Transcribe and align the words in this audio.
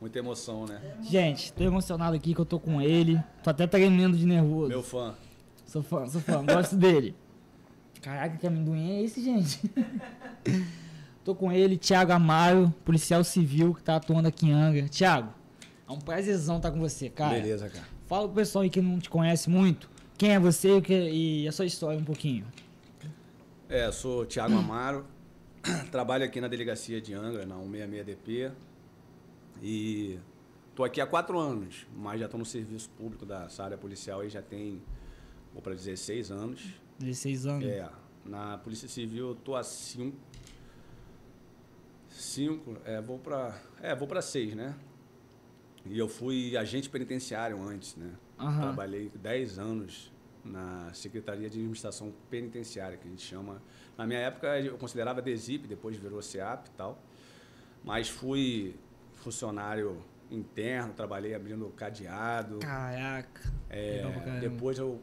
Muita 0.00 0.18
emoção, 0.18 0.66
né? 0.66 0.80
Gente, 1.02 1.52
tô 1.52 1.64
emocionado 1.64 2.14
aqui 2.14 2.34
que 2.34 2.40
eu 2.40 2.44
tô 2.44 2.60
com 2.60 2.80
ele. 2.80 3.18
Tô 3.42 3.50
até 3.50 3.66
tremendo 3.66 4.16
de 4.16 4.26
nervoso. 4.26 4.68
Meu 4.68 4.82
fã. 4.82 5.14
Sou 5.66 5.82
fã, 5.82 6.06
sou 6.06 6.20
fã, 6.20 6.44
gosto 6.44 6.76
dele. 6.76 7.16
Caraca, 8.02 8.36
que 8.36 8.46
amendoim 8.46 8.90
é 8.90 9.02
esse, 9.02 9.24
gente? 9.24 9.60
tô 11.24 11.34
com 11.34 11.50
ele, 11.50 11.78
Thiago 11.78 12.12
Amaro, 12.12 12.72
policial 12.84 13.24
civil 13.24 13.74
que 13.74 13.82
tá 13.82 13.96
atuando 13.96 14.28
aqui 14.28 14.46
em 14.46 14.52
Angra. 14.52 14.86
Thiago, 14.88 15.32
é 15.88 15.92
um 15.92 15.98
prazerzão 15.98 16.58
estar 16.58 16.70
com 16.70 16.78
você, 16.78 17.08
cara. 17.08 17.40
Beleza, 17.40 17.68
cara. 17.70 17.86
Fala 18.06 18.26
pro 18.28 18.36
pessoal 18.36 18.62
aí 18.62 18.68
que 18.68 18.82
não 18.82 18.98
te 18.98 19.08
conhece 19.08 19.48
muito, 19.48 19.88
quem 20.18 20.32
é 20.32 20.38
você 20.38 20.82
e 20.86 21.44
e 21.44 21.48
a 21.48 21.52
sua 21.52 21.64
história 21.64 21.98
um 21.98 22.04
pouquinho. 22.04 22.44
É, 23.70 23.90
sou 23.90 24.26
Thiago 24.26 24.54
Amaro, 24.54 25.06
trabalho 25.90 26.24
aqui 26.24 26.40
na 26.40 26.48
delegacia 26.48 27.00
de 27.00 27.14
Angra, 27.14 27.46
na 27.46 27.56
166DP. 27.56 28.52
E 29.62 30.18
tô 30.74 30.84
aqui 30.84 31.00
há 31.00 31.06
quatro 31.06 31.38
anos, 31.38 31.86
mas 31.96 32.20
já 32.20 32.28
tô 32.28 32.36
no 32.36 32.44
serviço 32.44 32.90
público 32.90 33.24
dessa 33.24 33.64
área 33.64 33.78
policial 33.78 34.20
aí 34.20 34.28
já 34.28 34.42
tem, 34.42 34.82
vou 35.52 35.62
para 35.62 35.74
16 35.74 36.30
anos. 36.30 36.74
16 36.98 37.46
anos. 37.46 37.64
É, 37.64 37.88
na 38.24 38.58
Polícia 38.58 38.88
Civil 38.88 39.28
eu 39.28 39.34
tô 39.34 39.56
há 39.56 39.62
cinco. 39.62 40.16
Cinco, 42.08 42.76
é, 42.84 43.00
vou 43.00 43.18
para 43.18 43.60
É, 43.82 43.94
vou 43.94 44.06
para 44.06 44.22
seis, 44.22 44.54
né? 44.54 44.74
E 45.86 45.98
eu 45.98 46.08
fui 46.08 46.56
agente 46.56 46.88
penitenciário 46.88 47.60
antes, 47.62 47.96
né? 47.96 48.14
Aham. 48.38 48.62
Trabalhei 48.62 49.10
10 49.14 49.58
anos 49.58 50.12
na 50.44 50.92
Secretaria 50.92 51.48
de 51.48 51.58
Administração 51.58 52.12
Penitenciária, 52.30 52.96
que 52.96 53.06
a 53.06 53.10
gente 53.10 53.22
chama. 53.22 53.62
Na 53.96 54.06
minha 54.06 54.20
época 54.20 54.60
eu 54.60 54.76
considerava 54.78 55.20
DESIP, 55.20 55.66
depois 55.66 55.96
virou 55.96 56.22
CEAP 56.22 56.68
e 56.68 56.70
tal. 56.70 57.02
Mas 57.82 58.08
fui 58.08 58.74
funcionário 59.24 59.96
interno, 60.30 60.92
trabalhei 60.92 61.34
abrindo 61.34 61.66
cadeado. 61.70 62.58
Caraca. 62.58 63.40
É, 63.70 64.02
depois 64.40 64.78
eu, 64.78 65.00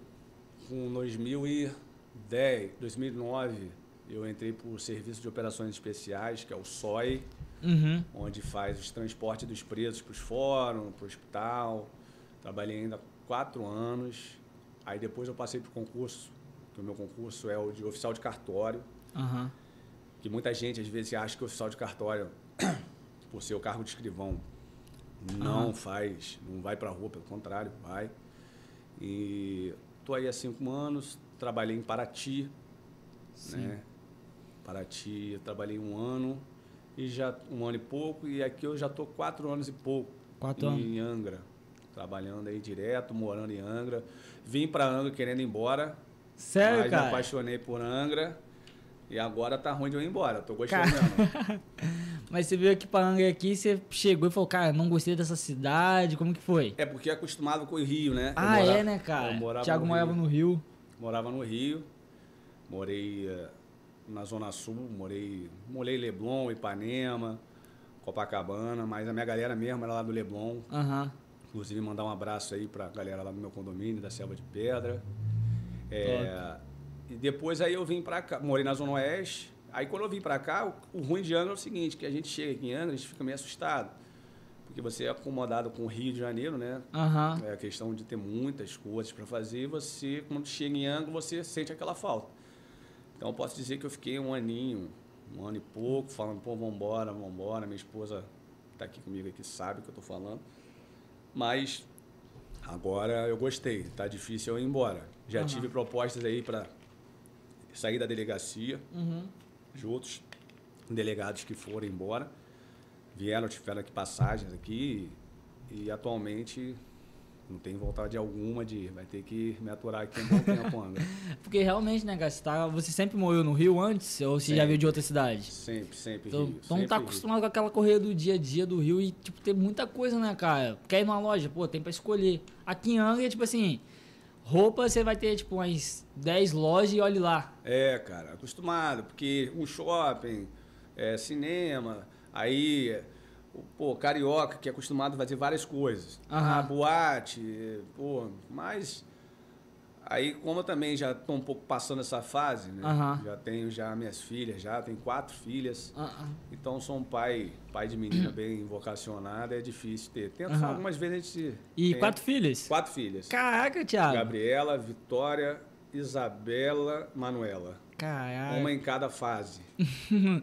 com 0.70 0.92
2010, 0.94 2.72
2009, 2.80 3.72
eu 4.10 4.30
entrei 4.30 4.54
para 4.54 4.68
o 4.70 4.78
Serviço 4.80 5.22
de 5.22 5.28
Operações 5.28 5.70
Especiais, 5.72 6.44
que 6.44 6.54
é 6.54 6.56
o 6.56 6.64
SOI, 6.64 7.24
Uhum. 7.64 8.04
onde 8.16 8.42
faz 8.42 8.80
os 8.80 8.90
transportes 8.90 9.48
dos 9.48 9.62
presos 9.62 10.02
para 10.02 10.12
os 10.12 10.18
fóruns, 10.18 10.94
para 10.96 11.04
o 11.04 11.08
hospital. 11.08 11.90
Trabalhei 12.42 12.80
ainda 12.82 13.00
quatro 13.28 13.66
anos. 13.66 14.36
Aí 14.84 14.98
depois 14.98 15.28
eu 15.28 15.36
passei 15.36 15.60
para 15.60 15.70
o 15.70 15.72
concurso, 15.72 16.32
que 16.74 16.80
o 16.82 16.84
meu 16.84 16.96
concurso 16.96 17.50
é 17.52 17.58
o 17.58 17.72
de 17.72 17.84
oficial 17.86 18.14
de 18.14 18.20
cartório, 18.20 18.84
Aham. 19.16 19.52
que 20.24 20.28
muita 20.30 20.52
gente 20.56 20.82
às 20.82 20.88
vezes 20.88 21.14
acha 21.14 21.38
que 21.38 21.44
o 21.44 21.46
oficial 21.46 21.70
de 21.70 21.78
cartório, 21.78 22.30
por 23.32 23.42
ser 23.42 23.56
o 23.56 23.60
cargo 23.60 23.84
de 23.84 23.90
escrivão, 23.90 24.38
não 25.38 25.70
Aham. 25.70 25.74
faz, 25.74 26.40
não 26.48 26.62
vai 26.62 26.76
para 26.76 26.90
a 26.90 26.92
rua, 26.92 27.10
pelo 27.10 27.24
contrário, 27.24 27.72
vai. 27.82 28.10
E 29.00 29.74
tô 30.06 30.14
aí 30.14 30.28
há 30.28 30.34
cinco 30.34 30.70
anos, 30.70 31.18
trabalhei 31.40 31.76
em 31.76 31.82
Paraty, 31.82 32.50
Sim. 33.34 33.58
né? 33.58 33.82
Paraty, 34.66 35.32
eu 35.34 35.40
trabalhei 35.40 35.80
um 35.80 35.98
ano 35.98 36.40
e 36.98 37.08
já 37.08 37.36
um 37.50 37.66
ano 37.66 37.78
e 37.78 37.80
pouco 37.80 38.28
e 38.28 38.44
aqui 38.44 38.66
eu 38.66 38.78
já 38.78 38.90
tô 38.90 39.06
quatro 39.06 39.50
anos 39.50 39.68
e 39.68 39.72
pouco 39.72 40.12
Quatro 40.40 40.68
em 40.68 41.00
Angra, 41.00 41.40
trabalhando 41.94 42.48
aí 42.48 42.60
direto, 42.60 43.14
morando 43.14 43.52
em 43.52 43.60
Angra. 43.60 44.04
Vim 44.46 44.68
para 44.68 44.86
Angra 44.86 45.12
querendo 45.12 45.40
ir 45.40 45.46
embora, 45.46 45.96
Sério, 46.36 46.80
mas 46.80 46.86
me 46.86 46.98
cara? 46.98 47.08
apaixonei 47.08 47.58
por 47.58 47.80
Angra 47.82 48.40
e 49.12 49.20
agora 49.20 49.58
tá 49.58 49.74
ruim 49.74 49.90
de 49.90 49.98
eu 49.98 50.02
ir 50.02 50.08
embora. 50.08 50.42
Tô 50.42 50.56
gostando 50.56 50.90
Cara. 50.90 51.04
mesmo. 51.04 51.62
Mas 52.32 52.48
você 52.48 52.56
veio 52.56 52.72
aqui 52.72 52.88
pra 52.88 53.02
Angra 53.02 53.28
aqui, 53.28 53.58
você 53.58 53.82
chegou 53.90 54.30
e 54.30 54.32
falou, 54.32 54.48
cara, 54.48 54.72
não 54.72 54.88
gostei 54.88 55.18
dessa 55.18 55.36
cidade, 55.36 56.16
como 56.16 56.34
que 56.34 56.40
foi? 56.40 56.74
É 56.78 56.86
porque 56.86 57.10
é 57.10 57.14
acostumado 57.14 57.66
com 57.66 57.76
o 57.76 57.84
Rio, 57.84 58.14
né? 58.14 58.30
Eu 58.30 58.34
ah, 58.38 58.56
mora- 58.56 58.72
é, 58.72 58.84
né, 58.84 59.00
cara? 59.00 59.34
Morava 59.34 59.66
Thiago 59.66 59.82
no 59.82 59.88
morava 59.90 60.14
no 60.14 60.26
Rio. 60.26 60.64
Morava 60.98 61.30
no 61.30 61.44
Rio, 61.44 61.84
morei 62.70 63.28
eh, 63.28 63.50
na 64.08 64.24
Zona 64.24 64.50
Sul, 64.54 64.76
morei, 64.98 65.50
morei 65.68 65.98
Leblon, 65.98 66.50
Ipanema, 66.50 67.38
Copacabana, 68.06 68.86
mas 68.86 69.10
a 69.10 69.14
minha 69.14 69.26
galera 69.26 69.54
mesmo 69.54 69.84
era 69.84 69.96
lá 69.96 70.02
do 70.02 70.12
Leblon. 70.14 70.60
Aham. 70.72 71.12
Inclusive 71.50 71.82
mandar 71.82 72.06
um 72.06 72.10
abraço 72.10 72.56
aí 72.56 72.66
pra 72.66 72.88
galera 72.88 73.24
lá 73.24 73.32
do 73.32 73.42
meu 73.42 73.52
condomínio, 73.52 74.02
da 74.02 74.10
Selva 74.10 74.36
de 74.36 74.42
Pedra. 74.42 75.04
É, 75.90 76.56
e 77.12 77.16
depois 77.16 77.60
aí 77.60 77.74
eu 77.74 77.84
vim 77.84 78.02
pra 78.02 78.22
cá, 78.22 78.40
morei 78.40 78.64
na 78.64 78.74
Zona 78.74 78.94
Oeste. 78.94 79.52
Aí 79.74 79.86
quando 79.86 80.04
eu 80.04 80.10
vim 80.10 80.22
pra 80.22 80.40
cá, 80.40 80.74
o, 80.94 81.00
o 81.00 81.02
ruim 81.02 81.22
de 81.22 81.36
Angra 81.36 81.52
é 81.52 81.54
o 81.54 81.58
seguinte, 81.58 81.98
que 81.98 82.06
a 82.06 82.10
gente 82.12 82.28
chega 82.28 82.54
aqui 82.54 82.68
em 82.70 82.74
Angra, 82.74 82.94
a 82.94 82.96
gente 82.96 83.08
fica 83.08 83.24
meio 83.24 83.36
assustado. 83.36 83.92
Porque 84.66 84.82
você 84.82 85.04
é 85.04 85.10
acomodado 85.10 85.70
com 85.70 85.84
o 85.84 85.88
Rio 85.88 86.14
de 86.14 86.20
Janeiro, 86.20 86.58
né? 86.58 86.82
Aham. 86.94 87.42
É 87.46 87.52
a 87.52 87.58
questão 87.58 87.94
de 87.94 88.06
ter 88.06 88.16
muitas 88.16 88.78
coisas 88.78 89.12
para 89.12 89.26
fazer. 89.26 89.64
e 89.64 89.68
Você, 89.68 90.24
quando 90.30 90.48
chega 90.48 90.78
em 90.78 90.86
Angra, 90.88 91.12
você 91.12 91.44
sente 91.44 91.74
aquela 91.74 91.94
falta. 91.94 92.30
Então, 93.18 93.28
eu 93.28 93.34
posso 93.34 93.56
dizer 93.58 93.78
que 93.78 93.86
eu 93.86 93.90
fiquei 93.90 94.18
um 94.18 94.34
aninho, 94.34 94.90
um 95.38 95.46
ano 95.46 95.58
e 95.58 95.60
pouco, 95.60 96.10
falando, 96.10 96.40
pô, 96.40 96.56
vambora, 96.56 97.12
vambora. 97.12 97.66
Minha 97.66 97.76
esposa 97.76 98.24
está 98.72 98.86
aqui 98.86 99.02
comigo 99.02 99.28
aqui, 99.28 99.44
sabe 99.46 99.82
o 99.82 99.84
que 99.84 99.90
eu 99.90 99.92
estou 100.00 100.04
falando. 100.04 100.40
Mas 101.36 101.86
agora 102.66 103.28
eu 103.28 103.36
gostei. 103.36 103.84
Tá 103.96 104.08
difícil 104.08 104.54
eu 104.54 104.60
ir 104.60 104.66
embora. 104.66 105.06
Já 105.28 105.40
Aham. 105.40 105.48
tive 105.48 105.68
propostas 105.68 106.24
aí 106.24 106.42
para 106.42 106.66
sair 107.74 107.98
da 108.00 108.06
delegacia 108.06 108.80
Uhum. 108.94 109.24
outros 109.86 110.22
delegados 110.90 111.44
que 111.44 111.54
foram 111.54 111.88
embora. 111.88 112.30
Vieram, 113.16 113.48
tiveram 113.48 113.82
aqui 113.82 113.92
passagens 113.92 114.54
aqui 114.54 115.10
e, 115.70 115.84
e 115.86 115.92
atualmente 115.92 116.76
não 117.50 117.60
tem 117.60 117.76
vontade 117.76 118.16
alguma 118.16 118.64
de 118.64 118.88
vai 118.88 119.06
ter 119.06 119.22
que 119.24 119.58
me 119.60 119.70
aturar 119.70 120.04
aqui 120.04 120.22
um 120.22 120.28
bom 120.28 120.40
tempo, 120.44 120.82
Angra. 120.82 121.04
Porque 121.44 121.62
realmente, 121.62 122.06
né, 122.06 122.18
você, 122.18 122.42
tá- 122.42 122.68
você 122.68 122.92
sempre 122.94 123.18
morou 123.18 123.44
no 123.44 123.52
Rio 123.52 123.80
antes 123.82 124.22
ou 124.22 124.40
você 124.40 124.48
já 124.52 124.56
Sempre. 124.62 124.68
veio 124.68 124.78
de 124.78 124.86
outra 124.86 125.02
cidade? 125.02 125.52
Sempre, 125.52 125.96
sempre 125.98 126.30
Então, 126.30 126.46
Rio. 126.46 126.60
então 126.64 126.78
sempre 126.78 126.88
tá 126.90 126.96
Rio. 126.98 127.04
acostumado 127.06 127.42
com 127.42 127.46
aquela 127.48 127.70
correria 127.70 128.00
do 128.00 128.16
dia 128.16 128.36
a 128.36 128.38
dia 128.38 128.66
do 128.66 128.80
Rio 128.80 129.02
e, 129.02 129.12
tipo, 129.12 129.42
tem 129.42 129.54
muita 129.54 129.86
coisa, 129.86 130.18
né, 130.18 130.34
cara? 130.34 130.80
Quer 130.88 131.02
ir 131.02 131.06
numa 131.06 131.20
loja, 131.20 131.50
pô, 131.50 131.68
tem 131.68 131.82
pra 131.82 131.90
escolher. 131.90 132.42
Aqui 132.66 132.92
em 132.94 133.00
Angra, 133.00 133.28
tipo 133.30 133.44
assim, 133.44 133.82
roupa 134.52 134.88
você 134.90 135.04
vai 135.04 135.16
ter, 135.16 135.36
tipo, 135.38 135.56
umas 135.56 136.06
10 136.16 136.52
lojas 136.52 136.94
e 136.94 137.00
olhe 137.00 137.20
lá. 137.20 137.54
É, 137.64 137.98
cara, 138.00 138.34
acostumado, 138.34 139.04
porque 139.06 139.52
um 139.56 139.66
shopping, 139.66 140.48
é, 140.96 141.18
cinema, 141.18 142.06
aí, 142.34 143.02
o- 143.54 143.64
pô, 143.78 143.96
carioca, 143.96 144.58
que 144.58 144.68
é 144.68 144.72
acostumado 144.72 145.14
a 145.14 145.18
fazer 145.18 145.36
várias 145.38 145.64
coisas. 145.64 146.20
Aham. 146.30 146.60
Ah, 146.60 146.62
boate, 146.64 147.82
pô, 147.96 148.28
mas. 148.50 149.06
Aí, 150.06 150.34
como 150.34 150.60
eu 150.60 150.64
também 150.64 150.98
já 150.98 151.14
tô 151.14 151.34
um 151.34 151.40
pouco 151.40 151.62
passando 151.66 152.02
essa 152.02 152.22
fase, 152.22 152.72
né? 152.72 152.82
Aham. 152.84 153.22
Já 153.24 153.38
tenho 153.38 153.70
já 153.70 153.96
minhas 153.96 154.22
filhas, 154.22 154.62
já 154.62 154.82
tenho 154.82 154.98
quatro 154.98 155.36
filhas. 155.36 155.94
Ah. 155.96 156.28
Então 156.52 156.80
sou 156.82 156.98
um 156.98 157.04
pai, 157.04 157.54
pai 157.72 157.88
de 157.88 157.96
menina 157.96 158.30
bem 158.34 158.66
vocacionada, 158.66 159.56
é 159.56 159.62
difícil 159.62 160.12
ter. 160.12 160.32
Tento 160.32 160.52
Aham. 160.54 160.68
algumas 160.68 160.98
vezes 160.98 161.36
a 161.36 161.40
gente. 161.40 161.58
E 161.78 161.94
quatro 161.96 162.22
filhos? 162.22 162.68
Quatro 162.68 162.92
filhas. 162.92 163.28
Caraca, 163.28 163.86
Thiago. 163.86 164.14
Gabriela, 164.14 164.78
Vitória, 164.78 165.62
Isabela, 165.94 167.10
Manuela. 167.16 167.80
Caraca. 167.98 168.58
Uma 168.58 168.72
em 168.72 168.80
cada 168.80 169.10
fase. 169.10 169.62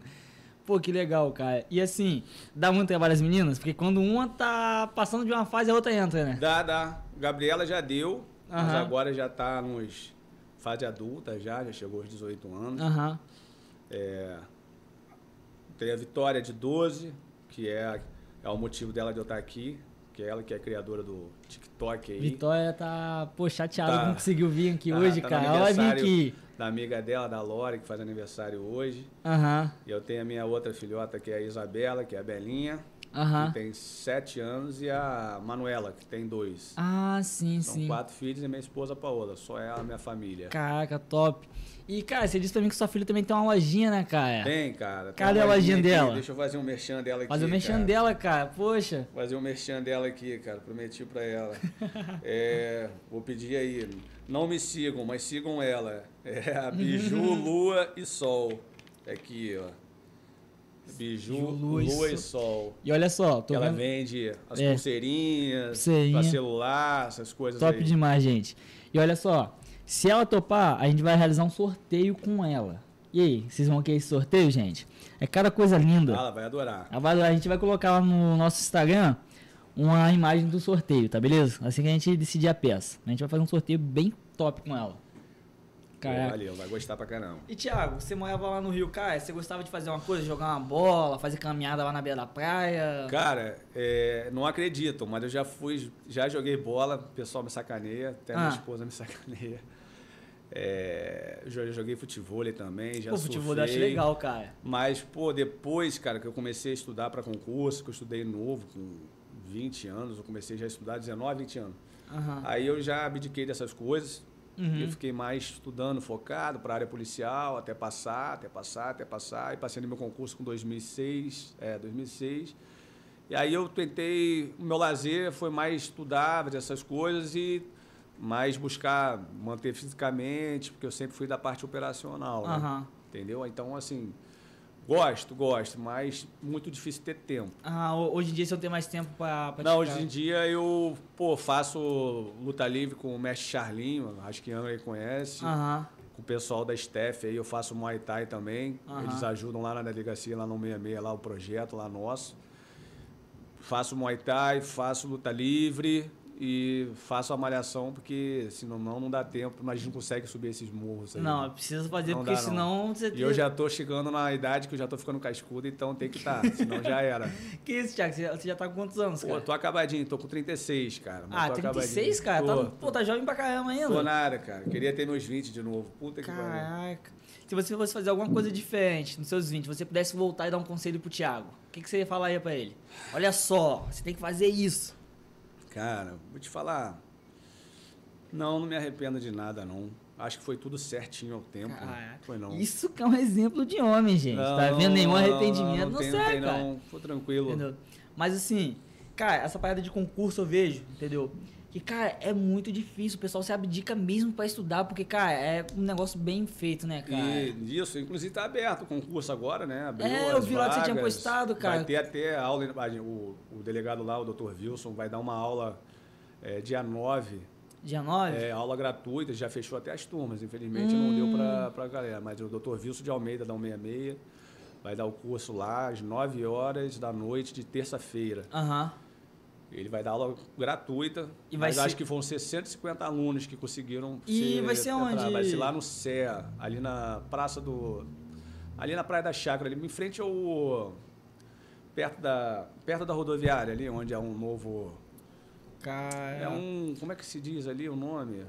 Pô, 0.65 0.79
que 0.79 0.93
legal, 0.93 1.33
cara. 1.33 1.65
E 1.71 1.81
assim, 1.81 2.23
dá 2.55 2.71
muito 2.71 2.89
trabalho 2.89 3.15
às 3.15 3.23
meninas? 3.23 3.59
Porque 3.59 3.73
quando 3.73 4.03
uma 4.03 4.29
tá 4.29 4.87
passando 4.95 5.25
de 5.25 5.33
uma 5.33 5.47
fase, 5.47 5.71
a 5.71 5.75
outra 5.75 5.93
entra, 5.93 6.25
né? 6.25 6.39
Dá, 6.39 6.63
dá. 6.63 7.01
Gabriela 7.17 7.67
já 7.67 7.81
deu, 7.81 8.23
mas 8.49 8.69
Aham. 8.69 8.81
agora 8.81 9.13
já 9.13 9.29
tá 9.29 9.61
nos 9.63 10.15
fase 10.59 10.85
adulta 10.85 11.39
já, 11.39 11.63
já 11.65 11.73
chegou 11.73 12.01
aos 12.01 12.09
18 12.09 12.55
anos. 12.55 12.81
Aham. 12.81 13.19
É, 13.91 14.37
tem 15.77 15.93
a 15.93 15.97
Vitória 15.97 16.43
de 16.43 16.53
12, 16.53 17.13
que 17.49 17.69
é, 17.69 18.01
é 18.43 18.49
o 18.49 18.57
motivo 18.57 18.93
dela 18.93 19.13
de 19.13 19.19
eu 19.19 19.23
estar 19.23 19.37
aqui, 19.37 19.79
que 20.13 20.23
é 20.23 20.29
ela 20.29 20.43
que 20.43 20.53
é 20.53 20.59
criadora 20.59 21.03
do 21.03 21.29
TikTok 21.47 22.13
aí. 22.13 22.19
Vitória 22.21 22.73
tá, 22.73 23.29
pô, 23.37 23.49
chateada 23.49 23.93
Tá. 23.99 24.07
não 24.07 24.15
conseguiu 24.15 24.49
vir 24.49 24.75
aqui 24.75 24.91
Tá- 24.93 24.99
hoje, 24.99 25.21
tá 25.21 25.29
cara. 25.29 25.45
Ela 25.47 25.57
aniversário 25.69 26.03
aqui. 26.03 26.35
Da 26.59 26.67
amiga 26.67 27.01
dela, 27.01 27.29
da 27.29 27.41
Lore, 27.41 27.79
que 27.79 27.87
faz 27.87 28.01
aniversário 28.01 28.61
hoje. 28.61 29.07
Aham, 29.25 29.71
E 29.87 29.91
eu 29.93 30.01
tenho 30.01 30.23
a 30.23 30.25
minha 30.25 30.45
outra 30.45 30.75
filhota, 30.75 31.21
que 31.21 31.31
é 31.31 31.37
a 31.37 31.41
Isabela, 31.41 32.05
que 32.05 32.17
é 32.17 32.19
a 32.19 32.23
Belinha, 32.23 32.81
aham. 33.23 33.49
que 33.49 33.55
tem 33.55 33.73
7 33.73 34.41
anos, 34.41 34.81
e 34.83 34.91
a 34.91 35.41
Manuela, 35.45 35.93
que 35.93 36.05
tem 36.07 36.27
2. 36.27 36.75
Ah, 36.77 37.21
sim, 37.23 37.61
São 37.61 37.75
sim. 37.75 37.87
quatro 37.87 38.15
filhos 38.15 38.43
e 38.43 38.49
minha 38.49 38.61
esposa 38.61 38.95
Paola, 38.97 39.37
só 39.37 39.59
ela, 39.59 39.83
minha 39.83 39.99
família. 39.99 40.49
Caraca, 40.49 40.99
top. 40.99 41.49
E, 41.89 42.03
cara, 42.03 42.29
você 42.29 42.39
disse 42.39 42.53
pra 42.53 42.61
mim 42.61 42.69
que 42.69 42.77
sua 42.77 42.87
filha 42.87 43.07
também 43.07 43.25
tem 43.25 43.35
uma 43.35 43.47
lojinha, 43.55 43.91
né, 43.91 44.05
cara? 44.05 44.45
Tem, 44.45 44.75
cara. 44.75 45.13
tem 45.13 45.27
Cadê 45.27 45.41
a 45.41 45.47
lojinha 45.47 45.79
aqui, 45.79 45.89
dela? 45.89 46.13
Deixa 46.13 46.33
eu 46.33 46.37
fazer 46.37 46.59
um 46.59 46.63
merchan 46.63 47.03
dela 47.03 47.23
aqui. 47.23 47.29
Fazer 47.29 47.47
o 47.47 47.49
mexendo 47.49 47.73
cara. 47.77 47.85
dela, 47.87 48.15
cara. 48.15 48.47
Poxa. 48.47 49.09
Fazer 49.15 49.37
um 49.37 49.41
merchan 49.41 49.83
dela 49.83 50.07
aqui, 50.07 50.39
cara. 50.39 50.61
Prometi 50.61 51.05
pra 51.07 51.23
ela. 51.25 51.55
É, 52.23 52.91
vou 53.11 53.23
pedir 53.23 53.57
aí. 53.57 53.89
Não 54.29 54.47
me 54.47 54.61
sigam, 54.61 55.05
mas 55.07 55.23
sigam 55.23 55.63
ela. 55.63 56.05
É 56.25 56.59
a 56.59 56.71
Biju, 56.71 57.17
Lua 57.35 57.91
e 57.97 58.05
Sol. 58.05 58.61
É 59.07 59.13
Aqui, 59.13 59.59
ó. 59.59 59.71
Biju, 60.97 61.19
Ju, 61.37 61.51
lua, 61.51 61.83
lua 61.83 62.13
e 62.13 62.17
sol. 62.19 62.75
E 62.85 62.91
olha 62.93 63.09
só, 63.11 63.41
tô 63.41 63.55
ela 63.55 63.71
vende 63.71 64.33
as 64.49 64.59
É. 64.61 64.71
pulseirinhas 64.71 65.67
Pulseirinha. 65.69 66.21
pra 66.21 66.23
celular, 66.31 67.09
essas 67.09 67.33
coisas 67.33 67.61
Top 67.61 67.77
aí. 67.79 67.85
demais, 67.85 68.23
gente. 68.23 68.57
E 68.93 68.99
olha 68.99 69.15
só, 69.17 69.57
se 69.85 70.11
ela 70.11 70.25
topar, 70.27 70.81
a 70.81 70.87
gente 70.89 71.03
vai 71.03 71.17
realizar 71.17 71.45
um 71.45 71.51
sorteio 71.51 72.15
com 72.15 72.45
ela. 72.45 72.83
E 73.13 73.21
aí, 73.21 73.45
vocês 73.49 73.69
vão 73.69 73.83
querer 73.83 73.97
esse 73.99 74.09
sorteio, 74.09 74.51
gente? 74.51 74.87
É 75.21 75.27
cada 75.27 75.51
coisa 75.51 75.79
linda. 75.79 76.15
Ah, 76.15 76.21
ela 76.21 76.31
vai 76.31 76.45
adorar. 76.45 76.87
A 76.91 76.99
vai- 76.99 77.21
a 77.21 77.33
gente 77.33 77.49
vai 77.49 77.57
colocar 77.59 77.93
lá 77.93 78.01
no 78.01 78.37
nosso 78.37 78.61
Instagram 78.61 79.17
uma 79.77 80.13
imagem 80.13 80.47
do 80.49 80.59
sorteio, 80.61 81.09
tá 81.09 81.19
beleza? 81.21 81.59
Assim 81.63 81.83
que 81.83 81.89
a 81.89 81.93
gente 81.93 82.17
decidir 82.17 82.49
a 82.49 82.55
peça. 82.55 82.99
A 83.07 83.11
gente 83.11 83.21
vai 83.21 83.29
fazer 83.29 83.43
um 83.43 83.47
sorteio 83.47 83.79
bem 83.79 84.13
top 84.37 84.61
com 84.63 84.77
ela. 84.77 84.97
Caraca. 86.01 86.31
Valeu, 86.31 86.55
vai 86.55 86.69
gostar 86.69 86.97
pra 86.97 87.07
caramba. 87.07 87.41
E 87.49 87.57
Thiago, 87.57 88.01
você 88.01 88.15
morava 88.15 88.49
lá 88.51 88.61
no 88.61 88.71
Rio, 88.71 88.89
cara, 88.89 89.19
você 89.19 89.33
gostava 89.33 89.65
de 89.65 89.71
fazer 89.71 89.91
uma 89.91 89.99
coisa, 90.01 90.25
jogar 90.25 90.57
uma 90.57 90.61
bola, 90.61 91.19
fazer 91.19 91.39
caminhada 91.39 91.83
lá 91.85 91.93
na 91.93 92.01
beira 92.01 92.17
da 92.21 92.27
praia? 92.27 93.07
Cara, 93.11 93.57
é, 93.75 94.29
não 94.33 94.47
acreditam, 94.47 95.07
mas 95.07 95.23
eu 95.25 95.29
já 95.29 95.45
fui, 95.45 95.91
já 96.07 96.29
joguei 96.29 96.57
bola, 96.57 96.97
o 96.97 97.15
pessoal 97.15 97.43
me 97.43 97.51
sacaneia, 97.51 98.11
até 98.11 98.35
minha 98.37 98.47
Ah. 98.47 98.51
esposa 98.51 98.85
me 98.85 98.91
sacaneia. 98.93 99.61
É, 100.51 101.41
eu 101.45 101.51
já 101.51 101.67
joguei 101.67 101.95
futebol 101.95 102.43
também, 102.53 103.03
já 103.03 103.11
Pô, 103.11 103.19
futebol 103.19 103.53
eu 103.55 103.57
surfei. 103.59 103.65
acho 103.65 103.79
legal, 103.79 104.17
cara. 104.17 104.55
Mas, 104.63 105.03
pô, 105.03 105.33
depois, 105.33 105.99
cara, 105.99 106.19
que 106.19 106.27
eu 106.27 106.33
comecei 106.33 106.71
a 106.73 106.75
estudar 106.75 107.11
para 107.11 107.23
concurso, 107.23 107.83
que 107.85 107.91
eu 107.91 107.93
estudei 107.93 108.25
novo, 108.25 108.67
com 108.73 108.97
20 109.47 109.89
anos, 109.89 110.17
eu 110.19 110.25
comecei 110.25 110.57
já 110.57 110.65
a 110.65 110.69
estudar 110.69 110.99
19, 110.99 111.41
20 111.45 111.59
anos. 111.59 111.75
Aham. 112.11 112.43
Aí 112.45 112.67
eu 112.67 112.81
já 112.81 113.05
abdiquei 113.05 113.45
dessas 113.45 113.73
coisas 113.75 114.23
Uhum. 114.59 114.81
eu 114.81 114.91
fiquei 114.91 115.13
mais 115.13 115.45
estudando, 115.45 116.01
focado 116.01 116.59
para 116.59 116.73
a 116.73 116.77
área 116.77 116.87
policial, 116.87 117.57
até 117.57 117.73
passar, 117.73 118.35
até 118.35 118.49
passar, 118.49 118.91
até 118.91 119.05
passar. 119.05 119.55
E 119.55 119.57
passei 119.57 119.81
no 119.81 119.89
meu 119.89 119.97
concurso 119.97 120.37
com 120.37 120.45
2006, 120.45 121.55
é, 121.61 121.79
2006. 121.79 122.57
E 123.31 123.37
aí 123.37 123.53
eu 123.53 123.69
tentei, 123.69 124.55
o 124.59 124.65
meu 124.65 124.77
lazer 124.77 125.33
foi 125.33 125.51
mais 125.51 125.83
estudar, 125.83 126.45
fazer 126.45 126.59
essas 126.59 126.83
coisas 126.83 127.35
e 127.35 127.63
mais 128.19 128.57
buscar 128.57 129.23
manter 129.41 129.73
fisicamente, 129.75 130.73
porque 130.73 130.87
eu 130.87 130.91
sempre 130.91 131.17
fui 131.17 131.27
da 131.27 131.39
parte 131.39 131.65
operacional, 131.65 132.47
né? 132.47 132.55
Aham. 132.55 132.87
entendeu? 133.09 133.47
Então, 133.47 133.77
assim, 133.77 134.13
gosto, 134.89 135.35
gosto, 135.35 135.79
mas 135.79 136.27
muito 136.43 136.71
difícil 136.71 137.03
ter 137.05 137.15
tempo. 137.15 137.53
Ah, 137.63 137.93
ho- 137.95 138.15
hoje 138.15 138.31
em 138.31 138.35
dia 138.35 138.47
você 138.47 138.55
não 138.55 138.61
tem 138.61 138.71
mais 138.71 138.87
tempo 138.87 139.09
pra 139.17 139.55
Não, 139.63 139.77
hoje 139.79 140.01
em 140.03 140.07
dia 140.07 140.47
eu, 140.49 140.97
pô, 141.17 141.37
faço 141.37 141.79
luta 142.43 142.67
livre 142.67 142.95
com 142.95 143.15
o 143.15 143.19
mestre 143.19 143.49
Charlinho, 143.49 144.17
acho 144.25 144.43
que 144.43 144.51
Angra 144.51 144.71
aí 144.71 144.79
conhece. 144.79 145.45
Aham. 145.45 145.87
Com 146.17 146.23
o 146.23 146.25
pessoal 146.25 146.65
da 146.65 146.77
Steph 146.77 147.25
aí, 147.25 147.37
eu 147.37 147.45
faço 147.45 147.75
Muay 147.77 147.99
Thai 148.01 148.27
também. 148.27 148.81
Aham. 148.89 149.03
Eles 149.05 149.23
ajudam 149.23 149.61
lá 149.63 149.75
na 149.75 149.83
delegacia, 149.83 150.37
lá 150.37 150.47
no 150.47 150.59
66, 150.59 151.01
lá 151.03 151.13
o 151.13 151.19
projeto 151.19 151.77
lá 151.77 151.89
nosso. 151.89 152.35
Faço 153.61 153.95
Muay 153.95 154.17
Thai, 154.17 154.61
faço 154.61 155.07
luta 155.07 155.31
livre 155.31 156.11
e 156.41 156.89
faço 156.95 157.33
a 157.33 157.37
malhação, 157.37 157.93
porque 157.93 158.47
senão 158.51 158.79
não, 158.79 159.01
não 159.01 159.11
dá 159.11 159.25
tempo, 159.25 159.57
mas 159.63 159.73
a 159.73 159.77
gente 159.77 159.87
não 159.87 159.93
consegue 159.93 160.27
subir 160.29 160.49
esses 160.49 160.71
morros 160.71 161.17
aí. 161.17 161.23
Não, 161.23 161.51
precisa 161.51 161.89
fazer, 161.89 162.13
Não 162.13 162.19
porque 162.19 162.31
dá, 162.35 162.41
não. 162.43 162.49
senão 162.49 162.95
você 162.95 163.09
E 163.13 163.21
eu 163.21 163.35
já 163.35 163.51
tô 163.51 163.69
chegando 163.69 164.09
na 164.11 164.33
idade 164.33 164.69
que 164.69 164.75
eu 164.75 164.79
já 164.79 164.87
tô 164.87 164.97
ficando 164.97 165.19
cascudo, 165.19 165.67
então 165.67 165.95
tem 165.97 166.09
que 166.09 166.19
estar, 166.19 166.41
senão 166.55 166.81
já 166.83 167.01
era. 167.03 167.29
Que 167.65 167.73
isso, 167.73 167.97
Thiago? 167.97 168.15
Você 168.15 168.23
já, 168.23 168.37
você 168.37 168.49
já 168.49 168.55
tá 168.55 168.69
com 168.69 168.75
quantos 168.75 168.99
anos, 169.01 169.21
Pô, 169.23 169.29
cara? 169.29 169.41
tô 169.41 169.53
acabadinho, 169.53 170.07
tô 170.07 170.17
com 170.17 170.29
36, 170.29 171.01
cara. 171.01 171.27
Ah, 171.31 171.49
tô 171.49 171.55
36, 171.55 172.21
acabadinho. 172.21 172.25
cara? 172.25 172.47
Tô, 172.47 172.65
Tá, 172.71 172.77
pô, 172.79 172.93
tá 172.93 173.03
jovem 173.05 173.25
pra 173.25 173.35
caramba 173.35 173.71
ainda. 173.71 173.89
tô 173.89 174.03
na 174.03 174.13
área, 174.13 174.39
cara. 174.39 174.63
Queria 174.65 174.93
ter 174.93 175.07
meus 175.07 175.25
20 175.25 175.51
de 175.53 175.63
novo. 175.63 175.91
Puta 175.99 176.23
que 176.23 176.29
pariu. 176.31 176.45
Caraca. 176.45 177.11
Se 177.49 177.55
você 177.55 177.75
fosse 177.77 177.93
fazer 177.95 178.11
alguma 178.11 178.29
coisa 178.29 178.51
diferente 178.53 179.19
nos 179.19 179.27
seus 179.29 179.49
20, 179.51 179.67
você 179.67 179.85
pudesse 179.85 180.15
voltar 180.15 180.49
e 180.49 180.51
dar 180.51 180.59
um 180.59 180.63
conselho 180.65 181.01
pro 181.01 181.09
Thiago, 181.11 181.49
o 181.69 181.71
que, 181.73 181.81
que 181.81 181.89
você 181.89 182.05
falaria 182.05 182.39
pra 182.39 182.55
ele? 182.55 182.77
Olha 183.15 183.33
só, 183.33 183.87
você 183.91 184.03
tem 184.03 184.13
que 184.15 184.21
fazer 184.21 184.47
isso. 184.49 184.98
Cara, 185.79 186.17
vou 186.31 186.41
te 186.41 186.49
falar. 186.49 187.01
Não, 188.33 188.61
não 188.61 188.67
me 188.67 188.77
arrependo 188.77 189.19
de 189.19 189.31
nada, 189.31 189.65
não. 189.65 189.91
Acho 190.19 190.39
que 190.39 190.45
foi 190.45 190.57
tudo 190.57 190.77
certinho 190.77 191.37
ao 191.37 191.41
tempo. 191.41 191.75
Caraca. 191.75 192.19
Foi 192.23 192.37
não. 192.37 192.55
Isso 192.57 192.89
que 192.89 193.03
é 193.03 193.07
um 193.07 193.15
exemplo 193.15 193.65
de 193.65 193.81
homem, 193.81 194.17
gente. 194.19 194.37
Não, 194.37 194.57
tá 194.57 194.73
vendo? 194.73 194.93
Nenhum 194.93 195.15
arrependimento 195.15 195.85
não, 195.85 195.91
não, 195.91 195.99
tem, 195.99 196.11
serve, 196.11 196.25
não 196.25 196.33
tem, 196.33 196.43
cara. 196.43 196.59
não. 196.59 196.81
Foi 196.91 197.01
tranquilo. 197.01 197.49
Entendeu? 197.51 197.75
Mas 198.17 198.35
assim, 198.35 198.77
cara, 199.15 199.37
essa 199.37 199.59
parada 199.59 199.81
de 199.81 199.91
concurso 199.91 200.41
eu 200.41 200.47
vejo, 200.47 200.83
entendeu? 200.91 201.31
Que, 201.71 201.81
cara, 201.81 202.17
é 202.21 202.33
muito 202.33 202.73
difícil. 202.73 203.19
O 203.19 203.21
pessoal 203.21 203.43
se 203.43 203.53
abdica 203.53 203.95
mesmo 203.95 204.33
pra 204.33 204.47
estudar, 204.47 204.85
porque, 204.85 205.05
cara, 205.05 205.33
é 205.33 205.67
um 205.77 205.83
negócio 205.83 206.19
bem 206.19 206.47
feito, 206.47 206.87
né, 206.87 207.03
cara? 207.03 207.21
E 207.21 207.77
isso, 207.79 207.99
inclusive 207.99 208.33
tá 208.33 208.45
aberto 208.45 208.83
o 208.83 208.87
concurso 208.87 209.31
agora, 209.31 209.67
né? 209.67 209.87
Abriu 209.89 210.07
É, 210.07 210.33
eu 210.33 210.41
vi 210.41 210.55
lá 210.55 210.69
que 210.71 210.77
você 210.77 210.83
tinha 210.83 210.95
vagas. 210.95 211.15
postado, 211.15 211.55
cara. 211.55 211.77
Vai 211.77 211.85
ter 211.85 211.97
até 211.97 212.37
aula, 212.37 212.65
o, 213.01 213.37
o 213.53 213.63
delegado 213.63 214.03
lá, 214.03 214.19
o 214.19 214.25
Dr. 214.25 214.45
Wilson, 214.59 214.95
vai 214.95 215.11
dar 215.11 215.19
uma 215.19 215.35
aula 215.35 215.79
é, 216.43 216.61
dia 216.61 216.83
9 216.83 217.41
Dia 217.83 218.03
9? 218.03 218.37
É, 218.37 218.51
aula 218.51 218.77
gratuita, 218.77 219.33
já 219.33 219.49
fechou 219.49 219.79
até 219.79 219.93
as 219.93 220.05
turmas, 220.05 220.43
infelizmente 220.43 220.95
não 220.95 221.15
deu 221.15 221.37
pra, 221.37 221.71
pra 221.71 221.87
galera. 221.87 222.21
Mas 222.21 222.41
o 222.41 222.49
Dr. 222.49 222.71
Wilson 222.71 223.05
de 223.05 223.11
Almeida, 223.11 223.45
da 223.45 223.55
166, 223.55 224.17
vai 224.83 224.97
dar 224.97 225.05
o 225.05 225.13
curso 225.13 225.53
lá 225.53 225.89
às 225.89 226.01
9 226.01 226.45
horas 226.47 226.99
da 226.99 227.13
noite 227.13 227.53
de 227.53 227.63
terça-feira. 227.63 228.45
Aham. 228.53 228.93
Ele 229.71 229.89
vai 229.89 230.03
dar 230.03 230.13
aula 230.13 230.35
gratuita, 230.57 231.29
E 231.51 231.57
vai 231.57 231.69
mas 231.69 231.77
ser- 231.77 231.81
acho 231.83 231.97
que 231.97 232.05
ser 232.23 232.39
150 232.39 233.05
alunos 233.05 233.47
que 233.47 233.57
conseguiram 233.57 234.21
E 234.27 234.61
vai 234.63 234.75
ser 234.75 234.93
onde? 234.93 235.31
Vai 235.31 235.45
ser 235.45 235.57
lá 235.57 235.71
no 235.71 235.83
CEA, 235.83 236.47
ali 236.59 236.81
na 236.81 237.21
praça 237.31 237.61
do... 237.61 238.07
Ali 238.79 238.95
na 238.97 239.05
Praia 239.05 239.23
da 239.23 239.33
Chácara, 239.33 239.69
ali 239.71 239.85
em 239.85 239.89
frente 239.89 240.21
ao... 240.21 240.95
Perto 241.95 242.21
da, 242.21 242.69
perto 242.87 243.05
da 243.05 243.13
rodoviária 243.13 243.73
ali, 243.73 243.89
onde 243.91 244.15
é 244.15 244.19
um 244.19 244.33
novo... 244.37 244.97
Cara. 245.81 246.37
É 246.37 246.49
um. 246.49 246.95
Como 246.99 247.13
é 247.13 247.15
que 247.15 247.25
se 247.25 247.41
diz 247.41 247.67
ali 247.69 247.89
o 247.89 247.95
nome? 247.95 248.45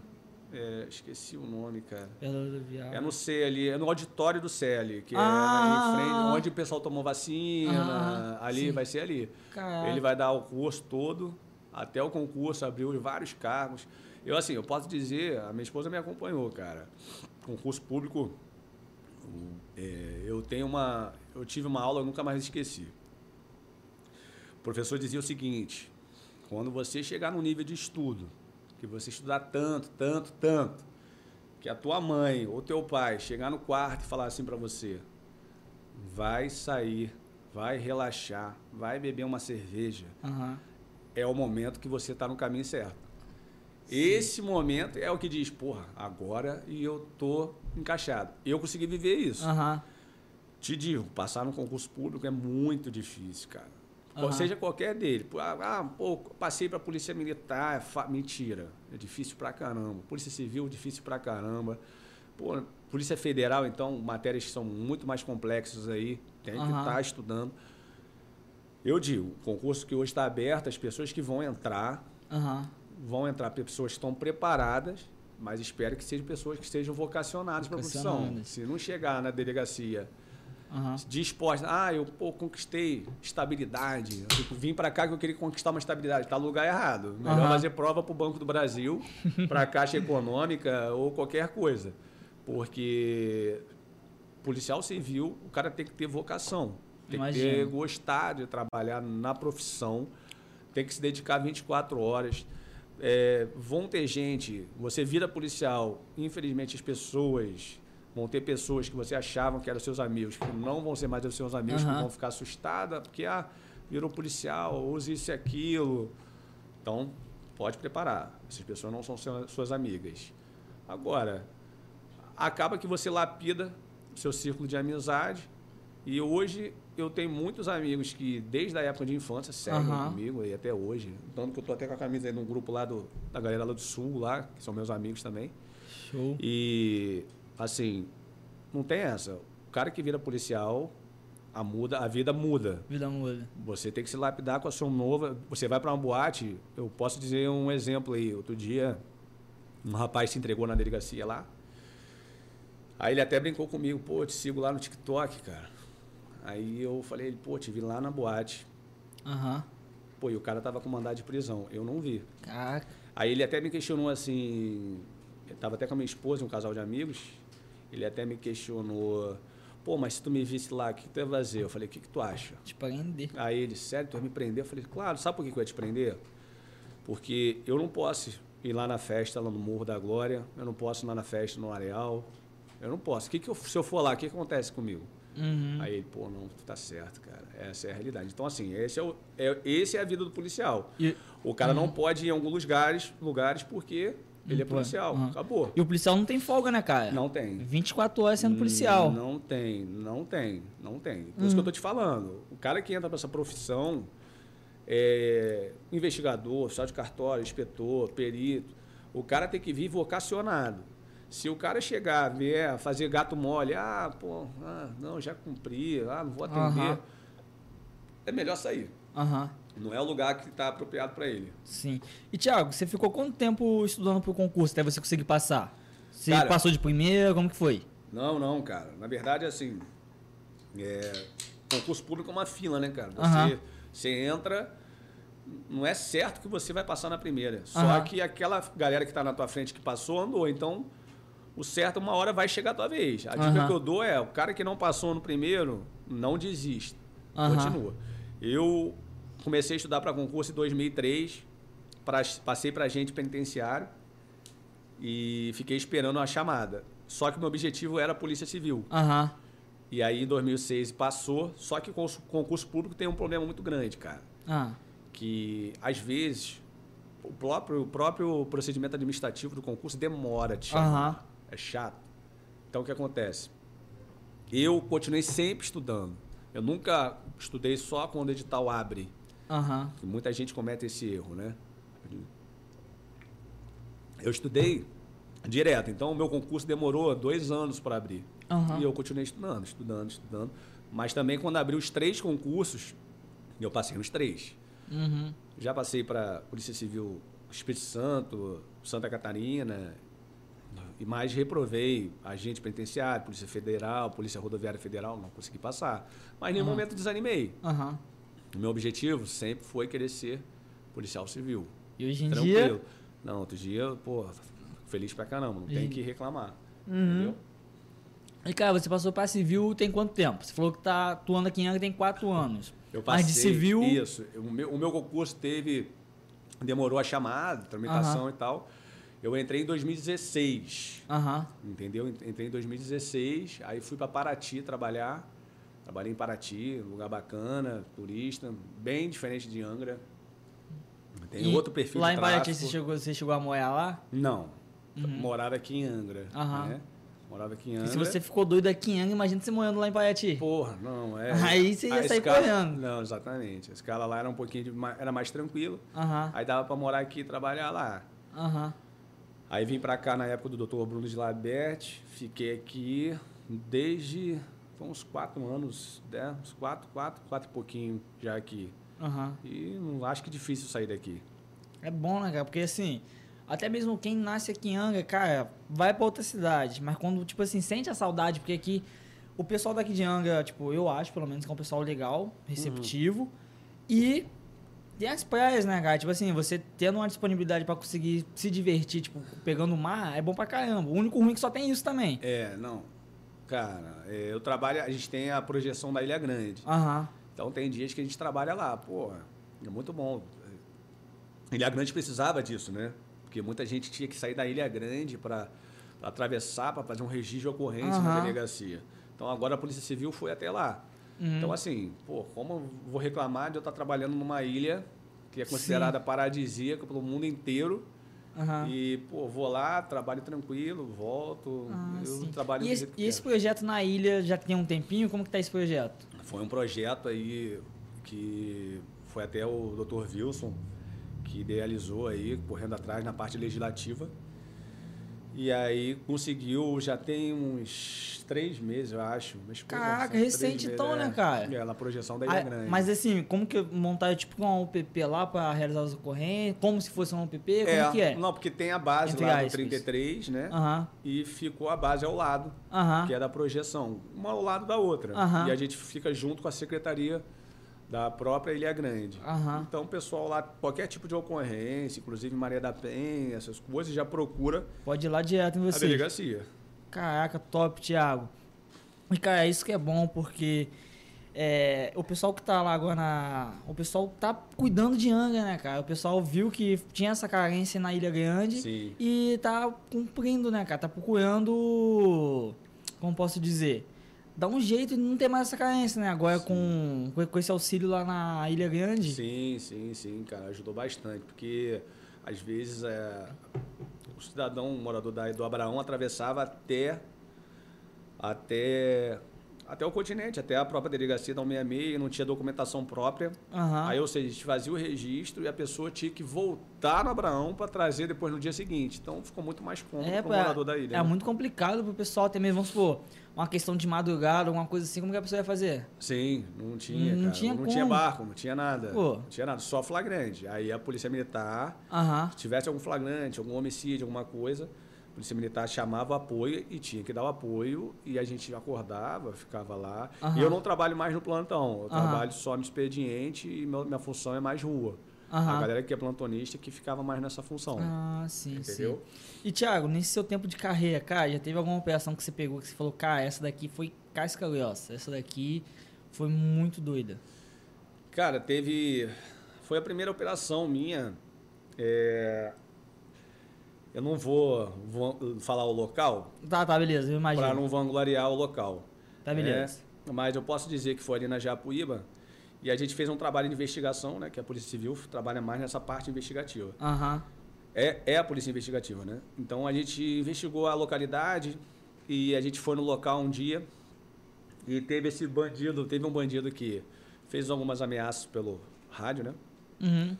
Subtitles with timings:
[0.51, 2.10] É, esqueci o nome, cara.
[2.19, 5.19] É no C ali, é no auditório do C ali, que Ah.
[5.19, 8.38] é em frente, onde o pessoal tomou vacina.
[8.42, 8.72] Ah, ali sim.
[8.72, 9.31] vai ser ali.
[9.54, 9.90] Caraca.
[9.90, 11.38] Ele vai dar o curso todo,
[11.72, 13.88] até o concurso, abriu vários cargos.
[14.25, 16.90] Eu, assim, eu posso dizer, a minha esposa me acompanhou, cara.
[17.45, 18.31] Concurso público,
[19.78, 21.13] é, eu tenho uma.
[21.36, 22.88] Eu tive uma aula, eu nunca mais esqueci.
[24.57, 25.92] O professor dizia o seguinte:
[26.50, 28.30] quando você chegar no nível de estudo,
[28.80, 30.83] que você estudar tanto, tanto, tanto,
[31.59, 35.00] que a tua mãe ou teu pai chegar no quarto e falar assim para você:
[36.16, 37.14] vai sair,
[37.54, 40.57] vai relaxar, vai beber uma cerveja, Aham.
[41.16, 43.09] é o momento que você está no caminho certo.
[43.92, 48.31] Esse momento é o que diz, porra, agora e eu tô encaixado.
[48.45, 49.44] Eu consegui viver isso.
[49.44, 49.81] Aham.
[50.59, 53.79] Te digo, passar no concurso público é muito difícil, cara.
[54.19, 54.31] Ou Aham.
[54.31, 55.23] seja, qualquer dele.
[55.23, 58.68] Pô, Ah, pô, passei pra Polícia Militar, é mentira.
[58.94, 60.02] É difícil pra caramba.
[60.07, 61.80] Polícia Civil, difícil pra caramba.
[62.38, 66.19] Pô, Polícia Federal, então, matérias que são muito mais complexas aí.
[66.44, 67.52] Tem que estar estudando.
[68.83, 72.69] Eu digo, o concurso que hoje está aberto, as pessoas que vão entrar, Aham.
[73.06, 77.78] vão entrar pessoas que estão preparadas, mas espero que sejam pessoas que estejam vocacionadas para
[77.78, 78.40] a profissão.
[78.44, 80.09] Se não chegar na delegacia
[80.71, 80.95] Aham.
[81.07, 85.80] disposta, ah, eu pô, conquistei estabilidade, eu vim para cá que eu queria conquistar uma
[85.80, 87.16] estabilidade, está no lugar errado.
[87.19, 87.49] Melhor Aham.
[87.49, 89.02] fazer prova para o Banco do Brasil,
[89.47, 91.94] para a Caixa Econômica ou qualquer coisa,
[92.45, 93.61] porque
[94.44, 96.76] policial civil, o cara tem que ter vocação,
[97.09, 100.07] tem que ter gostar de trabalhar na profissão,
[100.73, 102.45] tem que se dedicar 24 horas.
[103.02, 107.79] É, vão ter gente, você vira policial, infelizmente as pessoas
[108.16, 111.23] Vão ter pessoas que você achavam que eram seus amigos, que não vão ser mais
[111.25, 111.99] os seus amigos, que Aham.
[112.01, 113.47] vão ficar assustadas, porque ah,
[113.89, 116.11] virou policial, use isso e aquilo.
[116.81, 117.11] Então,
[117.56, 118.39] pode preparar.
[118.49, 119.16] Essas pessoas não são
[119.47, 120.33] suas amigas.
[120.87, 121.45] Agora,
[122.35, 123.73] acaba que você lapida
[124.16, 125.47] o seu círculo de amizade.
[126.06, 130.09] E hoje eu tenho muitos amigos que, desde a época de infância, seguem Aham.
[130.09, 131.13] comigo e até hoje.
[131.35, 133.39] Tanto que eu tô até com a camisa aí de um grupo lá do, da
[133.39, 135.51] galera lá do Sul, lá, que são meus amigos também.
[136.09, 136.37] Show.
[136.39, 137.25] E,
[137.63, 138.07] assim,
[138.73, 139.35] não tem essa.
[139.68, 140.92] O cara que vira policial,
[141.54, 142.83] a, muda, a vida muda.
[142.89, 143.47] Vida muda.
[143.66, 145.37] Você tem que se lapidar com a sua nova.
[145.49, 148.33] Você vai para uma boate, eu posso dizer um exemplo aí.
[148.33, 148.97] Outro dia,
[149.85, 151.45] um rapaz se entregou na delegacia lá.
[152.97, 155.69] Aí ele até brincou comigo, pô, te sigo lá no TikTok, cara.
[156.44, 158.66] Aí eu falei, pô, te vi lá na boate.
[159.25, 159.63] Aham.
[160.19, 161.68] Pô, e o cara tava com mandado de prisão.
[161.71, 162.21] Eu não vi.
[162.42, 162.87] Caraca.
[163.16, 164.99] Aí ele até me questionou assim.
[165.49, 167.39] Eu tava até com a minha esposa, um casal de amigos.
[167.92, 169.38] Ele até me questionou.
[169.84, 171.64] Pô, mas se tu me visse lá, o que, que tu ia fazer?
[171.64, 172.54] Eu falei, o que, que tu acha?
[172.64, 173.30] Te prender.
[173.36, 174.64] Aí ele, sério, tu vai me prender?
[174.64, 176.18] Eu falei, claro, sabe por que, que eu ia te prender?
[177.06, 180.74] Porque eu não posso ir lá na festa, lá no Morro da Glória, eu não
[180.74, 182.30] posso ir lá na festa no Areal,
[182.81, 183.30] eu não posso.
[183.30, 185.02] Que que eu, se eu for lá, o que, que acontece comigo?
[185.38, 185.78] Uhum.
[185.80, 187.48] Aí ele, pô, não, tu tá certo, cara.
[187.58, 188.30] Essa é a realidade.
[188.34, 190.94] Então, assim, esse é, o, é, esse é a vida do policial.
[191.00, 194.16] E, O cara não pode ir em alguns lugares, lugares porque
[194.48, 195.14] ele é Não policial.
[195.16, 195.30] Aham.
[195.30, 195.72] Acabou.
[195.76, 197.12] e o policial não tem folga, né, cara?
[197.12, 197.58] Não tem.
[197.58, 199.12] 24 horas sendo policial.
[199.12, 201.26] Não tem, não tem, não tem.
[201.26, 202.44] Por isso que eu tô te falando.
[202.52, 204.06] O cara que entra para essa profissão,
[204.88, 208.76] é, investigador, oficial de cartório, inspetor, perito,
[209.14, 210.84] o cara tem que vir vocacionado.
[211.30, 216.24] Se o cara chegar, vier fazer gato mole, ah, pô, ah, não, já cumpri, ah,
[216.24, 217.00] não vou atender, Aham.
[218.26, 218.90] é melhor sair.
[219.16, 219.50] Aham.
[219.80, 221.54] Não é o lugar que está apropriado para ele.
[221.64, 222.02] Sim.
[222.31, 225.74] E, Thiago, você ficou quanto tempo estudando pro concurso até você conseguir passar?
[226.12, 227.33] Você Cara- passou de primeira?
[227.33, 227.83] Como que foi?
[228.12, 228.92] Não, não, cara.
[229.00, 229.80] Na verdade, assim,
[230.78, 231.26] é,
[231.71, 233.12] concurso público é uma fila, né, cara?
[233.12, 233.59] Você,
[233.94, 234.76] você entra,
[235.69, 237.62] não é certo que você vai passar na primeira.
[237.66, 240.50] Só que aquela galera que está na tua frente que passou, andou.
[240.50, 240.86] Então,
[241.56, 243.26] o certo, uma hora vai chegar a tua vez.
[243.28, 246.98] A dica que eu dou é, o cara que não passou no primeiro, não desista.
[247.36, 247.56] Aham.
[247.56, 247.94] Continua.
[248.42, 248.95] Eu
[249.49, 251.44] comecei a estudar para concurso em 2003,
[252.06, 253.87] pra, passei para agente penitenciário
[254.99, 256.83] e fiquei esperando a chamada.
[257.07, 258.85] Só que meu objetivo era a Polícia Civil.
[258.91, 259.31] Aham.
[259.91, 261.51] E aí, em 2006, passou.
[261.56, 264.21] Só que com o concurso público tem um problema muito grande, cara.
[264.47, 264.73] Ah.
[265.11, 266.61] Que, às vezes,
[267.23, 270.85] o próprio, o próprio procedimento administrativo do concurso demora de chamar.
[270.85, 271.19] Aham.
[271.49, 271.97] É chato.
[272.69, 273.49] Então, o que acontece?
[274.51, 276.15] Eu continuei sempre estudando.
[276.53, 279.09] Eu nunca estudei só quando o edital abre.
[279.99, 281.56] Que Muita gente comete esse erro, né?
[284.21, 284.85] Eu estudei
[285.47, 285.89] direto.
[285.89, 288.23] Então, o meu concurso demorou dois anos para abrir.
[288.49, 288.79] Aham.
[288.79, 290.51] E eu continuei estudando, estudando, estudando.
[290.91, 292.95] Mas também quando abriu os três concursos,
[293.59, 294.56] eu passei nos três.
[294.91, 295.33] Uhum.
[295.57, 299.95] Já passei para Polícia Civil Espírito Santo, Santa Catarina,
[300.99, 306.09] e mais reprovei agente penitenciário, Polícia Federal, Polícia Rodoviária Federal, não consegui passar.
[306.39, 306.71] Mas em nenhum Aham.
[306.75, 307.53] momento desanimei.
[307.63, 307.97] Aham.
[308.56, 310.41] O meu objetivo sempre foi querer ser
[310.94, 311.68] policial civil.
[311.97, 312.77] E hoje em Tranquilo.
[312.79, 312.81] dia.
[313.23, 314.25] Não, outro dia, pô,
[314.87, 316.56] feliz pra caramba, não tem que reclamar.
[316.87, 317.11] Uhum.
[317.11, 317.35] Entendeu?
[318.45, 320.45] E, cara, você passou pra civil tem quanto tempo?
[320.45, 322.73] Você falou que tá atuando aqui em Angra tem 4 anos.
[322.91, 323.83] Eu Mas passei, de civil.
[323.83, 324.25] Isso.
[324.35, 325.91] O meu, o meu concurso teve.
[326.61, 328.29] Demorou a chamada, tramitação Aham.
[328.29, 328.69] e tal.
[329.21, 331.03] Eu entrei em 2016.
[331.09, 331.45] Aham.
[331.63, 332.07] Entendeu?
[332.07, 335.29] Entrei em 2016, aí fui para Paraty trabalhar.
[335.90, 340.00] Trabalhei em Paraty, lugar bacana, turista, bem diferente de Angra.
[341.31, 344.04] Tem E outro perfil Lá em Paraty você chegou, você chegou a morar lá?
[344.12, 344.50] Não.
[344.96, 345.08] Uhum.
[345.08, 346.28] Morava aqui em Angra.
[346.36, 346.68] Aham.
[346.68, 346.81] Né?
[347.28, 347.88] Morava aqui em E Angra.
[347.88, 350.36] se você ficou doido aqui em Angra, imagina você morando lá em Paraty.
[350.36, 351.31] Porra, não, é.
[351.42, 352.78] Aí você ia sair escala- correndo.
[352.80, 353.72] Não, exatamente.
[353.72, 355.80] A escala lá era um pouquinho de era mais tranquilo.
[355.96, 356.30] Aham.
[356.36, 358.04] Aí dava para morar aqui e trabalhar lá.
[358.38, 358.72] Aham.
[359.50, 360.86] Aí vim para cá na época do Dr.
[360.86, 363.18] Bruno de Laberte, fiquei aqui
[363.50, 364.38] desde
[364.80, 366.36] foi uns quatro anos, né?
[366.42, 368.71] uns quatro, quatro, quatro e pouquinho já aqui.
[369.00, 369.38] Aham.
[369.44, 371.21] E não acho que é difícil sair daqui.
[371.81, 372.45] É bom, né, cara?
[372.45, 373.02] Porque assim,
[373.48, 376.81] até mesmo quem nasce aqui em Angra, cara, vai pra outra cidade.
[376.81, 378.83] Mas quando, tipo assim, sente a saudade, porque aqui
[379.38, 382.33] o pessoal daqui de Angra, tipo, eu acho pelo menos que é um pessoal legal,
[382.48, 383.30] receptivo.
[383.88, 384.26] E
[384.98, 385.98] tem as praias, né, cara?
[385.98, 390.21] Tipo assim, você tendo uma disponibilidade pra conseguir se divertir, tipo, pegando o mar, é
[390.21, 390.90] bom pra caramba.
[390.90, 392.19] O único ruim é que só tem isso também.
[392.21, 392.83] É, não.
[393.49, 396.63] Cara, é, eu trabalho, a gente tem a projeção da Ilha Grande.
[396.68, 397.09] Aham.
[397.33, 399.11] Então tem dias que a gente trabalha lá, pô,
[399.65, 400.21] é muito bom.
[401.51, 402.94] Ilha Grande precisava disso, né?
[403.23, 405.47] Porque muita gente tinha que sair da Ilha Grande para
[406.01, 408.83] atravessar, para fazer um registro de ocorrência na delegacia.
[409.15, 410.85] Então agora a Polícia Civil foi até lá.
[411.19, 411.37] Uhum.
[411.37, 414.85] Então, assim, pô, como eu vou reclamar de eu estar trabalhando numa ilha
[415.31, 416.06] que é considerada Sim.
[416.06, 417.83] paradisíaca pelo mundo inteiro?
[418.36, 418.68] Uhum.
[418.69, 422.28] E, pô, vou lá, trabalho tranquilo, volto, ah, eu sim.
[422.28, 425.09] trabalho E, esse, e esse, projeto na ilha já tem um tempinho?
[425.09, 426.07] Como que tá esse projeto?
[426.24, 427.59] Foi um projeto aí
[428.04, 430.16] que foi até o Dr.
[430.16, 430.54] Wilson
[431.24, 434.09] que idealizou aí, correndo atrás na parte legislativa.
[435.36, 439.38] E aí conseguiu, já tem uns três meses, eu acho.
[439.68, 441.56] Caraca, recente então, né, é, né, cara?
[441.56, 442.69] É, na projeção da Ilha Grande.
[442.69, 446.57] Mas assim, como que montar tipo uma UPP lá para realizar as ocorrências?
[446.59, 447.66] Como se fosse uma UPP?
[447.66, 448.16] Como é, que é?
[448.16, 450.50] Não, porque tem a base Entre lá do 33, né?
[450.52, 450.88] Uhum.
[451.04, 453.07] E ficou a base ao lado, uhum.
[453.07, 454.02] que é da projeção.
[454.16, 455.14] Uma ao lado da outra.
[455.16, 455.48] Uhum.
[455.48, 457.24] E a gente fica junto com a Secretaria
[457.90, 459.19] da própria Ilha Grande.
[459.26, 459.62] Uhum.
[459.62, 464.06] Então, o pessoal lá, qualquer tipo de ocorrência, inclusive Maria da Penha, essas coisas, já
[464.06, 464.68] procura.
[464.86, 465.86] Pode ir lá direto em você.
[465.86, 466.46] A delegacia.
[466.92, 468.30] Caraca, top, Thiago.
[469.12, 470.68] E, cara, isso que é bom, porque
[471.34, 473.54] é, o pessoal que tá lá agora na.
[473.68, 475.80] O pessoal tá cuidando de Angra, né, cara?
[475.80, 478.94] O pessoal viu que tinha essa carência na Ilha Grande Sim.
[479.00, 480.80] e tá cumprindo, né, cara?
[480.81, 482.54] Tá procurando.
[483.00, 483.88] Como posso dizer?
[484.40, 486.08] Dá um jeito de não ter mais essa carência, né?
[486.08, 489.12] Agora com, com esse auxílio lá na Ilha Grande.
[489.12, 490.46] Sim, sim, sim, cara.
[490.46, 491.26] Ajudou bastante.
[491.26, 491.81] Porque
[492.26, 493.28] às vezes é,
[494.18, 497.02] o cidadão, o morador da, do Abraão, atravessava até,
[498.18, 499.19] até
[499.69, 503.31] até o continente, até a própria delegacia da 166, não tinha documentação própria.
[503.54, 503.88] Uhum.
[503.88, 507.11] Aí, ou seja, a gente fazia o registro e a pessoa tinha que voltar no
[507.11, 508.99] Abraão para trazer depois no dia seguinte.
[508.99, 510.95] Então ficou muito mais cômodo é, para o morador da ilha.
[510.95, 511.04] É né?
[511.04, 513.02] muito complicado para o pessoal até mesmo, vamos supor,
[513.36, 515.86] uma questão de madrugada, alguma coisa assim, como que a pessoa ia fazer?
[515.99, 518.88] Sim, não tinha, não, tinha, não tinha barco, não tinha nada.
[518.88, 519.17] Pô.
[519.17, 520.47] Não tinha nada, só flagrante.
[520.47, 522.32] Aí a polícia militar, uhum.
[522.32, 524.67] se tivesse algum flagrante, algum homicídio, alguma coisa
[525.19, 529.34] Polícia Militar chamava o apoio e tinha que dar o apoio e a gente acordava,
[529.34, 530.10] ficava lá.
[530.21, 530.38] Uhum.
[530.38, 531.89] E eu não trabalho mais no plantão, eu uhum.
[531.89, 534.97] trabalho só no expediente e minha função é mais rua.
[535.32, 535.38] Uhum.
[535.38, 537.78] A galera que é plantonista que ficava mais nessa função.
[537.80, 539.03] Ah, sim, entendeu?
[539.05, 539.39] sim.
[539.43, 542.60] E, Thiago, nesse seu tempo de carreira, cara, já teve alguma operação que você pegou
[542.60, 545.63] que você falou, cara, essa daqui foi casca grossa, essa daqui
[546.12, 547.19] foi muito doida?
[548.12, 549.10] Cara, teve...
[549.63, 551.13] Foi a primeira operação minha.
[551.77, 552.53] É...
[553.93, 556.32] Eu não vou, vou falar o local.
[556.47, 557.45] Tá, tá, beleza, eu imagino.
[557.45, 558.84] Para não vangloriar o local.
[559.23, 559.80] Tá, beleza.
[560.08, 562.06] É, mas eu posso dizer que foi ali na Japuíba
[562.62, 564.30] e a gente fez um trabalho de investigação, né?
[564.30, 566.73] Que a Polícia Civil trabalha mais nessa parte investigativa.
[566.80, 567.21] Uhum.
[567.73, 569.21] É, é a Polícia Investigativa, né?
[569.38, 571.58] Então a gente investigou a localidade
[572.08, 573.65] e a gente foi no local um dia
[574.67, 576.84] e teve esse bandido, teve um bandido que
[577.28, 579.34] fez algumas ameaças pelo rádio, né?
[579.80, 580.17] Uhum.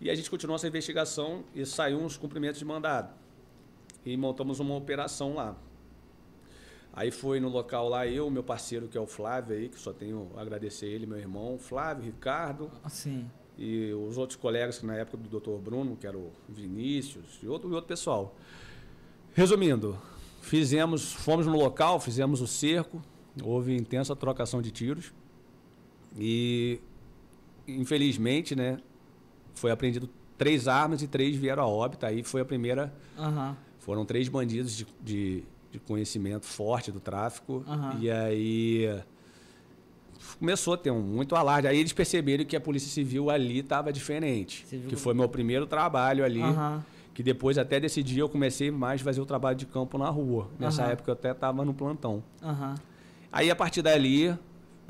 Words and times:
E 0.00 0.08
a 0.08 0.14
gente 0.14 0.30
continuou 0.30 0.56
essa 0.56 0.66
investigação 0.66 1.44
e 1.54 1.66
saiu 1.66 1.98
uns 1.98 2.16
cumprimentos 2.16 2.58
de 2.58 2.64
mandado. 2.64 3.12
E 4.04 4.16
montamos 4.16 4.58
uma 4.58 4.74
operação 4.74 5.34
lá. 5.34 5.56
Aí 6.92 7.10
foi 7.10 7.38
no 7.38 7.48
local 7.48 7.88
lá 7.88 8.06
eu, 8.06 8.28
meu 8.30 8.42
parceiro 8.42 8.88
que 8.88 8.96
é 8.96 9.00
o 9.00 9.06
Flávio 9.06 9.54
aí, 9.54 9.68
que 9.68 9.78
só 9.78 9.92
tenho 9.92 10.30
a 10.36 10.40
agradecer 10.40 10.86
ele, 10.86 11.06
meu 11.06 11.18
irmão, 11.18 11.58
Flávio, 11.58 12.04
Ricardo. 12.04 12.70
Sim. 12.88 13.30
E 13.58 13.92
os 13.92 14.16
outros 14.16 14.36
colegas 14.36 14.78
que 14.78 14.86
na 14.86 14.96
época 14.96 15.18
do 15.18 15.38
Dr. 15.38 15.62
Bruno, 15.62 15.96
que 15.96 16.06
era 16.06 16.16
o 16.16 16.32
Vinícius 16.48 17.38
e 17.42 17.46
outro, 17.46 17.70
e 17.70 17.74
outro 17.74 17.86
pessoal. 17.86 18.34
Resumindo, 19.34 19.98
fizemos, 20.40 21.12
fomos 21.12 21.46
no 21.46 21.56
local, 21.56 22.00
fizemos 22.00 22.40
o 22.40 22.46
cerco, 22.46 23.02
houve 23.42 23.76
intensa 23.76 24.16
trocação 24.16 24.62
de 24.62 24.70
tiros. 24.70 25.12
E 26.16 26.80
infelizmente, 27.68 28.56
né, 28.56 28.78
foi 29.60 29.70
apreendido 29.70 30.08
três 30.38 30.66
armas 30.66 31.02
e 31.02 31.06
três 31.06 31.36
vieram 31.36 31.62
a 31.62 31.66
óbito. 31.66 32.06
Aí 32.06 32.22
foi 32.22 32.40
a 32.40 32.44
primeira. 32.44 32.92
Uhum. 33.18 33.54
Foram 33.78 34.06
três 34.06 34.26
bandidos 34.26 34.74
de, 34.74 34.86
de, 35.02 35.44
de, 35.70 35.78
conhecimento 35.80 36.46
forte 36.46 36.90
do 36.90 36.98
tráfico. 36.98 37.62
Uhum. 37.68 38.00
E 38.00 38.10
aí 38.10 39.02
começou 40.38 40.74
a 40.74 40.76
ter 40.78 40.90
um, 40.90 41.00
muito 41.00 41.36
alarde. 41.36 41.68
Aí 41.68 41.78
eles 41.78 41.92
perceberam 41.92 42.44
que 42.44 42.56
a 42.56 42.60
Polícia 42.60 42.90
Civil 42.90 43.28
ali 43.28 43.58
estava 43.58 43.92
diferente. 43.92 44.64
Que 44.88 44.96
foi 44.96 45.12
meu 45.12 45.28
primeiro 45.28 45.66
trabalho 45.66 46.24
ali. 46.24 46.40
Uhum. 46.40 46.80
Que 47.12 47.22
depois, 47.22 47.58
até 47.58 47.78
desse 47.78 48.02
dia, 48.02 48.22
eu 48.22 48.28
comecei 48.28 48.70
mais 48.70 49.02
a 49.02 49.04
fazer 49.04 49.20
o 49.20 49.26
trabalho 49.26 49.56
de 49.56 49.66
campo 49.66 49.98
na 49.98 50.08
rua. 50.08 50.48
Nessa 50.58 50.84
época 50.84 51.10
eu 51.10 51.12
até 51.12 51.32
estava 51.32 51.64
no 51.66 51.74
plantão. 51.74 52.22
Aí 53.30 53.50
a 53.50 53.56
partir 53.56 53.82
dali 53.82 54.34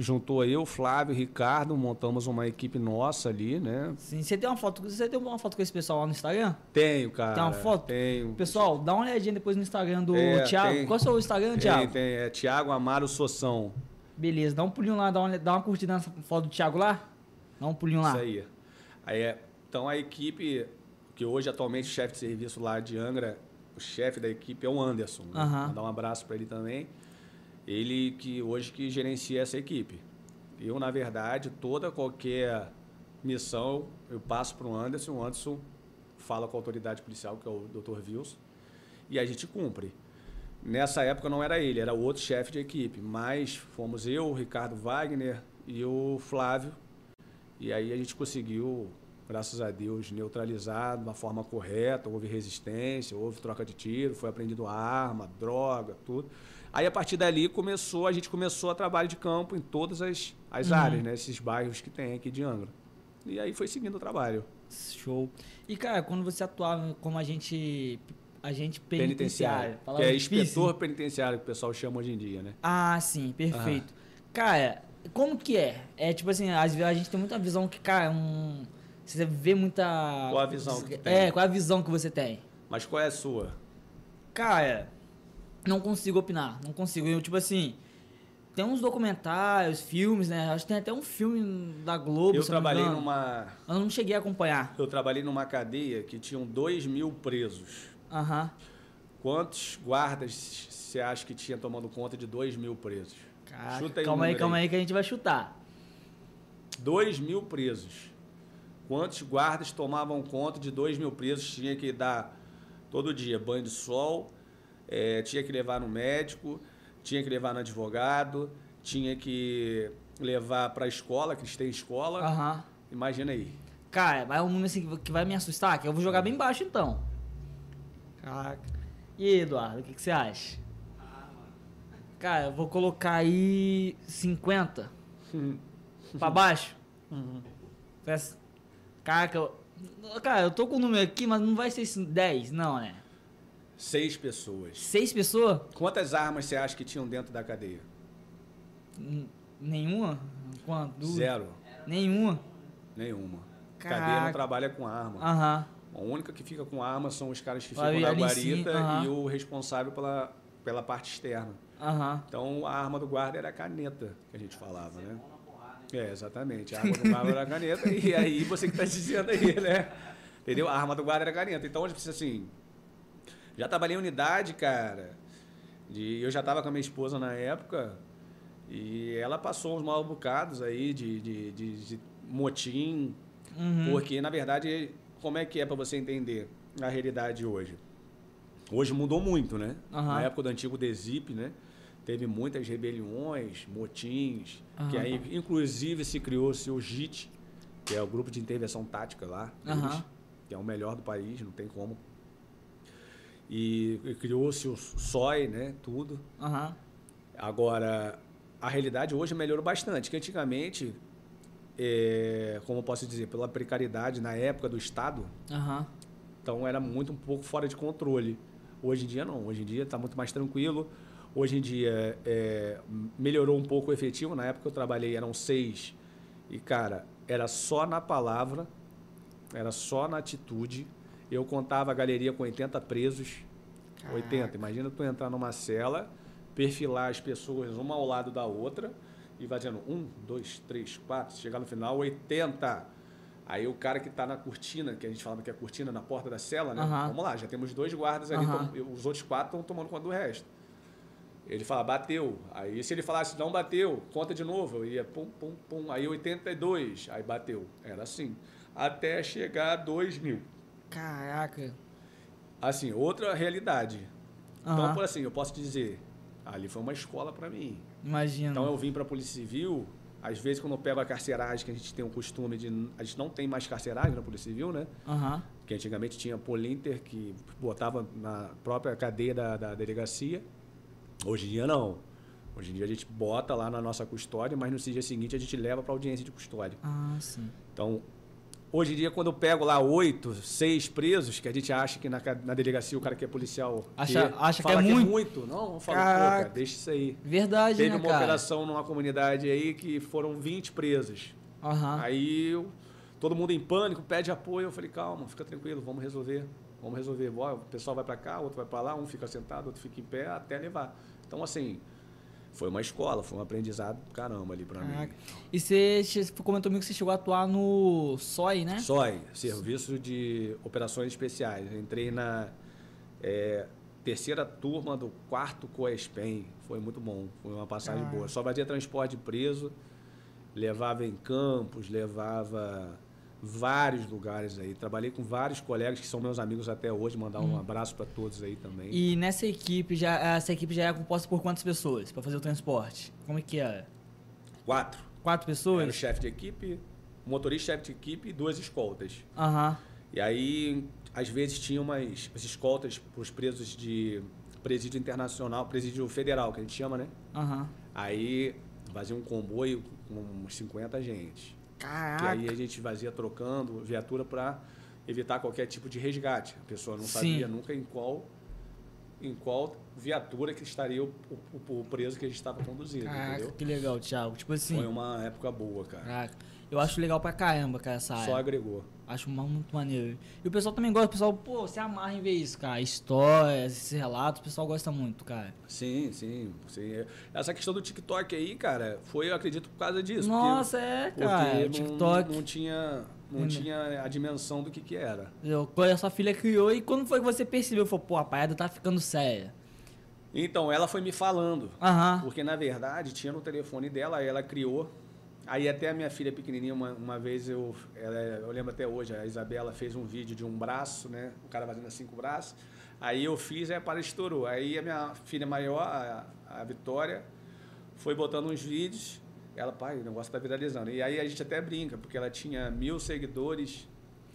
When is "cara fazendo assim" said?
411.48-412.06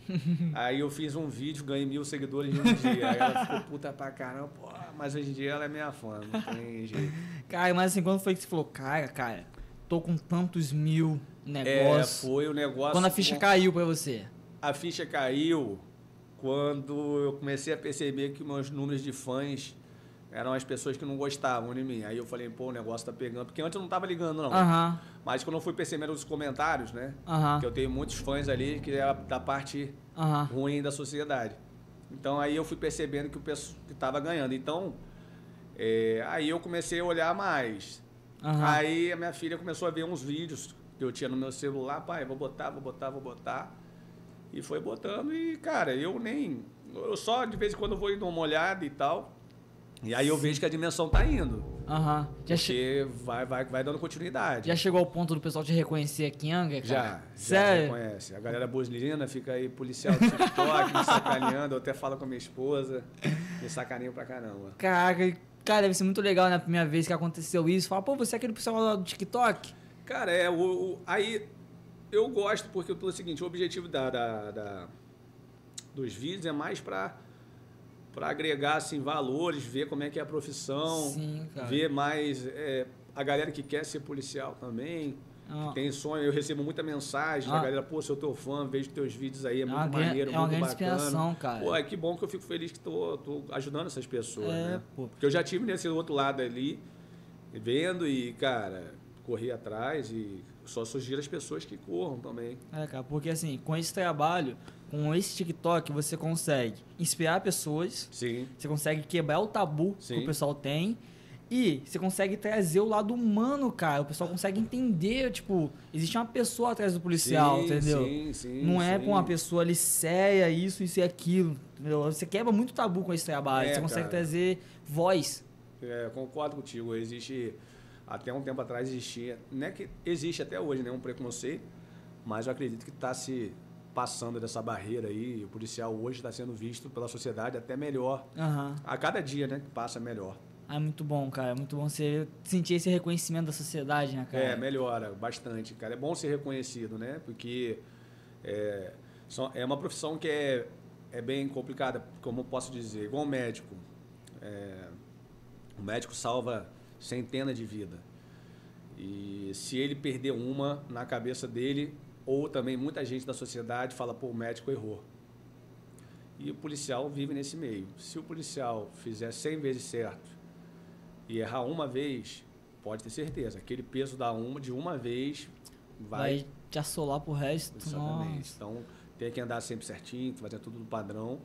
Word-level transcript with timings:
aí 0.53 0.81
eu 0.81 0.89
fiz 0.89 1.15
um 1.15 1.29
vídeo, 1.29 1.63
ganhei 1.63 1.85
mil 1.85 2.03
seguidores 2.03 2.53
em 2.53 2.59
um 2.59 2.73
dia. 2.73 3.11
Aí 3.11 3.17
ela 3.17 3.45
ficou 3.45 3.61
puta 3.61 3.93
pra 3.93 4.11
caramba, 4.11 4.49
pô, 4.49 4.67
mas 4.97 5.15
hoje 5.15 5.29
em 5.29 5.33
dia 5.33 5.51
ela 5.51 5.63
é 5.63 5.69
minha 5.69 5.93
fã, 5.93 6.19
não 6.19 6.41
tem 6.41 6.85
jeito. 6.85 7.13
Cara, 7.47 7.73
mas 7.73 7.93
assim, 7.93 8.03
quando 8.03 8.19
foi 8.19 8.35
que 8.35 8.41
você 8.41 8.47
falou, 8.47 8.65
cara, 8.65 9.07
cara, 9.07 9.45
tô 9.87 10.01
com 10.01 10.17
tantos 10.17 10.71
mil 10.71 11.19
É, 11.47 11.49
negócios. 11.63 12.21
foi 12.21 12.47
o 12.47 12.53
negócio. 12.53 12.93
quando 12.93 13.05
a 13.05 13.09
ficha 13.11 13.35
caiu 13.37 13.71
pra 13.71 13.85
você. 13.85 14.25
A 14.61 14.73
ficha 14.73 15.05
caiu 15.05 15.79
quando 16.37 16.93
eu 17.23 17.33
comecei 17.33 17.73
a 17.73 17.77
perceber 17.77 18.29
que 18.33 18.43
meus 18.43 18.69
números 18.69 19.01
de 19.03 19.11
fãs 19.11 19.75
eram 20.31 20.51
as 20.53 20.63
pessoas 20.63 20.97
que 20.97 21.05
não 21.05 21.15
gostavam 21.17 21.73
de 21.73 21.83
mim. 21.83 22.03
Aí 22.03 22.17
eu 22.17 22.25
falei, 22.25 22.49
pô, 22.49 22.65
o 22.65 22.71
negócio 22.71 23.05
tá 23.05 23.13
pegando. 23.13 23.45
Porque 23.45 23.61
antes 23.61 23.75
eu 23.75 23.81
não 23.81 23.87
tava 23.87 24.05
ligando, 24.05 24.41
não. 24.41 24.51
Mas 25.23 25.43
quando 25.43 25.55
eu 25.55 25.61
fui 25.61 25.71
percebendo 25.73 26.11
os 26.11 26.23
comentários, 26.23 26.91
né? 26.91 27.13
aham, 27.25 27.59
Que 27.59 27.65
eu 27.65 27.71
tenho 27.71 27.89
muitos 27.89 28.15
fãs 28.15 28.49
ali 28.49 28.79
que 28.81 28.91
é 28.91 29.13
da 29.27 29.39
parte 29.39 29.93
ruim 30.51 30.81
da 30.81 30.91
sociedade. 30.91 31.55
Então 32.11 32.39
aí 32.39 32.55
eu 32.55 32.65
fui 32.65 32.77
percebendo 32.77 33.29
que 33.29 33.37
o 33.37 33.41
pessoal 33.41 33.77
que 33.87 33.93
tava 33.93 34.19
ganhando. 34.19 34.53
Então, 34.53 34.93
é, 35.77 36.23
aí 36.27 36.49
eu 36.49 36.59
comecei 36.59 36.99
a 36.99 37.05
olhar 37.05 37.33
mais. 37.33 38.03
Aham. 38.45 38.65
Aí 38.65 39.11
a 39.11 39.15
minha 39.15 39.33
filha 39.33 39.57
começou 39.57 39.87
a 39.87 39.91
ver 39.91 40.03
uns 40.05 40.21
vídeos 40.21 40.75
que 40.97 41.03
eu 41.03 41.11
tinha 41.11 41.29
no 41.29 41.35
meu 41.35 41.51
celular, 41.51 42.01
pai, 42.01 42.23
vou 42.25 42.37
botar, 42.37 42.69
vou 42.69 42.81
botar, 42.81 43.09
vou 43.09 43.21
botar. 43.21 43.73
E 44.53 44.61
foi 44.61 44.79
botando 44.79 45.33
e, 45.33 45.57
cara, 45.57 45.93
eu 45.93 46.17
nem. 46.19 46.63
Eu 46.93 47.17
só 47.17 47.43
de 47.43 47.57
vez 47.57 47.73
em 47.73 47.75
quando 47.77 47.97
vou 47.97 48.09
indo 48.11 48.25
uma 48.27 48.39
olhada 48.39 48.85
e 48.85 48.89
tal. 48.89 49.33
E 50.03 50.13
aí 50.13 50.27
eu 50.27 50.37
vejo 50.37 50.59
que 50.59 50.65
a 50.65 50.69
dimensão 50.69 51.09
tá 51.09 51.25
indo. 51.25 51.63
Aham. 51.87 52.27
Já, 52.45 52.55
che- 52.55 53.05
Porque 53.05 53.23
vai, 53.25 53.45
vai, 53.45 53.65
vai 53.65 53.83
dando 53.83 53.97
continuidade. 53.99 54.67
já 54.67 54.75
chegou 54.75 54.99
ao 54.99 55.05
ponto 55.05 55.33
do 55.35 55.41
pessoal 55.41 55.63
te 55.65 55.71
reconhecer 55.73 56.25
aqui 56.25 56.47
em 56.47 56.53
Angra, 56.53 56.81
cara? 56.81 56.87
Já, 56.87 57.03
já 57.11 57.21
Sério? 57.35 57.83
reconhece. 57.83 58.35
A 58.35 58.39
galera 58.39 58.67
buslina 58.67 59.27
fica 59.27 59.53
aí, 59.53 59.67
policial 59.69 60.13
do 60.13 60.19
TikTok, 60.19 60.93
me 60.97 61.03
sacaneando. 61.03 61.75
Eu 61.75 61.79
até 61.79 61.93
falo 61.93 62.17
com 62.17 62.23
a 62.23 62.27
minha 62.27 62.37
esposa, 62.37 63.03
me 63.61 63.69
sacaneio 63.69 64.13
pra 64.13 64.25
caramba. 64.25 64.73
Caraca, 64.77 65.37
cara, 65.65 65.81
deve 65.81 65.93
ser 65.93 66.03
muito 66.03 66.21
legal, 66.21 66.47
né? 66.49 66.55
A 66.55 66.59
primeira 66.59 66.87
vez 66.87 67.07
que 67.07 67.13
aconteceu 67.13 67.67
isso. 67.67 67.87
Fala, 67.89 68.01
pô, 68.01 68.15
você 68.15 68.35
é 68.35 68.37
aquele 68.37 68.53
pessoal 68.53 68.77
lá 68.79 68.95
do 68.95 69.03
TikTok? 69.03 69.73
Cara, 70.05 70.31
é, 70.31 70.49
o, 70.49 70.53
o- 70.93 70.99
aí 71.05 71.47
eu 72.11 72.29
gosto 72.29 72.69
porque 72.69 72.93
pelo 72.95 73.11
seguinte, 73.11 73.43
o 73.43 73.47
objetivo 73.47 73.87
da, 73.87 74.09
da- 74.09 74.51
da- 74.51 74.87
dos 75.93 76.13
vídeos 76.13 76.45
é 76.45 76.51
mais 76.51 76.79
pra 76.79 77.17
para 78.13 78.29
agregar 78.29 78.77
assim 78.77 79.01
valores, 79.01 79.61
ver 79.65 79.89
como 79.89 80.01
é 80.01 80.09
que 80.09 80.17
é 80.17 80.21
a 80.21 80.25
profissão, 80.25 81.09
Sim, 81.09 81.49
cara. 81.53 81.67
ver 81.67 81.89
mais 81.89 82.47
é, 82.47 82.87
a 83.13 83.21
galera 83.21 83.51
que 83.51 83.61
quer 83.61 83.83
ser 83.83 83.99
policial 83.99 84.55
também. 84.57 85.17
Ah, 85.49 85.71
Tem 85.75 85.91
sonho, 85.91 86.23
eu 86.23 86.31
recebo 86.31 86.63
muita 86.63 86.81
mensagem 86.81 87.49
da 87.49 87.57
Ah. 87.59 87.61
galera, 87.61 87.83
pô, 87.83 88.01
sou 88.01 88.15
teu 88.15 88.33
fã, 88.33 88.67
vejo 88.67 88.89
teus 88.89 89.13
vídeos 89.13 89.45
aí, 89.45 89.59
é 89.59 89.61
É 89.61 89.65
muito 89.65 89.89
gran- 89.91 90.05
maneiro, 90.07 90.31
é 90.31 90.33
uma 90.33 90.47
muito 90.47 90.51
grande 90.57 90.67
bacana. 90.73 90.95
inspiração, 90.95 91.35
cara. 91.35 91.59
Pô, 91.63 91.75
é 91.75 91.83
que 91.83 91.95
bom 91.95 92.17
que 92.17 92.23
eu 92.23 92.29
fico 92.29 92.43
feliz 92.43 92.71
que 92.71 92.79
tô, 92.79 93.17
tô 93.19 93.43
ajudando 93.51 93.85
essas 93.87 94.05
pessoas, 94.07 94.49
É, 94.49 94.67
né? 94.69 94.81
pô. 94.95 95.07
Porque 95.07 95.25
eu 95.25 95.29
já 95.29 95.43
tive 95.43 95.65
nesse 95.65 95.87
outro 95.87 96.13
lado 96.15 96.41
ali, 96.41 96.79
vendo 97.53 98.07
e, 98.07 98.33
cara, 98.33 98.95
corri 99.23 99.51
atrás 99.51 100.11
e 100.11 100.43
só 100.65 100.83
sugiro 100.83 101.19
as 101.19 101.27
pessoas 101.27 101.63
que 101.63 101.77
corram 101.77 102.17
também. 102.19 102.57
É, 102.73 102.87
cara, 102.87 103.03
porque 103.03 103.29
assim, 103.29 103.59
com 103.63 103.75
esse 103.77 103.93
trabalho, 103.93 104.57
com 104.89 105.13
esse 105.13 105.35
TikTok, 105.35 105.91
você 105.91 106.17
consegue 106.17 106.75
inspirar 106.99 107.39
pessoas, 107.41 108.09
Sim. 108.11 108.47
você 108.57 108.67
consegue 108.67 109.03
quebrar 109.03 109.39
o 109.39 109.47
tabu 109.47 109.95
que 109.99 110.05
Sim. 110.05 110.23
o 110.23 110.25
pessoal 110.25 110.53
tem 110.55 110.97
e 111.49 111.83
você 111.85 111.99
consegue 111.99 112.35
trazer 112.35 112.79
o 112.79 112.85
lado 112.85 113.13
humano, 113.13 113.71
cara. 113.71 114.01
O 114.01 114.05
pessoal 114.05 114.29
consegue 114.29 114.59
entender, 114.59 115.31
tipo, 115.31 115.71
existe 115.93 116.17
uma 116.17 116.25
pessoa 116.25 116.71
atrás 116.71 116.93
do 116.93 116.99
policial, 116.99 117.59
Sim, 117.59 117.65
entendeu? 117.65 118.03
Sim, 118.03 118.33
sim. 118.33 118.63
Não 118.63 118.81
é 118.81 118.97
com 118.97 119.11
uma 119.11 119.23
pessoa 119.23 119.61
ali 119.61 119.75
séria, 119.75 120.49
isso, 120.49 120.83
isso 120.83 120.99
e 120.99 121.03
aquilo. 121.03 121.55
Entendeu? 121.79 122.03
Você 122.03 122.25
quebra 122.25 122.51
muito 122.51 122.73
tabu 122.73 123.03
com 123.03 123.13
esse 123.13 123.25
trabalho. 123.25 123.69
É, 123.69 123.73
você 123.75 123.81
consegue 123.81 124.09
cara. 124.09 124.17
trazer 124.17 124.59
voz. 124.87 125.45
É, 125.81 126.09
concordo 126.13 126.55
contigo. 126.55 126.95
Existe, 126.95 127.53
até 128.07 128.33
um 128.33 128.41
tempo 128.41 128.61
atrás 128.61 128.89
existia, 128.89 129.37
não 129.51 129.67
é 129.67 129.71
que 129.71 129.87
existe 130.03 130.41
até 130.41 130.59
hoje, 130.59 130.81
né, 130.81 130.89
um 130.89 130.99
preconceito, 130.99 131.67
mas 132.25 132.47
eu 132.47 132.53
acredito 132.53 132.83
que 132.83 132.91
está 132.91 133.13
se 133.13 133.53
passando 133.93 134.39
dessa 134.39 134.63
barreira 134.63 135.09
aí. 135.09 135.43
O 135.43 135.47
policial 135.47 135.95
hoje 135.95 136.19
está 136.19 136.31
sendo 136.31 136.53
visto 136.53 136.89
pela 136.89 137.07
sociedade 137.07 137.55
até 137.55 137.77
melhor. 137.77 138.27
Aham. 138.35 138.75
A 138.83 138.97
cada 138.97 139.21
dia, 139.21 139.45
né, 139.47 139.59
que 139.59 139.69
passa 139.69 139.99
melhor. 139.99 140.35
É 140.67 140.79
muito 140.79 141.03
bom, 141.03 141.29
cara. 141.29 141.51
É 141.51 141.53
muito 141.53 141.75
bom 141.75 141.87
você 141.87 142.27
sentir 142.43 142.75
esse 142.75 142.89
reconhecimento 142.89 143.47
da 143.47 143.51
sociedade, 143.51 144.15
né, 144.15 144.27
cara? 144.29 144.43
É, 144.43 144.55
melhora 144.55 145.11
bastante, 145.13 145.73
cara. 145.75 145.93
É 145.93 145.97
bom 145.97 146.15
ser 146.15 146.29
reconhecido, 146.29 146.97
né? 146.97 147.21
Porque 147.23 147.79
é, 148.43 148.93
é 149.53 149.65
uma 149.65 149.77
profissão 149.77 150.17
que 150.17 150.27
é, 150.27 150.67
é 151.11 151.21
bem 151.21 151.47
complicada, 151.47 152.03
como 152.21 152.41
eu 152.41 152.45
posso 152.45 152.71
dizer, 152.71 153.05
igual 153.05 153.23
um 153.23 153.27
médico. 153.27 153.75
É, 154.41 154.87
o 155.77 155.83
médico 155.83 156.15
salva 156.15 156.67
centenas 156.99 157.57
de 157.57 157.65
vidas. 157.65 157.99
E 158.97 159.51
se 159.53 159.77
ele 159.77 159.93
perder 159.93 160.31
uma 160.31 160.83
na 160.89 161.05
cabeça 161.05 161.47
dele, 161.47 161.93
ou 162.25 162.49
também 162.49 162.75
muita 162.75 163.05
gente 163.05 163.25
da 163.25 163.33
sociedade 163.33 163.93
fala, 163.93 164.13
pô, 164.13 164.27
o 164.27 164.33
médico 164.33 164.71
errou. 164.71 165.03
E 166.39 166.49
o 166.49 166.55
policial 166.55 167.09
vive 167.09 167.33
nesse 167.33 167.55
meio. 167.55 167.87
Se 167.97 168.17
o 168.17 168.23
policial 168.23 168.89
fizer 168.95 169.31
100 169.31 169.59
vezes 169.59 169.83
certo 169.83 170.34
e 171.27 171.39
errar 171.39 171.63
uma 171.63 171.87
vez, 171.87 172.43
pode 172.83 173.03
ter 173.03 173.09
certeza, 173.09 173.57
aquele 173.57 173.83
peso 173.83 174.15
da 174.17 174.31
uma, 174.31 174.59
de 174.59 174.71
uma 174.71 174.97
vez 174.97 175.49
vai. 175.99 176.37
Vai 176.37 176.45
te 176.69 176.79
assolar 176.79 177.19
pro 177.19 177.33
resto. 177.33 177.77
Exatamente. 177.77 178.37
Nossa. 178.37 178.55
Então 178.55 178.83
tem 179.17 179.31
que 179.31 179.39
andar 179.39 179.61
sempre 179.61 179.85
certinho, 179.85 180.35
fazer 180.35 180.59
tudo 180.59 180.79
no 180.79 180.85
padrão. 180.85 181.39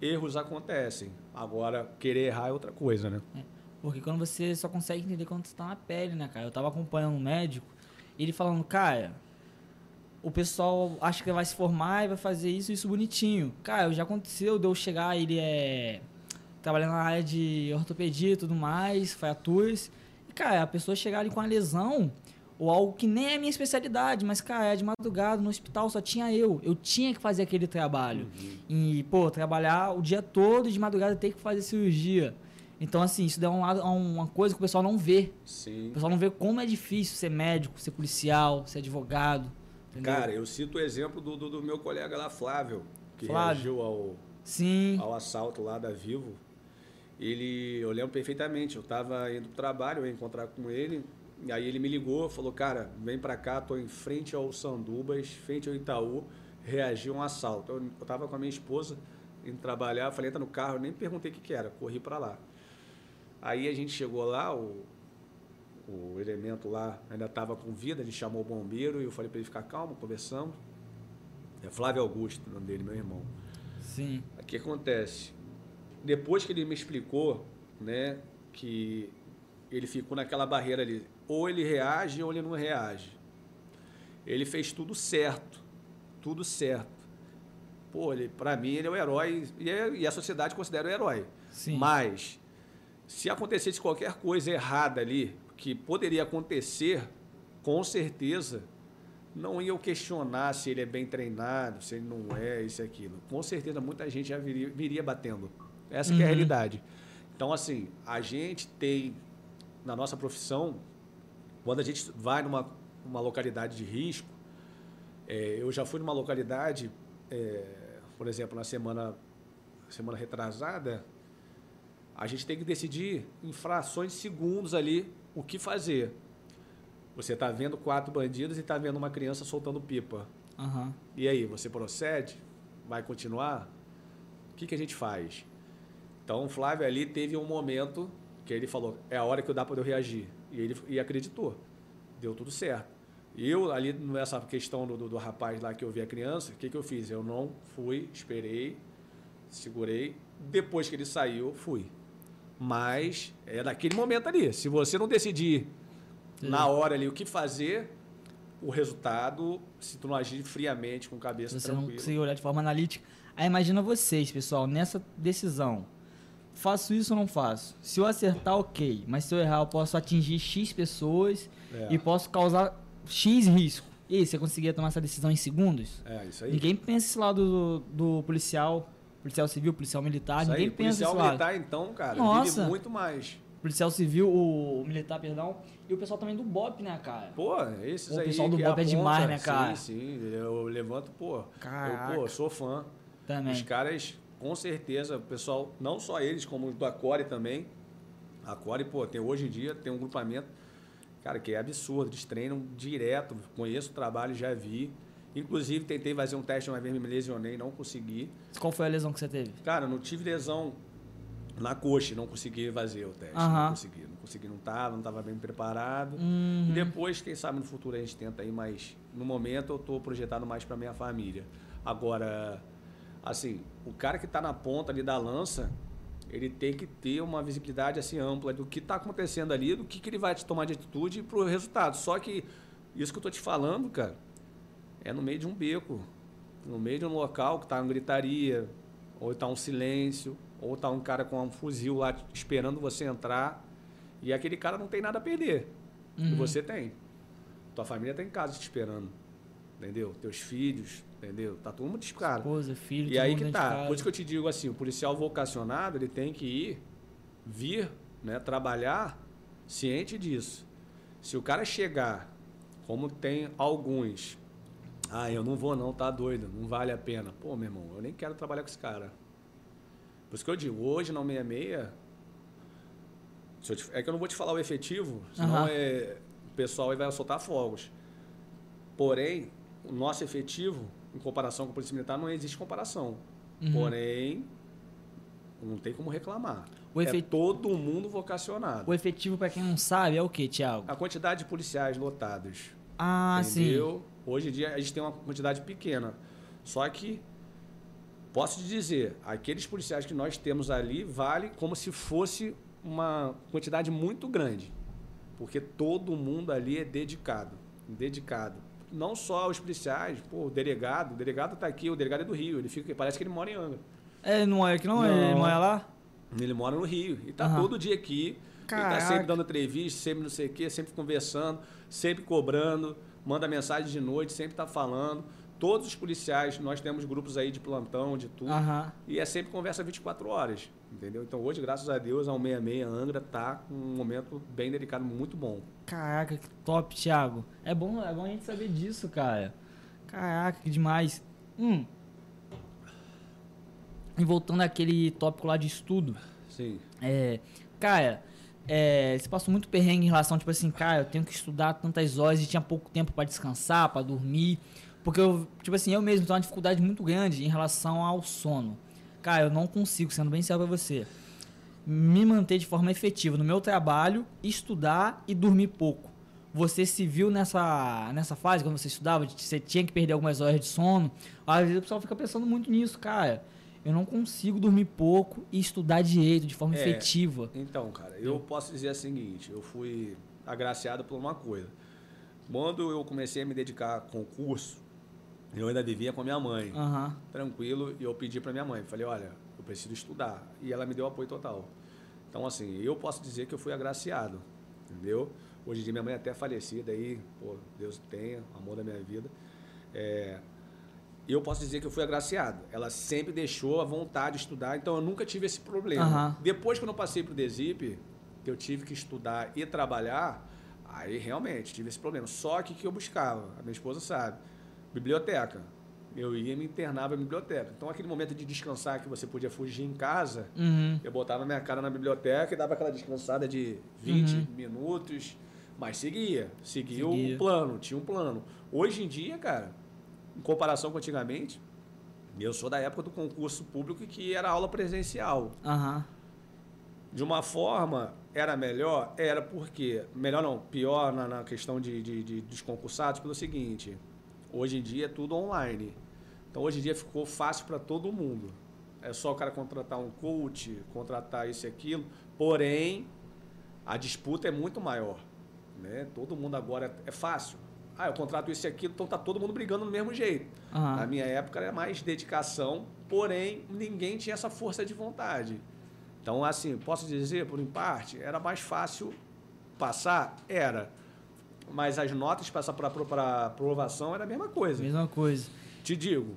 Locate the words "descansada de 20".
422.90-424.32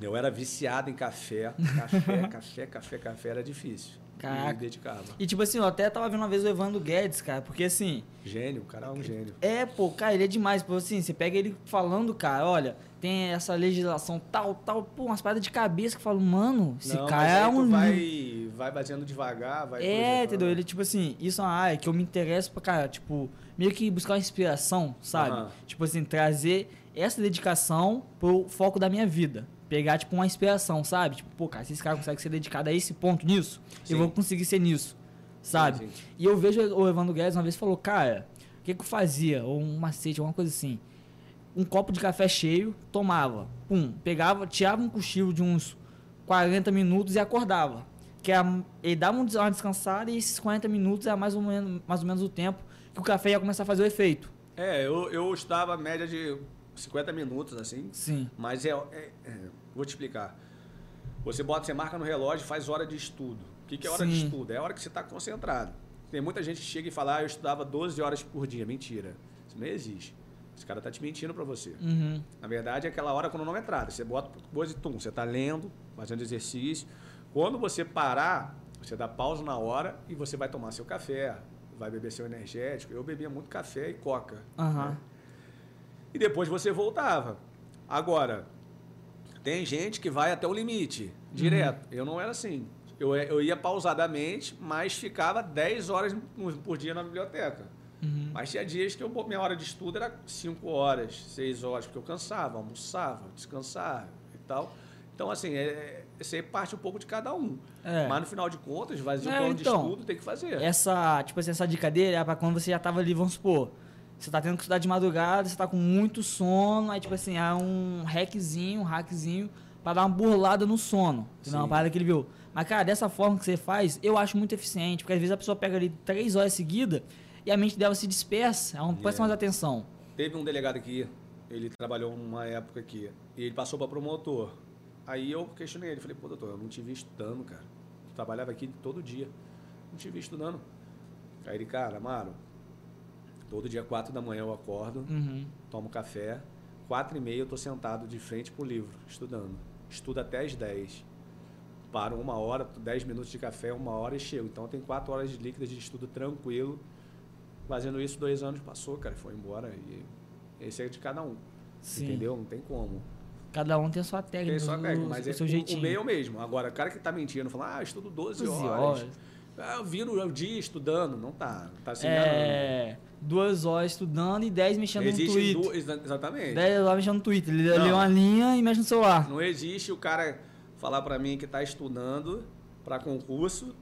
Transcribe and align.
eu 0.00 0.16
era 0.16 0.30
viciado 0.30 0.90
em 0.90 0.94
café. 0.94 1.54
Café, 1.76 2.28
café, 2.28 2.66
café, 2.66 2.98
café 2.98 3.28
era 3.28 3.42
difícil. 3.42 4.02
Caraca. 4.18 4.52
Me 4.52 4.58
dedicava. 4.60 5.02
E 5.18 5.26
tipo 5.26 5.42
assim, 5.42 5.58
eu 5.58 5.64
até 5.64 5.90
tava 5.90 6.08
vendo 6.08 6.20
uma 6.20 6.28
vez 6.28 6.44
o 6.44 6.48
Evandro 6.48 6.78
Guedes, 6.78 7.20
cara, 7.20 7.42
porque 7.42 7.64
assim, 7.64 8.04
Gênio, 8.24 8.62
o 8.62 8.64
cara 8.64 8.86
é 8.86 8.90
um 8.90 9.02
gênio. 9.02 9.34
é, 9.40 9.66
pô, 9.66 9.90
cara, 9.90 10.14
ele 10.14 10.22
é 10.22 10.28
demais, 10.28 10.62
pô, 10.62 10.76
assim, 10.76 11.02
você 11.02 11.12
pega 11.12 11.36
ele 11.36 11.56
falando, 11.64 12.14
cara, 12.14 12.46
olha, 12.46 12.76
tem 13.00 13.32
essa 13.32 13.52
legislação 13.56 14.22
tal, 14.30 14.54
tal, 14.54 14.84
pô, 14.84 15.06
umas 15.06 15.20
paradas 15.20 15.42
de 15.42 15.50
cabeça 15.50 15.96
que 15.96 16.00
eu 16.00 16.04
falo, 16.04 16.20
mano, 16.20 16.76
esse 16.80 16.94
Não, 16.94 17.06
cara 17.06 17.28
é 17.28 17.46
um... 17.48 17.68
vai, 17.68 18.48
vai 18.54 18.70
baseando 18.70 19.04
devagar, 19.04 19.66
vai 19.66 19.84
É, 19.84 20.22
entendeu? 20.22 20.48
Ele, 20.48 20.62
tipo 20.62 20.82
assim, 20.82 21.16
isso 21.18 21.40
é 21.40 21.44
uma 21.44 21.50
área 21.50 21.76
que 21.76 21.88
eu 21.88 21.92
me 21.92 22.04
interesso 22.04 22.52
pra, 22.52 22.62
cara, 22.62 22.88
tipo, 22.88 23.28
meio 23.56 23.72
que 23.72 23.90
buscar 23.90 24.14
uma 24.14 24.18
inspiração, 24.18 24.94
sabe? 25.00 25.30
Aham. 25.30 25.50
Tipo 25.66 25.84
assim, 25.84 26.04
trazer 26.04 26.70
essa 26.94 27.20
dedicação 27.20 28.02
pro 28.18 28.46
foco 28.48 28.78
da 28.78 28.88
minha 28.88 29.06
vida. 29.06 29.46
Pegar, 29.68 29.98
tipo, 29.98 30.14
uma 30.14 30.26
inspiração, 30.26 30.84
sabe? 30.84 31.16
Tipo, 31.16 31.34
pô, 31.36 31.48
cara, 31.48 31.64
se 31.64 31.72
esse 31.72 31.82
cara 31.82 31.96
consegue 31.96 32.20
ser 32.20 32.28
dedicado 32.28 32.68
a 32.68 32.72
esse 32.72 32.92
ponto 32.92 33.24
nisso, 33.24 33.60
Sim. 33.84 33.94
eu 33.94 33.98
vou 34.00 34.10
conseguir 34.10 34.44
ser 34.44 34.58
nisso, 34.58 34.96
sabe? 35.40 35.78
Sim, 35.78 35.88
sim. 35.88 36.02
E 36.18 36.24
eu 36.24 36.36
vejo 36.36 36.60
o 36.74 36.88
Evandro 36.88 37.14
Guedes 37.14 37.36
uma 37.36 37.42
vez 37.42 37.56
falou, 37.56 37.76
cara, 37.76 38.26
o 38.60 38.62
que 38.62 38.74
que 38.74 38.80
eu 38.80 38.86
fazia? 38.86 39.42
Ou 39.44 39.60
um 39.60 39.78
macete, 39.78 40.20
alguma 40.20 40.34
coisa 40.34 40.50
assim. 40.50 40.78
Um 41.56 41.64
copo 41.64 41.90
de 41.92 42.00
café 42.00 42.28
cheio, 42.28 42.74
tomava, 42.90 43.48
pum, 43.66 43.92
pegava, 44.04 44.46
tirava 44.46 44.82
um 44.82 44.88
cochilo 44.88 45.32
de 45.32 45.42
uns 45.42 45.76
40 46.26 46.70
minutos 46.70 47.14
e 47.14 47.18
acordava. 47.18 47.86
Que 48.22 48.30
é 48.30 48.36
ele 48.82 48.96
dava 48.96 49.18
um 49.18 49.26
uma 49.26 49.50
descansada 49.50 50.10
e 50.10 50.16
esses 50.16 50.38
40 50.38 50.68
minutos 50.68 51.06
é 51.06 51.16
mais 51.16 51.34
ou, 51.34 51.42
menos, 51.42 51.82
mais 51.86 52.00
ou 52.02 52.06
menos 52.06 52.22
o 52.22 52.28
tempo 52.28 52.62
que 52.94 53.00
o 53.00 53.02
café 53.02 53.30
ia 53.30 53.40
começar 53.40 53.62
a 53.62 53.66
fazer 53.66 53.82
o 53.82 53.86
efeito. 53.86 54.30
É, 54.56 54.86
eu, 54.86 55.10
eu 55.10 55.32
estudava 55.32 55.74
a 55.74 55.76
média 55.76 56.06
de 56.06 56.36
50 56.74 57.12
minutos, 57.12 57.56
assim. 57.56 57.88
Sim. 57.92 58.28
Mas 58.36 58.64
é, 58.66 58.70
é- 58.70 59.10
é, 59.24 59.38
Vou 59.74 59.84
te 59.84 59.90
explicar. 59.90 60.38
Você 61.24 61.42
bota, 61.42 61.64
você 61.64 61.72
marca 61.72 61.96
no 61.98 62.04
relógio 62.04 62.44
e 62.44 62.46
faz 62.46 62.68
hora 62.68 62.84
de 62.86 62.96
estudo. 62.96 63.38
O 63.64 63.66
que, 63.66 63.78
que 63.78 63.86
é 63.86 63.90
hora 63.90 64.06
de 64.06 64.14
Sim. 64.14 64.24
estudo? 64.26 64.52
É 64.52 64.56
a 64.56 64.62
hora 64.62 64.74
que 64.74 64.80
você 64.80 64.88
está 64.88 65.02
concentrado. 65.02 65.72
Tem 66.10 66.20
muita 66.20 66.42
gente 66.42 66.56
que 66.58 66.66
chega 66.66 66.88
e 66.88 66.90
fala, 66.90 67.16
ah, 67.16 67.22
eu 67.22 67.26
estudava 67.26 67.64
12 67.64 68.02
horas 68.02 68.22
por 68.22 68.46
dia. 68.46 68.66
Mentira. 68.66 69.14
Isso 69.48 69.56
não 69.58 69.66
existe. 69.66 70.14
Esse 70.54 70.66
cara 70.66 70.80
tá 70.82 70.90
te 70.90 71.00
mentindo 71.00 71.32
para 71.32 71.44
você. 71.44 71.70
Uhum. 71.80 72.22
Na 72.40 72.46
verdade, 72.46 72.86
é 72.86 72.90
aquela 72.90 73.12
hora 73.14 73.30
cronometrada. 73.30 73.90
Você 73.90 74.04
bota 74.04 74.30
coisa 74.52 74.72
e 74.72 74.76
tum, 74.76 74.98
você 75.00 75.08
está 75.08 75.24
lendo, 75.24 75.72
fazendo 75.96 76.20
exercício. 76.20 76.86
Quando 77.32 77.58
você 77.58 77.82
parar, 77.84 78.54
você 78.82 78.94
dá 78.94 79.08
pausa 79.08 79.42
na 79.42 79.56
hora 79.56 79.98
e 80.08 80.14
você 80.14 80.36
vai 80.36 80.48
tomar 80.50 80.70
seu 80.72 80.84
café, 80.84 81.38
vai 81.78 81.90
beber 81.90 82.12
seu 82.12 82.26
energético. 82.26 82.92
Eu 82.92 83.02
bebia 83.02 83.28
muito 83.28 83.48
café 83.48 83.90
e 83.90 83.94
coca. 83.94 84.42
Aham. 84.58 84.96
E 86.14 86.18
depois 86.18 86.48
você 86.48 86.70
voltava. 86.70 87.38
Agora, 87.88 88.46
tem 89.42 89.64
gente 89.64 90.00
que 90.00 90.10
vai 90.10 90.32
até 90.32 90.46
o 90.46 90.52
limite, 90.52 91.12
direto. 91.32 91.88
Eu 91.90 92.04
não 92.04 92.20
era 92.20 92.30
assim. 92.30 92.66
Eu, 93.00 93.16
eu 93.16 93.42
ia 93.42 93.56
pausadamente, 93.56 94.56
mas 94.60 94.94
ficava 94.94 95.42
10 95.42 95.90
horas 95.90 96.16
por 96.62 96.76
dia 96.76 96.94
na 96.94 97.02
biblioteca. 97.02 97.66
Uhum. 98.02 98.30
Mas 98.32 98.50
tinha 98.50 98.64
dias 98.64 98.94
que 98.94 99.02
eu, 99.02 99.08
minha 99.26 99.40
hora 99.40 99.56
de 99.56 99.64
estudo 99.64 99.96
era 99.96 100.14
5 100.26 100.68
horas, 100.68 101.14
6 101.34 101.64
horas, 101.64 101.86
porque 101.86 101.98
eu 101.98 102.02
cansava, 102.02 102.58
almoçava, 102.58 103.28
descansava 103.34 104.08
e 104.34 104.38
tal. 104.38 104.74
Então, 105.14 105.30
assim, 105.30 105.54
é, 105.54 106.04
aí 106.22 106.42
parte 106.42 106.74
um 106.74 106.78
pouco 106.78 106.98
de 106.98 107.06
cada 107.06 107.34
um. 107.34 107.58
É. 107.84 108.06
Mas 108.08 108.20
no 108.20 108.26
final 108.26 108.48
de 108.48 108.58
contas, 108.58 109.00
fazer 109.00 109.28
o 109.28 109.32
É, 109.32 109.36
plano 109.38 109.52
então, 109.58 109.76
de 109.78 109.84
estudo 109.84 110.04
tem 110.04 110.16
que 110.16 110.22
fazer. 110.22 110.60
Essa, 110.62 111.22
tipo 111.22 111.38
assim, 111.40 111.50
essa 111.50 111.66
dica 111.66 111.90
dele 111.90 112.14
é 112.16 112.24
pra 112.24 112.36
quando 112.36 112.58
você 112.60 112.70
já 112.70 112.78
tava 112.78 113.00
ali, 113.00 113.12
vamos 113.14 113.34
supor, 113.34 113.70
você 114.18 114.30
tá 114.30 114.40
tendo 114.40 114.56
que 114.56 114.62
estudar 114.62 114.78
de 114.78 114.86
madrugada, 114.88 115.48
você 115.48 115.56
tá 115.56 115.66
com 115.66 115.76
muito 115.76 116.22
sono, 116.22 116.90
aí 116.90 117.00
tipo 117.00 117.14
assim, 117.14 117.36
é 117.36 117.54
um 117.54 118.02
hackzinho, 118.04 118.80
um 118.80 118.84
hackzinho 118.84 119.50
pra 119.82 119.92
dar 119.94 120.02
uma 120.02 120.08
burlada 120.16 120.64
no 120.64 120.78
sono. 120.78 121.28
Entendeu? 121.40 121.60
Uma 121.60 121.68
parada 121.68 121.90
que 121.90 121.98
ele 121.98 122.04
viu. 122.04 122.26
Mas, 122.54 122.68
cara, 122.68 122.82
dessa 122.84 123.08
forma 123.08 123.38
que 123.38 123.44
você 123.44 123.56
faz, 123.56 123.98
eu 124.02 124.16
acho 124.18 124.36
muito 124.36 124.54
eficiente, 124.54 125.02
porque 125.02 125.14
às 125.14 125.18
vezes 125.18 125.32
a 125.32 125.36
pessoa 125.36 125.56
pega 125.56 125.76
ali 125.76 125.88
três 126.04 126.36
horas 126.36 126.52
seguidas 126.52 127.02
e 127.44 127.50
a 127.50 127.56
mente 127.56 127.76
dela 127.78 127.94
se 127.94 128.06
dispersa, 128.06 128.76
ela 128.76 128.86
não 128.86 128.94
presta 128.94 129.22
Yeah. 129.22 129.22
mais 129.22 129.32
atenção. 129.32 129.84
Teve 130.16 130.36
um 130.36 130.44
delegado 130.44 130.76
aqui, 130.76 131.06
ele 131.50 131.70
trabalhou 131.70 132.12
uma 132.14 132.46
época 132.46 132.78
aqui, 132.78 133.10
e 133.36 133.42
ele 133.44 133.54
passou 133.54 133.78
para 133.78 133.88
promotor. 133.88 134.50
Aí 135.06 135.30
eu 135.32 135.46
questionei 135.48 135.90
ele, 135.90 136.00
falei, 136.00 136.16
pô, 136.20 136.28
doutor, 136.28 136.50
eu 136.50 136.58
não 136.58 136.68
te 136.68 136.80
vi 136.80 136.92
estudando, 136.92 137.44
cara. 137.44 137.62
Eu 137.62 138.14
trabalhava 138.14 138.50
aqui 138.50 138.68
todo 138.82 139.02
dia, 139.02 139.28
não 139.90 139.98
te 139.98 140.08
vi 140.10 140.20
estudando. 140.20 140.60
Aí 141.46 141.56
ele, 141.56 141.66
cara, 141.66 141.96
Amaro, 141.96 142.32
todo 143.50 143.68
dia, 143.68 143.82
quatro 143.82 144.12
da 144.12 144.20
manhã 144.22 144.40
eu 144.40 144.52
acordo, 144.52 145.00
Uhum. 145.10 145.46
tomo 145.70 145.88
café, 145.88 146.40
quatro 146.86 147.16
e 147.16 147.20
meia 147.20 147.38
eu 147.40 147.46
tô 147.46 147.56
sentado 147.56 148.06
de 148.06 148.18
frente 148.18 148.52
pro 148.52 148.64
livro, 148.64 148.90
estudando. 149.08 149.56
Estudo 149.90 150.20
até 150.20 150.40
as 150.44 150.54
10. 150.54 151.04
Paro 151.90 152.16
uma 152.18 152.38
hora, 152.38 152.64
10 152.64 153.04
minutos 153.04 153.30
de 153.30 153.38
café, 153.38 153.70
uma 153.72 153.90
hora 153.90 154.16
e 154.16 154.20
chego. 154.20 154.46
Então 154.46 154.66
tem 154.66 154.80
quatro 154.80 155.12
horas 155.12 155.28
de 155.30 155.36
líquidas 155.36 155.68
de 155.68 155.78
estudo 155.78 156.06
tranquilo. 156.06 156.80
Fazendo 157.68 158.00
isso, 158.00 158.18
dois 158.18 158.42
anos 158.42 158.60
passou, 158.60 158.96
cara, 158.96 159.14
foi 159.14 159.34
embora. 159.34 159.68
E 159.86 160.02
esse 160.58 160.82
é 160.82 160.88
de 160.88 160.98
cada 160.98 161.22
um. 161.22 161.36
Sim. 161.82 162.04
Entendeu? 162.04 162.34
Não 162.36 162.44
tem 162.44 162.60
como. 162.62 163.02
Cada 163.52 163.78
um 163.78 163.90
tem 163.90 164.00
a 164.00 164.04
sua 164.04 164.22
técnica, 164.22 164.58
Tem 164.64 164.74
o- 164.74 164.78
técnica, 164.82 165.08
mas 165.08 165.28
é, 165.28 165.32
seu 165.32 165.44
o, 165.44 165.48
jeitinho. 165.48 165.78
o 165.78 165.82
meio 165.82 165.96
é 165.96 166.00
o 166.00 166.04
mesmo. 166.04 166.40
Agora, 166.40 166.68
o 166.70 166.72
cara 166.72 166.90
que 166.90 166.98
tá 166.98 167.12
mentindo, 167.12 167.50
falando, 167.50 167.76
ah, 167.76 167.82
estudo 167.82 168.08
12, 168.10 168.44
12 168.44 168.64
horas. 168.64 168.80
horas. 169.00 169.06
Ah, 169.58 169.74
eu 169.76 169.84
viro 169.84 170.12
o 170.12 170.32
dia 170.32 170.58
estudando. 170.58 171.16
Não 171.16 171.30
tá. 171.32 171.70
Tá 171.84 171.94
se 171.94 172.06
enganando. 172.06 172.30
É. 172.34 172.96
Duas 173.20 173.64
horas 173.66 173.92
estudando 173.92 174.44
e 174.44 174.50
dez 174.50 174.76
mexendo 174.78 175.02
no 175.04 175.08
Existe 175.10 175.32
Twitter. 175.32 175.62
du- 175.62 175.72
exa- 175.74 176.00
exatamente. 176.02 176.54
Dez 176.54 176.80
horas 176.80 176.96
mexendo 176.96 177.14
no 177.16 177.20
Twitter. 177.20 177.52
Ele 177.54 177.68
lê 177.68 177.92
uma 177.92 178.08
linha 178.08 178.56
e 178.56 178.62
mexe 178.62 178.80
no 178.80 178.86
celular. 178.86 179.28
Não 179.28 179.40
existe 179.40 179.92
o 179.92 179.96
cara 179.96 180.38
falar 180.78 181.02
pra 181.02 181.18
mim 181.18 181.36
que 181.36 181.46
tá 181.46 181.62
estudando 181.62 182.42
pra 182.82 182.98
concurso 182.98 183.76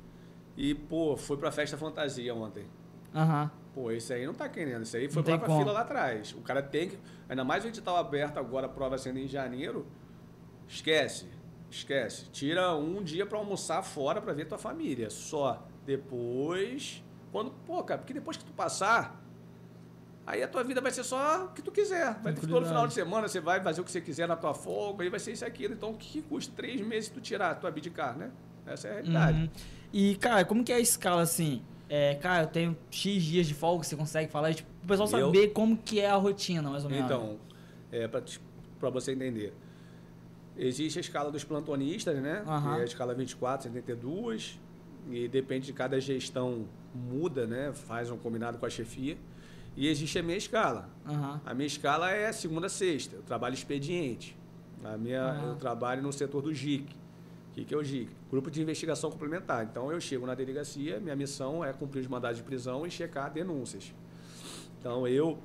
e, 0.57 0.75
pô, 0.75 1.17
foi 1.17 1.37
pra 1.37 1.51
festa 1.53 1.79
fantasia 1.79 2.35
ontem. 2.35 2.65
Aham. 3.15 3.51
Pô, 3.73 3.91
isso 3.93 4.13
aí 4.13 4.27
não 4.27 4.35
tá 4.35 4.49
querendo. 4.49 4.83
Isso 4.83 4.97
aí 4.97 5.09
foi 5.09 5.23
Não 5.23 5.39
pra 5.39 5.47
como. 5.47 5.61
fila 5.61 5.73
lá 5.73 5.81
atrás. 5.81 6.33
O 6.33 6.41
cara 6.41 6.63
tem 6.63 6.89
que. 6.89 6.99
Ainda 7.29 7.45
mais 7.45 7.65
o 7.65 7.69
edital 7.69 7.97
aberto 7.97 8.39
agora, 8.39 8.67
a 8.67 8.69
prova 8.69 8.99
sendo 8.99 9.19
em 9.19 9.29
janeiro. 9.29 9.87
Esquece. 10.67 11.27
Esquece. 11.71 12.29
Tira 12.31 12.75
um 12.75 13.03
dia 13.03 13.25
pra 13.25 13.39
almoçar 13.39 13.83
fora 13.83 14.21
pra 14.21 14.33
ver 14.33 14.47
tua 14.47 14.59
família. 14.59 15.09
Só. 15.09 15.67
Depois. 15.87 17.05
Quando. 17.31 17.53
Pô, 17.65 17.83
cara, 17.85 17.99
porque 17.99 18.13
depois 18.13 18.37
que 18.37 18.45
tu 18.45 18.53
passar. 18.53 19.21
Aí 20.27 20.43
a 20.43 20.49
tua 20.49 20.63
vida 20.63 20.81
vai 20.81 20.93
ser 20.93 21.03
só 21.03 21.47
o 21.47 21.49
que 21.49 21.63
tu 21.63 21.73
quiser. 21.73 22.15
Vai 22.23 22.33
ter 22.33 22.47
todo 22.47 22.65
final 22.65 22.87
de 22.87 22.95
semana, 22.95 23.27
você 23.27 23.41
vai 23.41 23.61
fazer 23.61 23.81
o 23.81 23.85
que 23.85 23.91
você 23.91 24.01
quiser 24.01 24.29
na 24.29 24.37
tua 24.37 24.55
folga, 24.55 25.03
aí 25.03 25.11
vai 25.11 25.19
ser 25.19 25.33
isso 25.33 25.45
e 25.45 25.47
aquilo. 25.47 25.75
Então, 25.75 25.91
o 25.91 25.97
que, 25.97 26.23
custa 26.23 26.53
três 26.55 26.81
meses 26.81 27.09
tu 27.09 27.21
tirar 27.21 27.51
a 27.51 27.55
tua 27.55 27.69
abdicar, 27.69 28.17
né? 28.17 28.31
Essa 28.65 28.89
é 28.89 28.91
a 28.91 28.95
realidade. 28.95 29.41
Uhum. 29.41 29.51
E, 29.93 30.15
cara, 30.17 30.45
como 30.45 30.63
que 30.63 30.73
é 30.73 30.77
a 30.77 30.81
escala 30.81 31.23
assim? 31.23 31.63
É, 31.93 32.15
cara, 32.15 32.45
eu 32.45 32.47
tenho 32.47 32.77
X 32.89 33.21
dias 33.23 33.47
de 33.49 33.53
folga, 33.55 33.83
você 33.83 33.97
consegue 33.97 34.31
falar? 34.31 34.55
Tipo, 34.55 34.71
o 34.85 34.87
pessoal 34.87 35.09
Eu- 35.11 35.27
saber 35.27 35.49
como 35.49 35.77
que 35.77 35.99
é 35.99 36.09
a 36.09 36.15
rotina, 36.15 36.71
mais 36.71 36.85
ou 36.85 36.91
menos. 36.91 37.05
Então, 37.05 37.37
é, 37.91 38.07
para 38.07 38.91
você 38.91 39.13
entender, 39.13 39.53
existe 40.57 40.99
a 40.99 41.01
escala 41.01 41.33
dos 41.33 41.43
plantonistas, 41.43 42.15
né? 42.23 42.43
Que 42.45 42.79
é 42.79 42.83
a 42.83 42.85
escala 42.85 43.13
24, 43.13 43.65
72, 43.65 44.59
e 45.11 45.27
depende 45.27 45.67
de 45.67 45.73
cada 45.73 46.01
gestão 46.01 46.67
muda, 46.95 47.45
né? 47.47 47.73
Faz 47.73 48.09
um 48.09 48.17
combinado 48.17 48.57
com 48.59 48.67
a 48.67 48.71
chefia. 48.71 49.19
E 49.77 49.89
existe 49.89 50.19
a 50.19 50.23
minha 50.23 50.37
escala. 50.37 50.89
Aham. 51.07 51.41
A 51.45 51.55
minha 51.55 51.67
escala 51.67 52.11
é 52.11 52.31
segunda 52.33 52.67
a 52.67 52.71
sexta, 52.71 53.17
eu 53.17 53.23
trabalho 53.23 53.55
expediente. 53.55 54.37
A 54.85 54.97
minha, 54.97 55.23
Ah. 55.33 55.45
Eu 55.49 55.57
trabalho 55.57 56.03
no 56.03 56.13
setor 56.13 56.41
do 56.43 56.55
GIC. 56.55 56.95
O 57.51 57.53
que, 57.53 57.65
que 57.65 57.75
é 57.75 57.77
o 57.77 57.83
GIC? 57.83 58.09
Grupo 58.31 58.51
de 58.51 58.63
Investigação 58.63 59.11
Complementar. 59.11 59.65
Então 59.65 59.91
eu 59.91 60.01
chego 60.01 60.25
na 60.27 60.35
delegacia, 60.35 61.01
minha 61.01 61.17
missão 61.17 61.65
é 61.65 61.73
cumprir 61.73 62.01
os 62.01 62.07
mandados 62.07 62.37
de 62.39 62.45
prisão 62.45 62.87
e 62.87 62.91
checar 62.91 63.31
denúncias. 63.33 63.93
Então 64.79 65.07
eu 65.07 65.39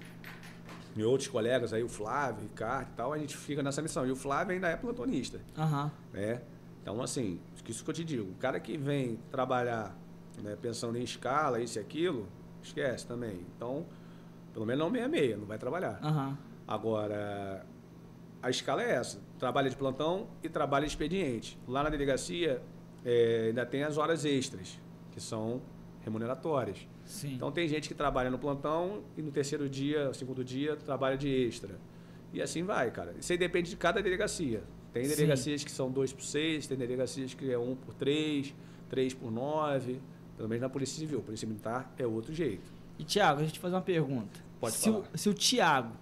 e 0.96 1.04
outros 1.04 1.28
colegas 1.28 1.74
aí, 1.74 1.84
o 1.84 1.90
Flávio, 1.90 2.40
o 2.40 2.44
Ricardo 2.44 2.88
e 2.94 2.96
tal, 2.96 3.12
a 3.12 3.18
gente 3.18 3.36
fica 3.36 3.62
nessa 3.62 3.82
missão. 3.82 4.08
E 4.08 4.12
o 4.12 4.16
Flávio 4.16 4.54
ainda 4.54 4.70
é 4.70 4.78
plantonista, 4.78 5.42
Aham. 5.58 5.92
né? 6.14 6.42
Então, 6.82 7.02
assim, 7.02 7.40
isso 7.68 7.84
que 7.84 7.90
eu 7.90 7.94
te 7.94 8.04
digo. 8.06 8.32
O 8.32 8.36
cara 8.36 8.60
que 8.60 8.78
vem 8.78 9.20
trabalhar 9.32 9.94
né, 10.42 10.56
pensando 10.62 10.98
em 10.98 11.02
escala, 11.04 11.60
isso 11.60 11.80
e 11.80 11.82
aquilo, 11.82 12.28
esquece 12.64 13.06
também. 13.06 13.46
Então, 13.58 13.86
pelo 14.54 14.66
menos 14.66 14.84
não 14.84 14.90
meia-meia, 14.90 15.36
não 15.36 15.46
vai 15.46 15.58
trabalhar. 15.58 16.00
Aham. 16.02 16.38
Agora, 16.68 17.66
a 18.46 18.50
escala 18.52 18.84
é 18.84 18.92
essa: 18.92 19.20
trabalha 19.40 19.70
de 19.72 19.76
plantão 19.76 20.28
e 20.44 20.48
trabalha 20.48 20.86
de 20.86 20.92
expediente. 20.92 21.58
Lá 21.68 21.82
na 21.82 21.90
delegacia, 21.90 22.62
é, 23.04 23.46
ainda 23.48 23.66
tem 23.66 23.84
as 23.84 23.98
horas 23.98 24.24
extras, 24.24 24.80
que 25.12 25.20
são 25.20 25.64
remuneratórias. 26.04 26.88
Sim. 27.04 27.34
Então, 27.34 27.52
tem 27.52 27.68
gente 27.68 27.88
que 27.88 27.96
trabalha 27.96 28.30
no 28.30 28.38
plantão 28.38 29.04
e 29.18 29.22
no 29.24 29.32
terceiro 29.32 29.68
dia, 29.68 30.14
segundo 30.14 30.44
dia, 30.44 30.76
trabalha 30.76 31.18
de 31.18 31.28
extra. 31.28 31.76
E 32.32 32.40
assim 32.40 32.64
vai, 32.64 32.92
cara. 32.92 33.16
Isso 33.20 33.32
aí 33.32 33.38
depende 33.38 33.72
de 33.72 33.78
cada 33.78 34.00
delegacia. 34.02 34.64
Tem 34.94 35.04
Sim. 35.06 35.16
delegacias 35.16 35.64
que 35.64 35.72
são 35.72 35.90
2 35.90 36.14
por 36.14 36.24
6, 36.24 36.68
tem 36.68 36.78
delegacias 36.78 37.34
que 37.34 37.52
é 37.52 37.58
1 37.58 37.72
um 37.72 37.76
por 37.76 37.96
3, 37.96 38.54
3 38.90 39.14
por 39.16 39.32
9. 39.32 40.00
Pelo 40.38 40.50
menos 40.50 40.62
na 40.62 40.70
Polícia 40.70 41.00
Civil. 41.00 41.22
Polícia 41.22 41.48
Militar 41.48 41.92
é 41.98 42.06
outro 42.06 42.34
jeito. 42.34 42.72
E, 43.00 43.04
Thiago, 43.04 43.40
deixa 43.40 43.52
eu 43.52 43.54
te 43.56 43.60
fazer 43.60 43.76
uma 43.76 43.82
pergunta. 43.82 44.40
Pode 44.60 44.76
se 44.76 44.92
falar. 44.92 45.06
O, 45.14 45.18
se 45.18 45.30
o 45.30 45.34
Thiago 45.34 45.94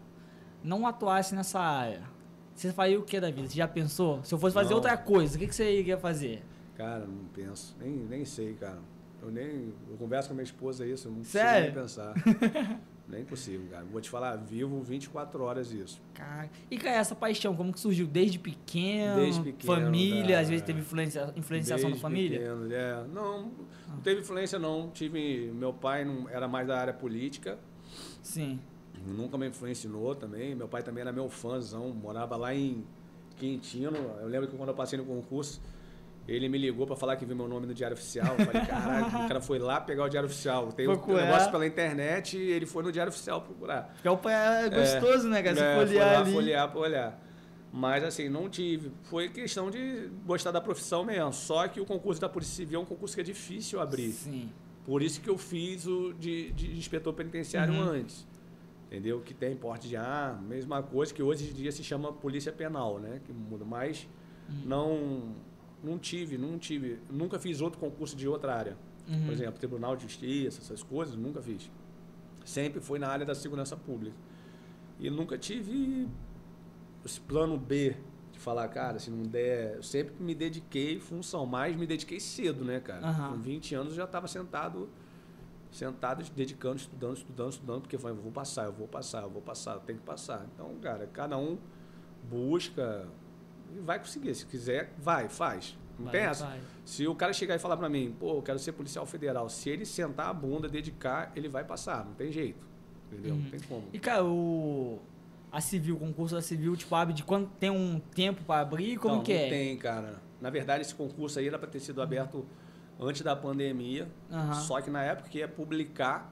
não 0.64 0.86
atuasse 0.86 1.36
nessa 1.36 1.60
área, 1.60 2.13
você 2.56 2.72
faria 2.72 3.00
o 3.00 3.04
que 3.04 3.20
da 3.20 3.30
vida? 3.32 3.48
Você 3.48 3.56
já 3.56 3.68
pensou? 3.68 4.24
Se 4.24 4.34
eu 4.34 4.38
fosse 4.40 4.54
fazer 4.54 4.70
Não. 4.70 4.78
outra 4.78 4.96
coisa, 4.98 5.36
o 5.36 5.40
que, 5.40 5.48
que 5.48 5.56
você 5.56 5.80
iria 5.80 5.98
fazer? 5.98 6.44
Cara, 6.76 7.06
não 7.06 7.26
penso. 7.34 7.76
Nem, 7.80 7.92
nem 7.92 8.26
sei, 8.26 8.54
cara. 8.54 8.80
Eu 9.22 9.32
nem. 9.32 9.74
Eu 9.90 9.98
converso 9.98 10.30
com 10.30 10.34
a 10.34 10.36
minha 10.36 10.44
esposa 10.44 10.86
isso, 10.86 11.08
eu 11.08 11.12
não 11.12 11.24
Sério? 11.24 11.74
consigo 11.74 12.10
nem 12.16 12.24
pensar. 12.34 12.80
nem 13.08 13.26
consigo, 13.26 13.68
cara. 13.70 13.86
Vou 13.86 14.02
te 14.02 14.10
falar, 14.10 14.36
vivo 14.36 14.82
24 14.82 15.44
horas 15.44 15.72
isso. 15.72 16.02
Cara, 16.14 16.50
e 16.70 16.78
cara, 16.78 16.98
essa 16.98 17.16
paixão, 17.16 17.56
como 17.56 17.72
que 17.72 17.80
surgiu? 17.80 18.06
Desde 18.08 18.38
pequeno? 18.38 19.16
Desde 19.16 19.42
pequeno, 19.42 19.74
Família, 19.74 20.28
cara. 20.28 20.40
às 20.42 20.50
vezes 20.50 20.66
teve 20.66 20.80
influencia, 20.82 21.34
influenciação 21.36 21.90
Desde 21.90 22.02
da 22.04 22.10
família? 22.10 22.40
pequeno, 22.40 22.74
é. 22.74 23.04
Não, 23.14 23.52
não 23.88 23.98
teve 24.04 24.22
influência, 24.22 24.60
não. 24.60 24.90
Tive. 24.90 25.52
Meu 25.54 25.72
pai 25.74 26.04
não 26.04 26.28
era 26.30 26.48
mais 26.48 26.68
da 26.68 26.78
área 26.78 26.94
política. 26.94 27.58
Sim. 28.22 28.60
Nunca 29.06 29.38
me 29.38 29.48
influenciou 29.48 30.16
também. 30.16 30.56
Meu 30.56 30.68
pai 30.68 30.82
também 30.84 31.02
era 31.02 31.12
meu 31.12 31.30
fãzão. 31.30 31.90
Morava 31.90 32.36
lá 32.38 32.54
em 32.54 32.84
Quintino. 33.38 33.98
Eu 34.22 34.28
lembro 34.28 34.48
que 34.48 34.56
quando 34.56 34.70
eu 34.70 34.76
passei 34.76 34.98
no 34.98 35.06
concurso, 35.06 35.62
ele 36.28 36.48
me 36.48 36.58
ligou 36.58 36.88
pra 36.88 36.96
falar 36.96 37.16
que 37.18 37.26
viu 37.26 37.36
meu 37.36 37.48
nome 37.48 37.68
no 37.68 37.74
Diário 37.74 37.96
Oficial. 37.96 38.36
Eu 38.40 38.46
falei, 38.46 38.66
caralho, 38.66 39.08
o 39.08 39.28
cara 39.28 39.42
foi 39.42 39.60
lá 39.60 39.82
pegar 39.82 40.06
o 40.06 40.10
Diário 40.10 40.28
Oficial. 40.30 40.72
Tem 40.72 40.88
um 40.88 40.92
negócio 40.94 41.52
pela 41.52 41.66
internet 41.68 42.38
e 42.38 42.52
ele 42.52 42.66
foi 42.66 42.84
no 42.84 42.92
Diário 42.92 43.10
Oficial 43.12 43.42
procurar. 43.42 43.92
Porque 43.94 44.08
o 44.08 44.18
pai 44.18 44.34
é 44.66 44.70
gostoso, 44.70 45.28
né, 45.28 45.42
cara? 45.44 45.56
Você 45.56 45.64
É, 45.64 45.76
folhear 45.76 45.88
foi 46.08 46.14
lá 46.16 46.22
ali. 46.22 46.32
folhear 46.34 46.72
pra 46.72 46.80
olhar. 46.80 47.20
Mas 47.74 48.04
assim, 48.04 48.30
não 48.30 48.48
tive. 48.48 48.92
Foi 49.04 49.28
questão 49.30 49.72
de 49.72 50.08
gostar 50.26 50.52
da 50.52 50.62
profissão 50.62 51.04
mesmo. 51.04 51.34
Só 51.34 51.68
que 51.68 51.82
o 51.82 51.86
concurso 51.86 52.22
da 52.22 52.30
Polícia 52.30 52.56
Civil 52.56 52.80
é 52.80 52.84
um 52.84 52.86
concurso 52.86 53.16
que 53.16 53.22
é 53.22 53.24
difícil 53.24 53.82
abrir. 53.82 54.12
Sim. 54.12 54.50
Por 54.86 55.02
isso 55.02 55.20
que 55.20 55.30
eu 55.30 55.38
fiz 55.38 55.88
o 55.88 56.14
de, 56.14 56.52
de 56.52 56.78
inspetor 56.78 57.14
penitenciário 57.14 57.74
Uhum. 57.74 57.82
antes. 57.82 58.28
Entendeu? 58.94 59.22
Que 59.22 59.34
tem 59.34 59.56
porte 59.56 59.88
de 59.90 59.96
arma, 59.98 60.40
mesma 60.44 60.84
coisa 60.84 61.12
que 61.12 61.24
hoje 61.24 61.50
em 61.50 61.54
dia 61.54 61.72
se 61.72 61.84
chama 61.84 62.14
polícia 62.14 62.52
penal, 62.52 63.00
né? 63.00 63.20
Que 63.26 63.34
muda. 63.34 63.66
Mas 63.66 64.08
Uhum. 64.48 64.62
não, 64.66 65.36
não 65.84 65.98
tive, 65.98 66.38
não 66.38 66.60
tive. 66.60 67.00
Nunca 67.10 67.40
fiz 67.40 67.60
outro 67.60 67.80
concurso 67.80 68.16
de 68.16 68.28
outra 68.28 68.54
área. 68.54 68.78
Uhum. 69.10 69.24
Por 69.26 69.34
exemplo, 69.34 69.58
Tribunal 69.58 69.96
de 69.96 70.04
Justiça, 70.04 70.62
essas 70.62 70.84
coisas, 70.84 71.16
nunca 71.16 71.42
fiz. 71.42 71.72
Sempre 72.46 72.82
foi 72.82 73.00
na 73.00 73.08
área 73.08 73.26
da 73.26 73.34
segurança 73.34 73.76
pública. 73.76 74.16
E 75.00 75.10
nunca 75.10 75.40
tive 75.40 76.08
esse 77.04 77.20
plano 77.20 77.58
B 77.58 77.96
de 78.32 78.38
falar, 78.38 78.68
cara, 78.68 79.00
se 79.00 79.10
não 79.10 79.24
der. 79.24 79.78
Eu 79.78 79.82
sempre 79.84 80.14
me 80.20 80.36
dediquei 80.36 81.00
função, 81.00 81.48
mas 81.48 81.76
me 81.76 81.88
dediquei 81.88 82.20
cedo, 82.20 82.64
né, 82.64 82.80
cara? 82.80 83.08
Aham. 83.08 83.32
Com 83.32 83.42
20 83.42 83.74
anos 83.74 83.94
eu 83.94 83.98
já 83.98 84.04
estava 84.04 84.28
sentado, 84.28 84.88
sentado, 85.74 86.24
dedicando, 86.36 86.78
estudando, 86.78 87.18
estudando, 87.18 87.52
estudando, 87.52 87.82
porque 87.82 87.98
falei, 87.98 88.18
eu 88.18 88.22
vou 88.22 88.32
passar, 88.32 88.66
eu 88.66 88.72
vou 88.72 88.88
passar, 88.88 89.24
eu 89.24 89.30
vou 89.30 89.42
passar, 89.42 89.74
eu 89.74 89.80
tenho 89.82 90.00
que 90.00 90.06
passar. 90.06 90.46
Então, 90.54 90.74
cara, 90.82 91.08
cada 91.12 91.38
um 91.38 91.58
busca 92.30 93.08
e 93.76 93.80
vai 93.80 94.00
conseguir. 94.00 94.34
Se 94.36 94.46
quiser, 94.46 94.94
vai, 94.98 95.28
faz. 95.28 95.78
Não 95.98 96.06
Vai, 96.06 96.12
tem 96.12 96.22
essa. 96.22 96.46
vai. 96.46 96.60
Se 96.84 97.08
o 97.08 97.14
cara 97.14 97.32
chegar 97.34 97.56
e 97.56 97.60
falar 97.60 97.78
pra 97.78 97.88
mim, 97.88 98.16
pô, 98.20 98.38
eu 98.38 98.42
quero 98.42 98.58
ser 98.58 98.72
policial 98.72 99.06
federal, 99.06 99.48
se 99.48 99.70
ele 99.70 99.86
sentar 99.86 100.28
a 100.28 100.34
bunda, 100.34 100.68
dedicar, 100.68 101.32
ele 101.36 101.48
vai 101.48 101.64
passar, 101.64 102.04
não 102.04 102.14
tem 102.14 102.32
jeito. 102.32 102.66
Entendeu? 103.12 103.36
Uhum. 103.36 103.42
Não 103.42 103.50
tem 103.50 103.60
como. 103.62 103.84
E, 103.94 104.00
cara, 104.00 104.24
o... 104.26 105.00
A 105.52 105.62
civil, 105.62 105.96
o 105.96 106.00
concurso 106.00 106.34
da 106.34 106.42
civil, 106.42 106.76
tipo, 106.76 106.96
abre 106.96 107.14
de 107.14 107.24
quando 107.24 107.48
tem 107.60 107.70
um 107.70 108.00
tempo 108.00 108.44
pra 108.44 108.62
abrir? 108.62 108.98
Como 108.98 109.18
não, 109.18 109.24
que 109.24 109.32
não 109.34 109.40
é? 109.40 109.50
tem, 109.50 109.78
cara. 109.78 110.20
Na 110.42 110.50
verdade, 110.50 110.82
esse 110.82 110.96
concurso 110.96 111.38
aí 111.38 111.48
era 111.48 111.60
para 111.60 111.70
ter 111.70 111.80
sido 111.80 112.02
aberto 112.02 112.44
antes 113.00 113.22
da 113.22 113.36
pandemia. 113.36 114.08
Aham. 114.32 114.54
Só 114.54 114.82
que 114.82 114.90
na 114.90 115.04
época 115.04 115.30
que 115.30 115.40
ia 115.40 115.48
publicar, 115.48 116.32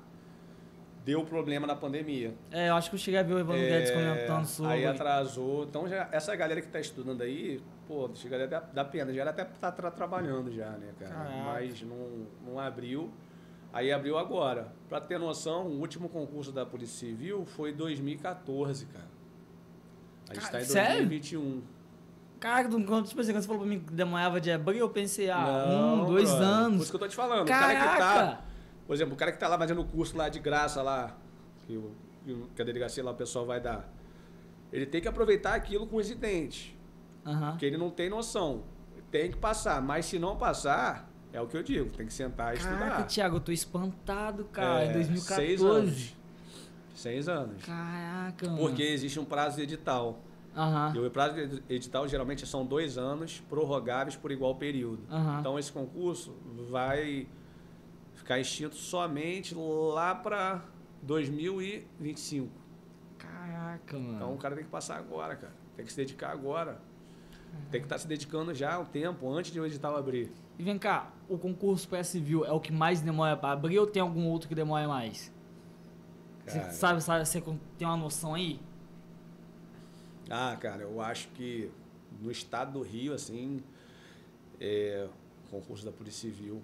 deu 1.04 1.24
problema 1.26 1.66
na 1.66 1.76
pandemia. 1.76 2.34
É, 2.52 2.70
eu 2.70 2.76
acho 2.76 2.90
que 2.90 2.96
eu 2.96 3.00
cheguei 3.00 3.20
a 3.20 3.24
ver 3.24 3.34
o 3.34 3.40
Evandro 3.40 3.62
Guedes 3.62 3.92
comentando 3.92 4.46
sobre. 4.46 4.72
É, 4.72 4.76
Aí 4.76 4.86
atrasou. 4.86 5.64
Então, 5.64 5.88
já, 5.88 6.08
essa 6.12 6.36
galera 6.36 6.62
que 6.62 6.68
está 6.68 6.80
estudando 6.80 7.22
aí, 7.22 7.62
pô, 7.88 8.10
chega 8.14 8.44
até 8.46 8.62
dá 8.74 8.86
pena. 8.86 9.12
Já 9.14 9.22
era 9.22 9.30
até 9.32 9.44
tá 9.46 9.72
tra- 9.72 9.92
trabalhando 9.92 10.52
já, 10.52 10.70
né, 10.72 10.94
cara? 11.00 11.14
Caraca. 11.14 11.36
Mas 11.46 11.82
não, 11.82 12.28
não 12.46 12.60
abriu. 12.60 13.12
Aí 13.74 13.92
abriu 13.92 14.18
agora. 14.18 14.72
Para 14.90 15.00
ter 15.02 15.18
noção, 15.18 15.66
o 15.68 15.80
último 15.80 16.10
concurso 16.10 16.52
da 16.52 16.66
Polícia 16.66 17.08
Civil 17.08 17.46
foi 17.46 17.72
em 17.72 17.76
2014, 17.76 18.86
cara. 18.88 19.06
A 20.30 20.34
gente 20.34 20.44
está 20.44 20.62
em 20.62 20.66
sério? 20.66 21.08
2021. 22.42 22.86
Cara, 22.86 22.86
quando, 22.88 23.08
tipo 23.08 23.22
assim, 23.22 23.32
quando 23.32 23.42
você 23.42 23.48
falou 23.48 23.62
pra 23.62 23.70
mim 23.70 23.80
que 23.80 23.94
demorava 23.94 24.42
de 24.42 24.52
abrir, 24.52 24.80
eu 24.80 24.90
pensei, 24.90 25.30
ah, 25.30 25.66
Não, 25.70 26.04
um, 26.04 26.06
dois 26.06 26.30
brother. 26.30 26.48
Por 26.48 26.54
anos. 26.54 26.82
isso 26.82 26.92
que 26.92 26.96
eu 26.96 27.00
tô 27.00 27.08
te 27.08 27.16
falando. 27.16 27.44
O 27.44 27.46
cara 27.46 27.74
que 27.76 27.80
Caraca! 27.82 28.04
tá. 28.38 28.42
Por 28.88 28.94
exemplo, 28.96 29.14
o 29.14 29.18
cara 29.18 29.32
que 29.32 29.38
tá 29.40 29.48
lá 29.48 29.58
fazendo 29.58 29.82
o 29.82 29.86
curso 29.86 30.18
lá 30.18 30.28
de 30.28 30.40
graça 30.40 30.82
lá, 30.82 31.16
que, 31.66 31.78
o- 31.78 31.92
que 32.56 32.62
a 32.62 32.66
delegacia 32.66 33.04
lá 33.04 33.12
o 33.12 33.16
pessoal 33.16 33.46
vai 33.46 33.60
dar. 33.62 33.88
Ele 34.74 34.86
tem 34.86 35.00
que 35.02 35.08
aproveitar 35.08 35.54
aquilo 35.54 35.86
com 35.88 35.98
os 35.98 36.10
identes. 36.10 36.74
Aham. 37.26 37.52
Porque 37.52 37.66
ele 37.66 37.78
não 37.78 37.90
tem 37.90 38.10
noção. 38.10 38.64
Tem 39.12 39.30
que 39.30 39.38
passar. 39.38 39.82
Mas 39.82 40.06
se 40.06 40.18
não 40.18 40.36
passar, 40.38 41.10
é 41.32 41.40
o 41.42 41.46
que 41.48 41.56
eu 41.56 41.62
digo, 41.64 41.90
tem 41.92 42.06
que 42.08 42.14
sentar 42.14 42.56
e 42.56 42.60
Caraca, 42.60 42.84
estudar. 42.86 43.04
Thiago, 43.08 43.36
eu 43.36 43.40
tô 43.42 43.52
espantado, 43.52 44.46
cara. 44.46 44.84
É, 44.86 44.90
em 44.90 44.94
2014. 44.94 45.36
Seis 45.46 45.62
anos. 45.64 46.16
Seis 46.96 47.28
anos. 47.30 47.64
Caraca, 47.64 48.46
mano. 48.48 48.58
Porque 48.58 48.82
existe 48.84 49.20
um 49.20 49.26
prazo 49.26 49.58
de 49.58 49.64
edital. 49.64 50.20
Aham. 50.56 50.94
E 50.96 51.00
o 51.00 51.10
prazo 51.10 51.36
de 51.36 51.64
edital 51.70 52.08
geralmente 52.08 52.46
são 52.46 52.66
dois 52.66 52.98
anos, 52.98 53.42
prorrogáveis 53.50 54.16
por 54.16 54.32
igual 54.32 54.56
período. 54.56 55.04
Aham. 55.10 55.40
Então 55.40 55.58
esse 55.58 55.72
concurso 55.72 56.36
vai 56.70 57.28
ficar 58.16 58.40
extinto 58.40 58.76
somente 58.76 59.56
lá 59.56 60.14
para 60.14 60.62
2025. 61.02 62.50
Caraca, 63.18 63.98
mano. 63.98 64.16
Então 64.16 64.34
o 64.34 64.38
cara 64.38 64.56
tem 64.56 64.64
que 64.64 64.70
passar 64.70 64.98
agora, 64.98 65.36
cara. 65.36 65.54
Tem 65.76 65.86
que 65.86 65.92
se 65.92 65.98
dedicar 65.98 66.32
agora. 66.32 66.80
Tem 67.70 67.82
que 67.82 67.86
estar 67.86 67.98
se 67.98 68.08
dedicando 68.08 68.54
já 68.54 68.76
ao 68.76 68.86
tempo, 68.86 69.30
antes 69.30 69.52
de 69.52 69.60
o 69.60 69.66
edital 69.66 69.96
abrir. 69.98 70.32
E 70.58 70.64
vem 70.64 70.78
cá, 70.78 71.12
o 71.28 71.38
concurso 71.38 71.88
para 71.88 72.04
civil 72.04 72.46
é 72.46 72.52
o 72.52 72.60
que 72.60 72.72
mais 72.72 73.02
demora 73.02 73.36
para 73.36 73.52
abrir 73.52 73.80
ou 73.80 73.88
tem 73.88 74.02
algum 74.02 74.28
outro 74.28 74.48
que 74.48 74.56
demora 74.56 74.88
mais? 74.88 75.34
Você 76.46 76.60
Cara. 76.60 76.72
sabe, 76.72 77.02
sabe, 77.02 77.26
você 77.26 77.42
tem 77.78 77.88
uma 77.88 77.98
noção 77.98 78.34
aí? 78.34 78.60
Ah, 80.32 80.56
cara, 80.60 80.84
eu 80.84 81.02
acho 81.02 81.28
que 81.30 81.70
no 82.22 82.32
estado 82.32 82.72
do 82.74 82.82
Rio, 82.82 83.14
assim, 83.14 83.62
é, 84.60 85.08
concurso 85.50 85.86
da 85.86 85.92
Polícia 85.92 86.30
Civil, 86.30 86.62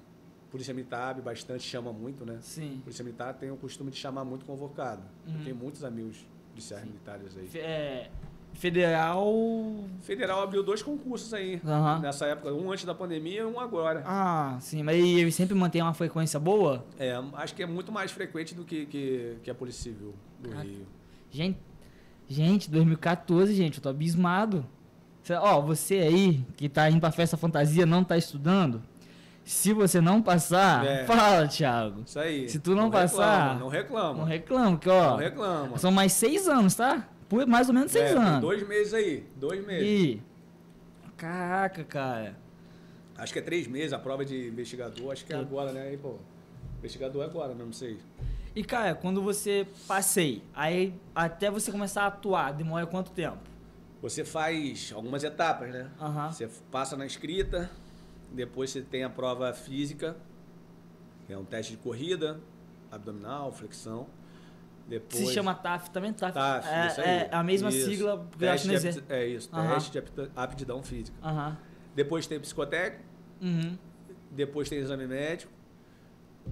Polícia 0.49 0.73
Militar 0.73 1.11
abre 1.11 1.21
bastante, 1.21 1.63
chama 1.63 1.91
muito, 1.91 2.25
né? 2.25 2.37
Sim. 2.41 2.79
Polícia 2.83 3.03
Militar 3.03 3.33
tem 3.33 3.51
o 3.51 3.57
costume 3.57 3.91
de 3.91 3.97
chamar 3.97 4.23
muito 4.23 4.45
convocado. 4.45 5.01
Uhum. 5.27 5.35
Eu 5.37 5.43
tenho 5.43 5.55
muitos 5.55 5.83
amigos 5.83 6.25
policiais 6.51 6.83
Sim. 6.83 6.89
militares 6.89 7.37
aí. 7.37 7.49
É, 7.59 8.09
federal. 8.53 9.83
Federal 10.01 10.41
abriu 10.41 10.63
dois 10.63 10.81
concursos 10.81 11.33
aí, 11.33 11.61
Aham. 11.65 11.99
nessa 11.99 12.25
época, 12.27 12.53
um 12.53 12.71
antes 12.71 12.85
da 12.85 12.95
pandemia 12.95 13.41
e 13.41 13.45
um 13.45 13.59
agora. 13.59 14.03
Ah, 14.05 14.57
sim, 14.61 14.83
mas 14.83 14.95
ele 14.95 15.31
sempre 15.31 15.53
mantém 15.53 15.81
uma 15.81 15.93
frequência 15.93 16.39
boa? 16.39 16.85
É, 16.97 17.11
acho 17.33 17.53
que 17.53 17.63
é 17.63 17.67
muito 17.67 17.91
mais 17.91 18.11
frequente 18.11 18.55
do 18.55 18.63
que, 18.63 18.85
que, 18.85 19.37
que 19.43 19.51
a 19.51 19.55
Polícia 19.55 19.83
Civil 19.83 20.13
do 20.39 20.49
Caraca. 20.49 20.67
Rio. 20.67 20.87
Gente, 21.29 21.59
gente, 22.27 22.69
2014, 22.69 23.53
gente, 23.55 23.77
eu 23.77 23.83
tô 23.83 23.89
abismado. 23.89 24.65
Ó, 25.41 25.61
você 25.61 25.95
aí 25.95 26.45
que 26.55 26.69
tá 26.69 26.89
indo 26.89 27.01
pra 27.01 27.11
festa 27.11 27.35
fantasia, 27.35 27.85
não 27.85 28.01
tá 28.03 28.17
estudando, 28.17 28.81
se 29.43 29.73
você 29.73 29.99
não 29.99 30.21
passar, 30.21 30.85
É. 30.85 31.05
fala, 31.05 31.47
Thiago. 31.47 32.03
Isso 32.05 32.17
aí. 32.19 32.47
Se 32.47 32.59
tu 32.59 32.73
não 32.75 32.89
passar, 32.89 33.39
Reclama, 33.53 33.59
não 33.59 33.67
reclama. 33.67 34.13
Não 34.19 34.23
reclama, 34.25 34.77
que 34.77 34.89
ó, 34.89 35.11
Não 35.11 35.17
reclama. 35.17 35.77
são 35.77 35.91
mais 35.91 36.13
seis 36.13 36.47
anos, 36.47 36.75
tá? 36.75 37.07
Por 37.27 37.45
mais 37.45 37.67
ou 37.67 37.73
menos 37.73 37.91
seis 37.91 38.11
É, 38.11 38.17
anos. 38.17 38.39
dois 38.41 38.65
meses 38.67 38.93
aí, 38.93 39.25
dois 39.35 39.65
meses. 39.65 39.85
E... 39.85 40.21
Caraca, 41.17 41.83
cara. 41.83 42.35
Acho 43.17 43.33
que 43.33 43.39
é 43.39 43.41
três 43.41 43.67
meses 43.67 43.91
a 43.93 43.99
prova 43.99 44.23
de 44.23 44.47
investigador, 44.47 45.11
acho 45.11 45.25
que 45.25 45.33
é 45.33 45.35
agora, 45.37 45.71
né? 45.73 45.87
Aí, 45.89 45.97
pô, 45.97 46.15
investigador 46.79 47.23
é 47.23 47.25
agora, 47.25 47.53
não 47.53 47.73
sei. 47.73 47.97
E, 48.57 48.63
cara, 48.63 48.95
quando 48.95 49.21
você 49.21 49.67
passei, 49.87 50.41
aí 50.51 50.91
até 51.13 51.51
você 51.51 51.71
começar 51.71 52.05
a 52.05 52.07
atuar, 52.07 52.51
demora 52.53 52.87
quanto 52.87 53.11
tempo? 53.11 53.37
Você 54.01 54.25
faz 54.25 54.91
algumas 54.95 55.23
etapas, 55.23 55.69
né? 55.69 55.91
Aham. 56.01 56.31
Você 56.31 56.49
passa 56.71 56.97
na 56.97 57.05
escrita, 57.05 57.69
depois 58.31 58.71
você 58.71 58.81
tem 58.81 59.03
a 59.03 59.11
prova 59.11 59.53
física, 59.53 60.17
que 61.27 61.33
é 61.33 61.37
um 61.37 61.45
teste 61.45 61.73
de 61.73 61.77
corrida, 61.77 62.39
abdominal, 62.91 63.51
flexão. 63.51 64.07
Depois, 64.87 65.27
Se 65.27 65.33
chama 65.35 65.53
TAF 65.53 65.91
também? 65.91 66.11
TAF, 66.11 66.33
TAF, 66.33 66.67
é, 66.67 66.87
isso 66.87 67.01
aí. 67.01 67.07
é 67.07 67.29
a 67.31 67.43
mesma 67.43 67.69
Isso. 67.69 67.87
sigla 67.91 68.17
porque 68.17 68.43
eu 68.43 68.49
acho 68.51 68.67
de 68.67 69.03
É 69.13 69.27
isso, 69.27 69.49
Aham. 69.53 69.73
teste 69.75 69.91
de 69.91 69.99
apti- 69.99 70.31
aptidão 70.35 70.81
física. 70.81 71.15
Aham. 71.21 71.55
Depois 71.93 72.25
tem 72.25 72.39
psicotécnico, 72.39 73.03
Uhum. 73.39 73.77
depois 74.31 74.67
tem 74.67 74.79
exame 74.79 75.05
médico 75.05 75.51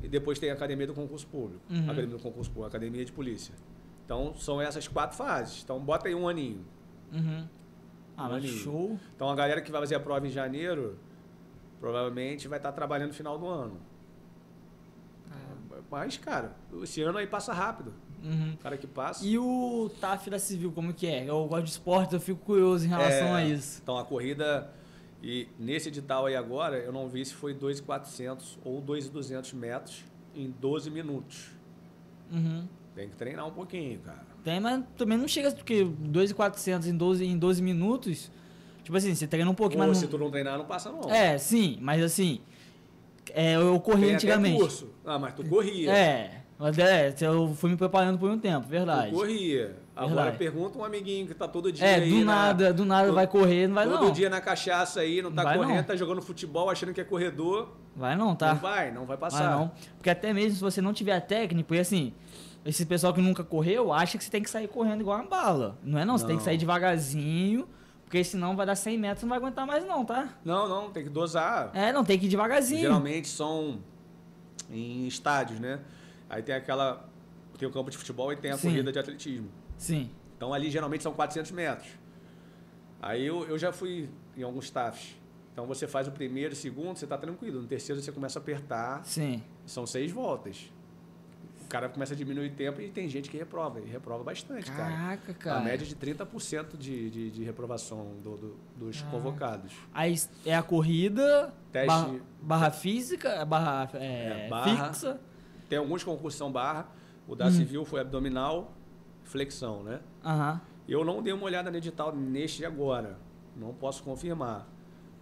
e 0.04 0.08
depois 0.08 0.38
tem 0.40 0.50
a 0.50 0.54
academia 0.54 0.88
do 0.88 0.94
concurso 0.94 1.26
público. 1.28 1.62
Uhum. 1.70 1.84
Academia 1.84 2.18
do 2.18 2.20
concurso 2.22 2.50
público, 2.50 2.68
academia 2.68 3.04
de 3.06 3.12
polícia. 3.12 3.54
Então 4.06 4.34
são 4.36 4.62
essas 4.62 4.88
quatro 4.88 5.18
fases. 5.18 5.62
Então 5.64 5.80
bota 5.80 6.08
aí 6.08 6.16
um 6.16 6.28
aninho. 6.28 6.64
Uhum. 7.12 7.48
Ah, 8.18 8.24
mas 8.24 8.32
Maneiro. 8.44 8.58
show. 8.58 9.00
Então 9.16 9.30
a 9.30 9.36
galera 9.36 9.62
que 9.62 9.72
vai 9.72 9.82
fazer 9.82 9.96
a 9.96 10.00
prova 10.00 10.26
em 10.28 10.30
janeiro 10.32 10.98
provavelmente 11.80 12.48
vai 12.48 12.58
estar 12.60 12.72
trabalhando 12.72 13.10
no 13.10 13.14
final 13.14 13.38
do 13.38 13.48
ano. 13.48 13.78
Mas, 15.92 16.18
cara, 16.18 16.56
esse 16.82 17.02
ano 17.02 17.18
aí 17.18 17.28
passa 17.28 17.54
rápido. 17.54 17.94
Uhum. 18.24 18.54
O 18.54 18.58
cara 18.58 18.76
que 18.78 18.88
passa. 18.88 19.24
E 19.26 19.38
o 19.38 19.90
TAF 20.02 20.30
da 20.30 20.40
Civil, 20.40 20.72
como 20.72 20.94
que 20.94 21.06
é? 21.06 21.30
Eu 21.30 21.46
gosto 21.48 21.64
de 21.66 21.70
esporte, 21.70 22.14
eu 22.14 22.20
fico 22.20 22.40
curioso 22.44 22.86
em 22.86 22.90
relação 22.90 23.28
É, 23.28 23.34
a 23.34 23.46
isso. 23.46 23.80
Então 23.84 23.98
a 23.98 24.04
corrida. 24.06 24.70
E 25.28 25.48
nesse 25.58 25.88
edital 25.90 26.28
aí 26.28 26.36
agora, 26.36 26.78
eu 26.78 26.94
não 26.94 27.10
vi 27.10 27.26
se 27.26 27.34
foi 27.34 27.52
2.400 27.56 28.60
ou 28.64 28.80
2.200 28.80 29.56
metros 29.56 30.06
em 30.36 30.54
12 30.62 30.92
minutos. 30.92 31.48
Uhum. 32.32 32.68
Tem 32.94 33.10
que 33.10 33.16
treinar 33.16 33.48
um 33.48 33.52
pouquinho, 33.52 33.98
cara. 34.02 34.24
Tem, 34.44 34.60
mas 34.60 34.84
também 34.96 35.18
não 35.18 35.28
chega, 35.28 35.52
porque 35.52 35.84
2,400 35.84 36.88
em 36.88 36.96
12, 36.96 37.26
em 37.26 37.38
12 37.40 37.60
minutos. 37.64 38.30
Tipo 38.84 38.96
assim, 38.96 39.16
você 39.16 39.26
treina 39.26 39.50
um 39.50 39.56
pouquinho, 39.56 39.82
Ou 39.82 39.88
mas. 39.88 39.98
se 39.98 40.04
não- 40.04 40.12
tu 40.12 40.18
não 40.20 40.30
treinar, 40.30 40.60
não 40.60 40.66
passa 40.66 40.92
não. 40.92 41.10
É, 41.10 41.40
sim, 41.40 41.80
mas 41.82 42.04
assim. 42.04 42.40
É, 43.34 43.56
eu 43.56 43.80
corri 43.80 44.02
Tem 44.02 44.10
até 44.10 44.16
antigamente. 44.18 44.60
curso. 44.60 44.90
Ah, 45.04 45.18
mas 45.18 45.34
tu 45.34 45.44
corria. 45.44 45.92
É, 45.92 46.44
mas 46.58 46.78
é, 46.78 47.14
eu 47.22 47.54
fui 47.56 47.70
me 47.72 47.78
preparando 47.78 48.18
por 48.18 48.30
um 48.30 48.40
tempo, 48.40 48.68
verdade. 48.68 49.12
Tu 49.12 49.16
corria. 49.18 49.76
Agora 49.96 50.16
Verdade. 50.16 50.38
pergunta 50.38 50.78
um 50.78 50.84
amiguinho 50.84 51.26
que 51.26 51.34
tá 51.34 51.48
todo 51.48 51.72
dia 51.72 51.86
É, 51.86 52.02
do 52.02 52.18
na- 52.18 52.26
nada, 52.26 52.74
do 52.74 52.84
nada 52.84 53.06
todo- 53.08 53.16
vai 53.16 53.26
correr, 53.28 53.66
não 53.68 53.76
vai 53.76 53.88
todo 53.88 54.06
não. 54.06 54.12
dia 54.12 54.30
na 54.30 54.42
cachaça 54.42 55.00
aí, 55.00 55.22
não 55.22 55.32
tá 55.32 55.44
Vai 55.44 55.58
correndo, 55.58 55.78
não. 55.78 55.84
tá 55.86 55.96
jogando 55.96 56.22
futebol 56.22 56.70
achando 56.70 56.94
que 56.94 57.00
é 57.00 57.04
corredor. 57.06 57.70
Vai 57.96 58.14
não, 58.18 58.36
tá? 58.36 58.54
Não 58.54 58.60
vai, 58.60 58.92
não 58.92 59.06
vai 59.06 59.16
Vai 59.16 59.18
passar. 59.18 59.52
não. 59.58 59.72
Porque 59.98 60.10
até 60.10 60.34
mesmo 60.34 60.56
se 60.56 60.62
você 60.62 60.82
não 60.82 60.92
tiver 60.94 61.14
a 61.16 61.22
técnica, 61.22 61.66
porque 61.66 61.80
assim, 61.80 62.14
esse 62.66 62.86
pessoal 62.86 63.14
que 63.14 63.22
nunca 63.22 63.42
correu 63.42 63.94
acha 63.94 64.18
que 64.18 64.24
você 64.26 64.30
tem 64.30 64.44
que 64.44 64.50
sair 64.50 64.68
correndo 64.68 65.00
igual 65.00 65.18
uma 65.20 65.30
bala. 65.30 65.78
Não 65.82 65.98
é 65.98 66.04
não, 66.04 66.18
você 66.18 66.26
tem 66.28 66.36
que 66.36 66.44
sair 66.44 66.58
devagarzinho, 66.58 67.66
porque 68.04 68.22
senão 68.22 68.54
vai 68.54 68.66
dar 68.66 68.76
100 68.76 68.98
metros 68.98 69.22
e 69.22 69.26
não 69.26 69.30
vai 69.30 69.38
aguentar 69.40 69.66
mais 69.66 69.86
não, 69.88 70.04
tá? 70.04 70.28
Não, 70.44 70.68
não, 70.68 70.90
tem 70.92 71.04
que 71.06 71.10
dosar. 71.10 71.72
É, 71.74 71.94
não, 71.94 72.04
tem 72.04 72.20
que 72.20 72.26
ir 72.26 72.30
devagarzinho. 72.30 72.82
Geralmente 72.82 73.30
são 73.30 73.80
em 74.70 75.08
estádios, 75.08 75.58
né? 75.60 75.80
Aí 76.30 76.42
tem 76.44 76.56
aquela. 76.56 77.08
Tem 77.58 77.68
o 77.68 77.72
campo 77.72 77.90
de 77.90 77.98
futebol 77.98 78.32
e 78.34 78.36
tem 78.36 78.52
a 78.52 78.58
Sim. 78.58 78.70
corrida 78.70 78.92
de 78.92 79.00
atletismo. 79.00 79.50
Sim. 79.78 80.10
Então 80.36 80.54
ali 80.54 80.70
geralmente 80.70 81.04
são 81.04 81.14
400 81.14 81.52
metros. 81.52 81.88
Aí 83.02 83.26
eu, 83.26 83.46
eu 83.48 83.58
já 83.58 83.72
fui 83.72 84.10
em 84.36 84.44
alguns 84.44 84.66
staffs. 84.66 85.16
Então 85.54 85.66
você 85.66 85.88
faz 85.88 86.08
o 86.08 86.12
primeiro, 86.12 86.54
o 86.54 86.56
segundo, 86.56 86.98
você 86.98 87.08
tá 87.08 87.18
tranquilo. 87.18 87.62
No 87.62 87.68
terceiro 87.68 88.02
você 88.02 88.12
começa 88.12 88.40
a 88.40 88.42
apertar. 88.42 89.06
Sim. 89.06 89.42
São 89.66 89.86
seis 89.86 90.12
voltas. 90.12 90.70
O 91.64 91.68
cara 91.68 91.88
começa 91.90 92.14
a 92.14 92.18
diminuir 92.18 92.50
o 92.52 92.54
tempo 92.56 92.80
e 92.82 92.90
tem 92.92 93.08
gente 93.08 93.30
que 93.30 93.38
reprova. 93.38 93.80
E 93.80 93.86
reprova 93.86 94.24
bastante, 94.24 94.70
cara. 94.72 94.92
Caraca, 94.92 95.34
cara. 95.34 95.60
A 95.60 95.64
média 95.64 95.86
de 95.86 95.96
30% 95.96 96.78
de, 96.78 97.10
de, 97.10 97.32
de 97.32 97.44
reprovação 97.44 98.18
do- 98.22 98.38
do- 98.38 98.56
dos 98.76 98.98
Caraca. 98.98 99.18
convocados. 99.18 99.74
Aí 99.94 100.16
é 100.46 100.56
a 100.56 100.62
corrida, 100.62 101.54
Teste- 101.72 101.88
barra, 101.88 102.16
barra 102.42 102.72
física, 102.72 103.44
barra, 103.46 103.90
é, 103.96 104.46
É, 104.46 104.50
barra. 104.50 104.88
fixa. 104.94 105.20
Tem 105.70 105.78
alguns 105.80 106.04
concursos 106.04 106.34
que 106.36 106.40
são 106.40 106.52
barra. 106.52 106.88
O 107.28 107.36
da 107.36 107.48
Hum. 107.48 107.52
civil 107.52 107.86
foi 107.86 108.02
abdominal, 108.02 108.72
flexão, 109.24 109.84
né? 109.84 110.00
Aham. 110.24 110.62
Eu 110.88 111.04
não 111.04 111.22
dei 111.24 111.34
uma 111.34 111.44
olhada 111.46 111.72
no 111.72 111.78
edital 111.78 112.16
neste 112.16 112.64
agora. 112.66 113.18
Não 113.56 113.74
posso 113.74 114.04
confirmar. 114.04 114.68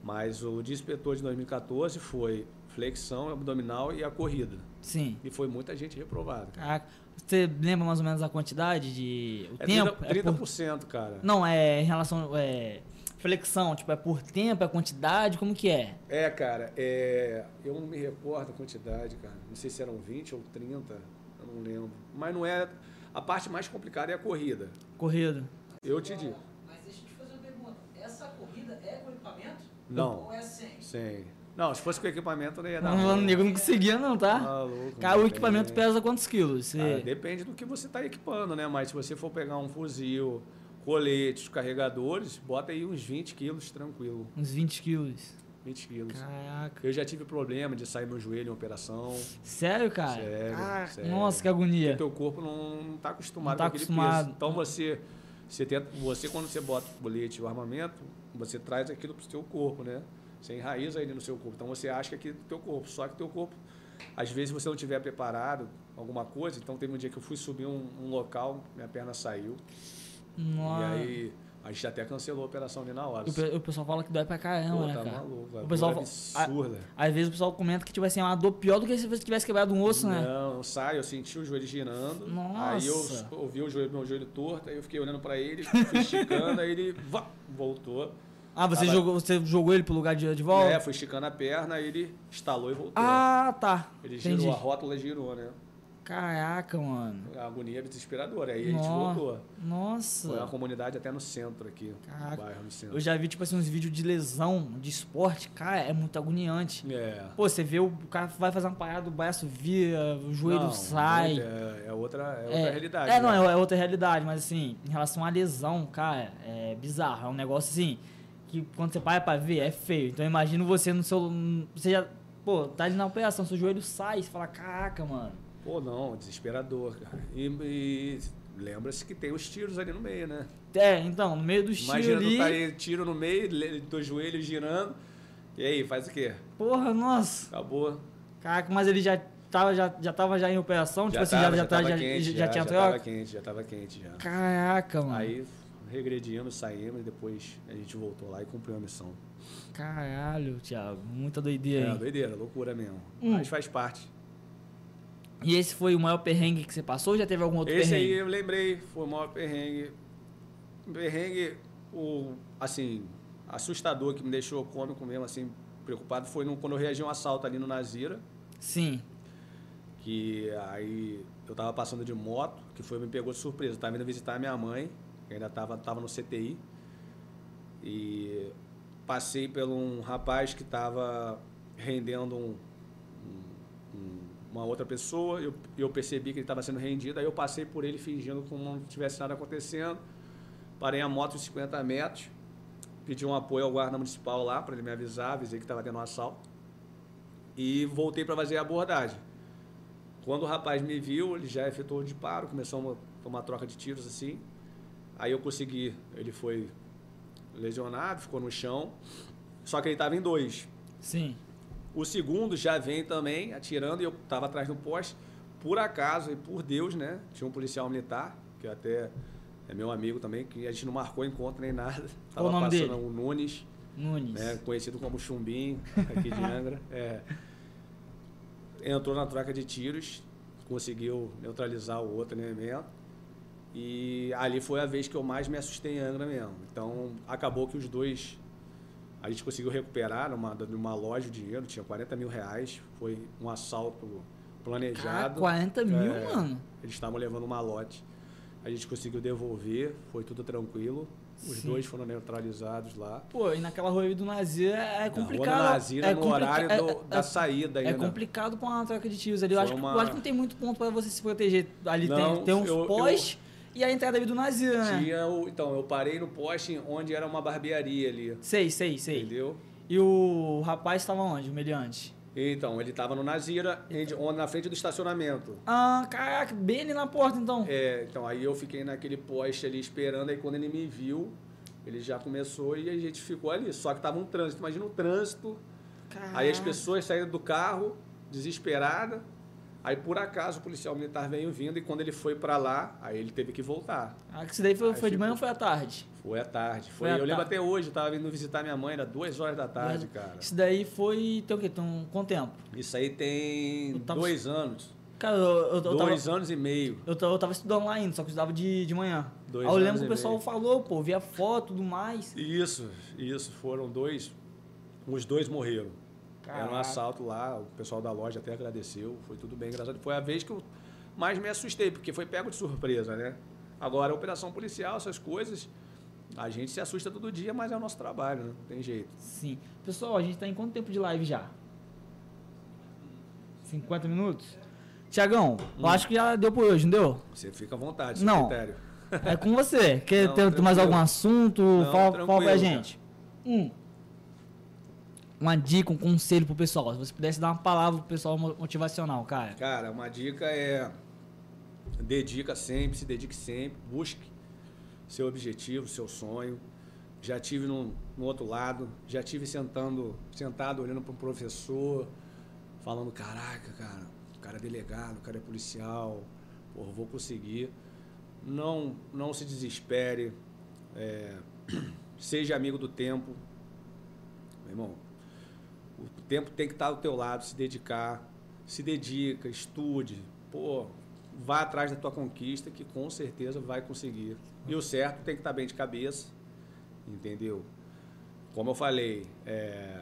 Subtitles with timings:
[0.03, 4.57] Mas o de inspetor de 2014 foi flexão, abdominal e a corrida.
[4.81, 5.17] Sim.
[5.23, 6.47] E foi muita gente reprovada.
[6.53, 6.67] cara.
[6.67, 6.85] Caraca.
[7.25, 9.47] Você lembra mais ou menos a quantidade de.
[9.51, 9.91] O É tempo?
[9.91, 11.19] 30%, É por- 30% cara.
[11.23, 12.31] Não, é em relação.
[12.35, 12.81] É,
[13.27, 15.95] flexão, tipo, é por tempo, é quantidade, como que é?
[16.09, 19.33] É, cara, é, eu não me recordo a quantidade, cara.
[19.47, 20.93] Não sei se eram 20 ou 30,
[21.39, 21.89] eu não lembro.
[22.13, 22.67] Mas não é.
[23.13, 24.69] A parte mais complicada é a corrida.
[24.97, 25.41] Corrida.
[25.81, 26.35] Eu te digo.
[26.67, 27.77] Mas deixa eu te fazer uma pergunta.
[28.01, 29.63] Essa corrida é com equipamento?
[29.89, 30.25] Não.
[30.25, 30.81] Ou é sem?
[30.81, 31.23] Sim.
[31.55, 32.93] Não, se fosse com equipamento, não ia dar.
[32.97, 34.39] Não, o nego não conseguia, não, tá?
[34.39, 36.65] Maluco, Cara, o equipamento pesa quantos quilos?
[36.65, 38.67] Você- Ah, depende do que você está equipando, né?
[38.67, 40.41] Mas se você for pegar um fuzil,
[40.85, 44.27] coletes, carregadores, bota aí uns 20 quilos tranquilo.
[44.35, 45.33] Uns 20 quilos.
[45.65, 46.19] 20 quilos.
[46.19, 46.85] Caraca.
[46.85, 49.15] Eu já tive problema de sair meu joelho em operação.
[49.43, 50.21] Sério, cara?
[50.21, 51.11] Sério, Ah, sério.
[51.11, 51.93] Nossa, que Porque agonia.
[51.93, 54.25] o teu corpo não está acostumado Não tá com aquele acostumado.
[54.25, 54.35] peso.
[54.35, 54.99] Então você,
[55.47, 57.95] você, tenta, você, quando você bota o colete e o armamento,
[58.35, 60.01] você traz aquilo para o seu corpo, né?
[60.41, 61.53] Você enraiza ele no seu corpo.
[61.55, 62.89] Então você acha que aquilo é do teu corpo.
[62.89, 63.55] Só que o teu corpo,
[64.17, 66.59] às vezes você não tiver preparado alguma coisa.
[66.59, 69.55] Então teve um dia que eu fui subir um, um local, minha perna saiu.
[70.37, 70.81] Nossa.
[70.81, 71.33] E aí
[71.65, 73.29] A gente até cancelou a operação ali na hora.
[73.29, 75.17] O, pe- o pessoal fala que dói pra caramba, Pô, né, tá cara?
[75.17, 75.57] maluco.
[75.59, 76.77] O pessoal fa- absurda.
[76.97, 79.07] Às vezes o pessoal comenta que, tipo assim, é uma dor pior do que se
[79.07, 80.21] você tivesse quebrado um osso, né?
[80.27, 82.27] Não, sai, eu senti o joelho girando.
[82.27, 82.59] Nossa.
[82.65, 85.99] Aí eu ouvi o joelho, meu joelho torto, aí eu fiquei olhando pra ele, fui
[85.99, 87.25] esticando, aí ele vá,
[87.55, 88.11] voltou.
[88.55, 90.69] Ah, você, Tava- jogou, você jogou ele pro lugar de, de volta?
[90.69, 92.91] É, fui esticando a perna, aí ele estalou e voltou.
[92.97, 93.89] Ah, tá.
[94.03, 94.41] ele Entendi.
[94.41, 95.47] girou, a rótula girou, né?
[96.03, 97.23] Caraca, mano.
[97.37, 98.51] A agonia é desesperadora.
[98.51, 99.39] Aí a gente voltou.
[99.63, 100.27] Nossa.
[100.27, 101.93] Foi uma comunidade até no centro aqui.
[102.05, 102.35] Caraca.
[102.35, 102.97] No bairro no centro.
[102.97, 105.49] Eu já vi, tipo assim, uns vídeos de lesão, de esporte.
[105.49, 106.85] Cara, é muito agoniante.
[106.93, 107.23] É.
[107.37, 110.71] Pô, você vê o cara vai fazer uma parada, o braço vira, o joelho Não,
[110.71, 111.39] sai.
[111.39, 113.11] É, é outra, é outra realidade.
[113.11, 113.37] É, não, né?
[113.37, 117.27] é, é outra realidade, mas assim, em relação à lesão, cara, é bizarro.
[117.27, 117.97] É um negócio assim,
[118.47, 120.09] que quando você para pra ver, é feio.
[120.09, 121.31] Então imagino você no seu.
[121.73, 122.05] Você já.
[122.43, 125.42] Pô, tá ali na operação, seu joelho sai, você fala, caraca, mano.
[125.63, 127.23] Pô, não, desesperador, cara.
[127.33, 128.19] E, e
[128.57, 130.45] lembra-se que tem os tiros ali no meio, né?
[130.73, 132.37] É, então, no meio do tiro Imagina ali.
[132.37, 134.95] tá aí, tiro no meio, dois joelhos girando.
[135.57, 136.33] E aí, faz o quê?
[136.57, 137.47] Porra, nossa.
[137.47, 137.99] Acabou.
[138.41, 141.65] Caraca, mas ele já tava já, já, tava já em operação, tipo assim, já, já,
[141.65, 144.09] tava já, quente, já, tinha já tava quente, já tava quente já.
[144.13, 145.15] Caraca, mano.
[145.15, 145.45] Aí
[145.91, 149.13] regredimos, saímos e depois a gente voltou lá e cumpriu a missão.
[149.73, 150.99] Caralho, Thiago.
[151.05, 151.97] Muita doideira, É, hein?
[151.97, 152.99] doideira, loucura mesmo.
[153.21, 153.33] Hum.
[153.33, 154.09] Mas faz parte.
[155.43, 157.89] E esse foi o maior perrengue que você passou ou já teve algum outro Esse
[157.91, 158.13] perrengue?
[158.13, 159.91] aí eu lembrei, foi o maior perrengue.
[160.91, 161.57] Perrengue,
[161.93, 163.05] o, assim,
[163.47, 165.49] assustador que me deixou cômico mesmo, assim,
[165.85, 168.19] preocupado, foi no, quando eu reagi a um assalto ali no Nazira,
[168.59, 169.01] Sim.
[169.99, 173.75] que aí eu tava passando de moto, que foi me pegou de surpresa.
[173.75, 174.89] Eu tava indo visitar a minha mãe,
[175.27, 176.57] que ainda tava, tava no CTI,
[177.83, 178.51] e
[179.05, 181.39] passei por um rapaz que tava
[181.75, 182.55] rendendo um-
[184.53, 187.83] uma outra pessoa, eu, eu percebi que ele estava sendo rendido, aí eu passei por
[187.83, 189.97] ele fingindo como não tivesse nada acontecendo,
[190.79, 192.29] parei a moto uns 50 metros,
[193.03, 195.97] pedi um apoio ao guarda municipal lá para ele me avisar, avisei que estava tendo
[195.97, 196.47] um assalto,
[197.57, 199.19] e voltei para fazer a abordagem.
[200.23, 203.75] Quando o rapaz me viu, ele já efetuou o disparo, começou a tomar troca de
[203.75, 204.39] tiros assim,
[205.17, 206.69] aí eu consegui, ele foi
[207.55, 208.91] lesionado, ficou no chão,
[209.65, 210.67] só que ele estava em dois.
[211.01, 211.35] Sim.
[211.93, 215.15] O segundo já vem também atirando e eu estava atrás do poste.
[215.59, 217.19] Por acaso e por Deus, né?
[217.33, 219.09] Tinha um policial militar, que até
[219.67, 222.03] é meu amigo também, que a gente não marcou encontro nem nada.
[222.33, 223.07] Qual o nome passando dele?
[223.07, 223.65] o Nunes,
[223.95, 224.33] Nunes.
[224.33, 224.59] né?
[224.65, 226.81] conhecido como Chumbinho, aqui de Angra.
[226.91, 227.21] É.
[228.83, 230.21] Entrou na troca de tiros,
[230.67, 232.85] conseguiu neutralizar o outro elemento.
[233.73, 236.53] E ali foi a vez que eu mais me assustei em Angra mesmo.
[236.71, 238.37] Então acabou que os dois.
[239.23, 242.81] A gente conseguiu recuperar numa, numa loja o dinheiro, tinha 40 mil reais.
[242.99, 244.19] Foi um assalto Cara,
[244.65, 245.39] planejado.
[245.39, 246.25] 40 mil, É.
[246.35, 246.61] mano.
[246.83, 248.03] Eles estavam levando uma lote.
[248.65, 251.07] A gente conseguiu devolver, foi tudo tranquilo.
[251.41, 251.69] Os Sim.
[251.69, 253.21] dois foram neutralizados lá.
[253.29, 255.45] Pô, e naquela rua aí do Nazir é Na complicado.
[255.55, 258.05] Rua do Nazira, é no complica- horário é- do- é- da saída É ainda.
[258.05, 259.53] complicado pra uma troca de tiros ali.
[259.53, 261.67] Eu acho, que, uma- eu acho que não tem muito ponto pra você se proteger.
[261.85, 263.37] Ali Não, tem, tem uns eu- postes
[263.75, 264.99] e a entrada ali do Nazir, né?
[264.99, 268.37] Tinha o, então, eu parei no poste onde era uma barbearia ali.
[268.41, 269.21] Sei, sei, sei.
[269.21, 269.55] Entendeu?
[269.89, 272.15] E o rapaz estava onde, o meliante?
[272.35, 273.85] Então, ele estava no Nazira,
[274.17, 275.55] onde- na frente do estacionamento.
[275.67, 277.63] Ah, caraca, bem ali na porta então.
[277.67, 281.31] É, então, aí eu fiquei naquele poste ali esperando, aí quando ele me viu,
[281.85, 283.71] ele já começou e a gente ficou ali.
[283.71, 285.57] Só que tava um trânsito, imagina um trânsito.
[286.33, 286.63] Aí as Caraca.
[286.63, 287.95] pessoas saíram do carro,
[288.31, 289.19] desesperadas.
[289.83, 293.17] Aí por acaso o policial militar veio vindo e quando ele foi para lá, aí
[293.19, 294.15] ele teve que voltar.
[294.31, 296.07] Ah, que isso daí foi, Aí foi de manhã ou foi à tarde?
[296.23, 296.89] Foi à tarde.
[296.91, 299.39] Foi Foi, à eu lembro até hoje, eu tava vindo visitar minha mãe, era duas
[299.41, 300.37] horas da tarde, cara.
[300.39, 301.43] Isso daí foi.
[301.45, 301.67] Tem o quê?
[301.67, 302.51] Tem quanto tempo?
[302.75, 304.89] Isso aí tem tava- dois anos.
[305.19, 305.95] Cara, eu, eu, eu tava.
[305.97, 306.99] dois anos e meio.
[307.05, 309.27] Eu, tava- eu tava estudando lá ainda, só que eu estudava de, de manhã.
[309.49, 310.43] Dois Aí eu lembro que o pessoal meio.
[310.43, 312.33] falou, pô, via foto e tudo mais.
[312.37, 313.51] Isso, isso.
[313.61, 314.31] Foram dois.
[315.05, 315.87] Os dois morreram.
[316.45, 316.79] Era um Caraca.
[316.79, 319.97] assalto lá, o pessoal da loja até agradeceu, foi tudo bem, engraçado.
[319.99, 320.61] Foi a vez que eu
[321.17, 323.35] mais me assustei, porque foi pego de surpresa, né?
[323.79, 325.69] Agora, operação policial, essas coisas,
[326.35, 328.49] a gente se assusta todo dia, mas é o nosso trabalho, né?
[328.59, 329.09] Não tem jeito.
[329.17, 329.57] Sim.
[329.85, 331.47] Pessoal, a gente tá em quanto tempo de live já?
[333.65, 334.57] 50 minutos?
[335.09, 335.65] Tiagão, Hum.
[335.81, 337.21] eu acho que já deu por hoje, não deu?
[337.33, 338.47] Você fica à vontade, seu Não.
[338.47, 338.75] critério.
[339.25, 339.99] É com você.
[339.99, 340.81] Quer Não, ter mais tranquilo.
[340.81, 341.61] algum assunto?
[341.61, 342.99] Não, fala, fala pra gente.
[343.45, 343.69] Um.
[345.43, 346.93] Uma dica, um conselho pro pessoal.
[346.93, 349.53] Se você pudesse dar uma palavra pro pessoal mo- motivacional, cara.
[349.55, 350.89] Cara, uma dica é
[352.01, 354.25] dedica sempre, se dedique sempre, busque
[355.05, 356.57] seu objetivo, seu sonho.
[357.21, 362.07] Já tive no, no outro lado, já tive sentando, sentado olhando para um professor,
[362.79, 366.23] falando, caraca, cara, o cara é delegado, o cara é policial,
[366.73, 367.69] porra, vou conseguir.
[368.41, 370.31] Não, não se desespere,
[370.95, 371.35] é,
[372.17, 373.35] seja amigo do tempo.
[374.63, 375.02] Meu irmão,
[376.33, 378.27] tempo tem que estar ao teu lado, se dedicar,
[378.65, 380.19] se dedica, estude,
[380.51, 380.87] pô,
[381.45, 384.35] vá atrás da tua conquista que com certeza vai conseguir.
[384.67, 386.29] E o certo tem que estar bem de cabeça,
[387.07, 387.63] entendeu?
[388.55, 390.01] Como eu falei, é,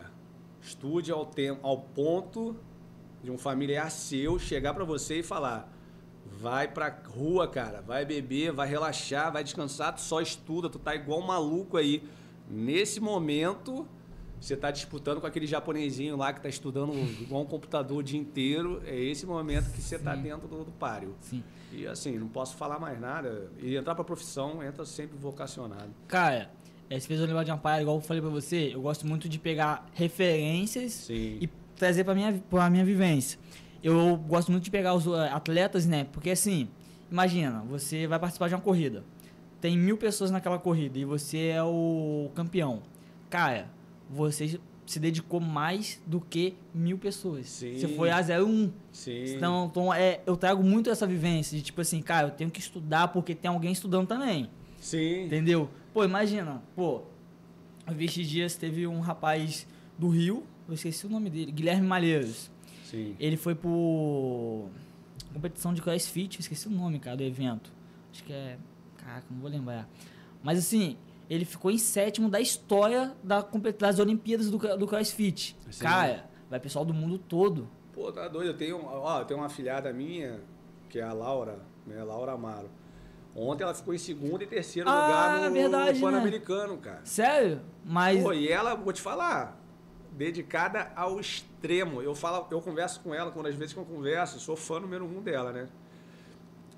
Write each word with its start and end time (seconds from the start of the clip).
estude 0.61 1.11
ao, 1.11 1.25
tempo, 1.25 1.67
ao 1.67 1.81
ponto 1.81 2.55
de 3.21 3.29
um 3.29 3.37
familiar 3.37 3.91
seu 3.91 4.39
chegar 4.39 4.73
para 4.73 4.85
você 4.85 5.19
e 5.19 5.23
falar: 5.23 5.69
vai 6.25 6.65
pra 6.65 6.97
rua, 7.13 7.45
cara, 7.45 7.81
vai 7.81 8.05
beber, 8.05 8.53
vai 8.53 8.69
relaxar, 8.69 9.33
vai 9.33 9.43
descansar, 9.43 9.95
tu 9.95 9.99
só 9.99 10.21
estuda, 10.21 10.69
tu 10.69 10.79
tá 10.79 10.95
igual 10.95 11.19
um 11.19 11.27
maluco 11.27 11.75
aí. 11.75 12.07
Nesse 12.49 13.01
momento, 13.01 13.85
você 14.41 14.57
tá 14.57 14.71
disputando 14.71 15.21
com 15.21 15.27
aquele 15.27 15.45
japonesinho 15.45 16.17
lá 16.17 16.33
que 16.33 16.41
tá 16.41 16.49
estudando 16.49 16.93
igual 17.21 17.43
um 17.43 17.45
computador 17.45 17.99
o 17.99 18.03
dia 18.03 18.19
inteiro. 18.19 18.81
É 18.87 18.99
esse 18.99 19.23
momento 19.23 19.71
que 19.71 19.79
você 19.79 19.99
tá 19.99 20.15
Sim. 20.15 20.23
dentro 20.23 20.47
do, 20.47 20.65
do 20.65 20.71
páreo. 20.71 21.15
Sim. 21.21 21.43
E 21.71 21.85
assim, 21.85 22.17
não 22.17 22.27
posso 22.27 22.55
falar 22.55 22.79
mais 22.79 22.99
nada. 22.99 23.51
E 23.59 23.75
entrar 23.75 23.93
pra 23.93 24.03
profissão, 24.03 24.63
entra 24.63 24.83
sempre 24.83 25.15
vocacionado. 25.15 25.91
Cara, 26.07 26.51
é, 26.89 26.99
você 26.99 27.07
fez 27.07 27.19
eu 27.19 27.27
lembrar 27.27 27.43
de 27.43 27.51
uma 27.51 27.57
parada, 27.59 27.83
igual 27.83 27.97
eu 27.97 28.01
falei 28.01 28.19
pra 28.19 28.31
você, 28.31 28.71
eu 28.73 28.81
gosto 28.81 29.05
muito 29.05 29.29
de 29.29 29.37
pegar 29.37 29.87
referências 29.93 30.91
Sim. 30.91 31.37
e 31.39 31.47
trazer 31.75 32.03
pra 32.03 32.15
minha, 32.15 32.33
pra 32.49 32.67
minha 32.67 32.83
vivência. 32.83 33.39
Eu 33.83 34.17
gosto 34.17 34.51
muito 34.51 34.63
de 34.63 34.71
pegar 34.71 34.95
os 34.95 35.05
uh, 35.05 35.13
atletas, 35.31 35.85
né? 35.85 36.07
Porque 36.11 36.31
assim, 36.31 36.67
imagina, 37.11 37.63
você 37.69 38.07
vai 38.07 38.17
participar 38.17 38.47
de 38.47 38.55
uma 38.55 38.61
corrida. 38.61 39.03
Tem 39.61 39.77
mil 39.77 39.97
pessoas 39.97 40.31
naquela 40.31 40.57
corrida 40.57 40.97
e 40.97 41.05
você 41.05 41.49
é 41.49 41.61
o 41.61 42.31
campeão. 42.33 42.81
Cara, 43.29 43.69
você 44.11 44.59
se 44.85 44.99
dedicou 44.99 45.39
mais 45.39 46.01
do 46.05 46.19
que 46.19 46.55
mil 46.73 46.97
pessoas. 46.97 47.47
Sim. 47.47 47.77
Você 47.77 47.87
foi 47.87 48.09
a 48.09 48.19
01. 48.19 48.71
Sim. 48.91 49.35
Então, 49.35 49.67
então 49.71 49.93
é, 49.93 50.21
eu 50.25 50.35
trago 50.35 50.61
muito 50.63 50.89
essa 50.89 51.07
vivência 51.07 51.57
de 51.57 51.63
tipo 51.63 51.79
assim, 51.79 52.01
cara, 52.01 52.27
eu 52.27 52.31
tenho 52.31 52.51
que 52.51 52.59
estudar 52.59 53.07
porque 53.07 53.33
tem 53.33 53.49
alguém 53.49 53.71
estudando 53.71 54.07
também. 54.07 54.49
Sim. 54.79 55.25
Entendeu? 55.25 55.69
Pô, 55.93 56.03
imagina, 56.03 56.61
pô, 56.75 57.01
eu 57.87 57.93
vi 57.93 58.05
esses 58.05 58.27
dias 58.27 58.55
teve 58.55 58.85
um 58.85 58.99
rapaz 58.99 59.65
do 59.97 60.09
Rio, 60.09 60.43
eu 60.67 60.73
esqueci 60.73 61.05
o 61.05 61.09
nome 61.09 61.29
dele, 61.29 61.51
Guilherme 61.51 61.87
Malheiros. 61.87 62.49
Sim. 62.83 63.15
Ele 63.19 63.37
foi 63.37 63.55
por 63.55 64.69
competição 65.33 65.73
de 65.73 65.81
CrossFit, 65.81 66.37
eu 66.37 66.41
esqueci 66.41 66.67
o 66.67 66.71
nome, 66.71 66.99
cara, 66.99 67.15
do 67.15 67.23
evento. 67.23 67.71
Acho 68.11 68.23
que 68.23 68.33
é, 68.33 68.57
caraca, 68.97 69.25
não 69.31 69.39
vou 69.39 69.49
lembrar. 69.49 69.87
Mas 70.43 70.59
assim, 70.59 70.97
ele 71.33 71.45
ficou 71.45 71.71
em 71.71 71.77
sétimo 71.77 72.29
da 72.29 72.41
história 72.41 73.15
da, 73.23 73.39
das 73.79 73.99
Olimpíadas 73.99 74.51
do, 74.51 74.57
do 74.77 74.85
CrossFit. 74.85 75.57
Sim. 75.69 75.83
Cara, 75.83 76.29
vai 76.49 76.59
pessoal 76.59 76.83
do 76.83 76.93
mundo 76.93 77.17
todo. 77.17 77.69
Pô, 77.93 78.11
tá 78.11 78.27
doido. 78.27 78.47
Eu 78.47 78.57
tenho, 78.57 78.85
ó, 78.85 79.19
eu 79.21 79.25
tenho 79.25 79.39
uma 79.39 79.45
afilhada 79.45 79.93
minha, 79.93 80.41
que 80.89 80.99
é 80.99 81.03
a 81.03 81.13
Laura, 81.13 81.59
né? 81.87 82.03
Laura 82.03 82.33
Amaro. 82.33 82.69
Ontem 83.33 83.63
ela 83.63 83.73
ficou 83.73 83.93
em 83.93 83.97
segundo 83.97 84.43
e 84.43 84.45
terceiro 84.45 84.89
Ah, 84.89 84.93
lugar 84.93 85.49
no, 85.49 85.53
verdade, 85.53 85.99
no 86.01 86.05
né? 86.05 86.11
Pan-Americano, 86.11 86.77
cara. 86.77 86.99
Sério? 87.05 87.61
Mas. 87.85 88.21
Pô, 88.21 88.33
e 88.33 88.49
ela, 88.49 88.75
vou 88.75 88.91
te 88.91 89.01
falar, 89.01 89.57
dedicada 90.11 90.91
ao 90.97 91.17
extremo. 91.17 92.01
Eu 92.01 92.13
falo, 92.13 92.45
eu 92.51 92.61
converso 92.61 92.99
com 92.99 93.13
ela, 93.13 93.31
quando 93.31 93.45
às 93.45 93.55
vezes 93.55 93.73
que 93.73 93.79
eu 93.79 93.85
converso, 93.85 94.37
sou 94.37 94.57
fã 94.57 94.81
número 94.81 95.05
um 95.05 95.21
dela, 95.21 95.53
né? 95.53 95.69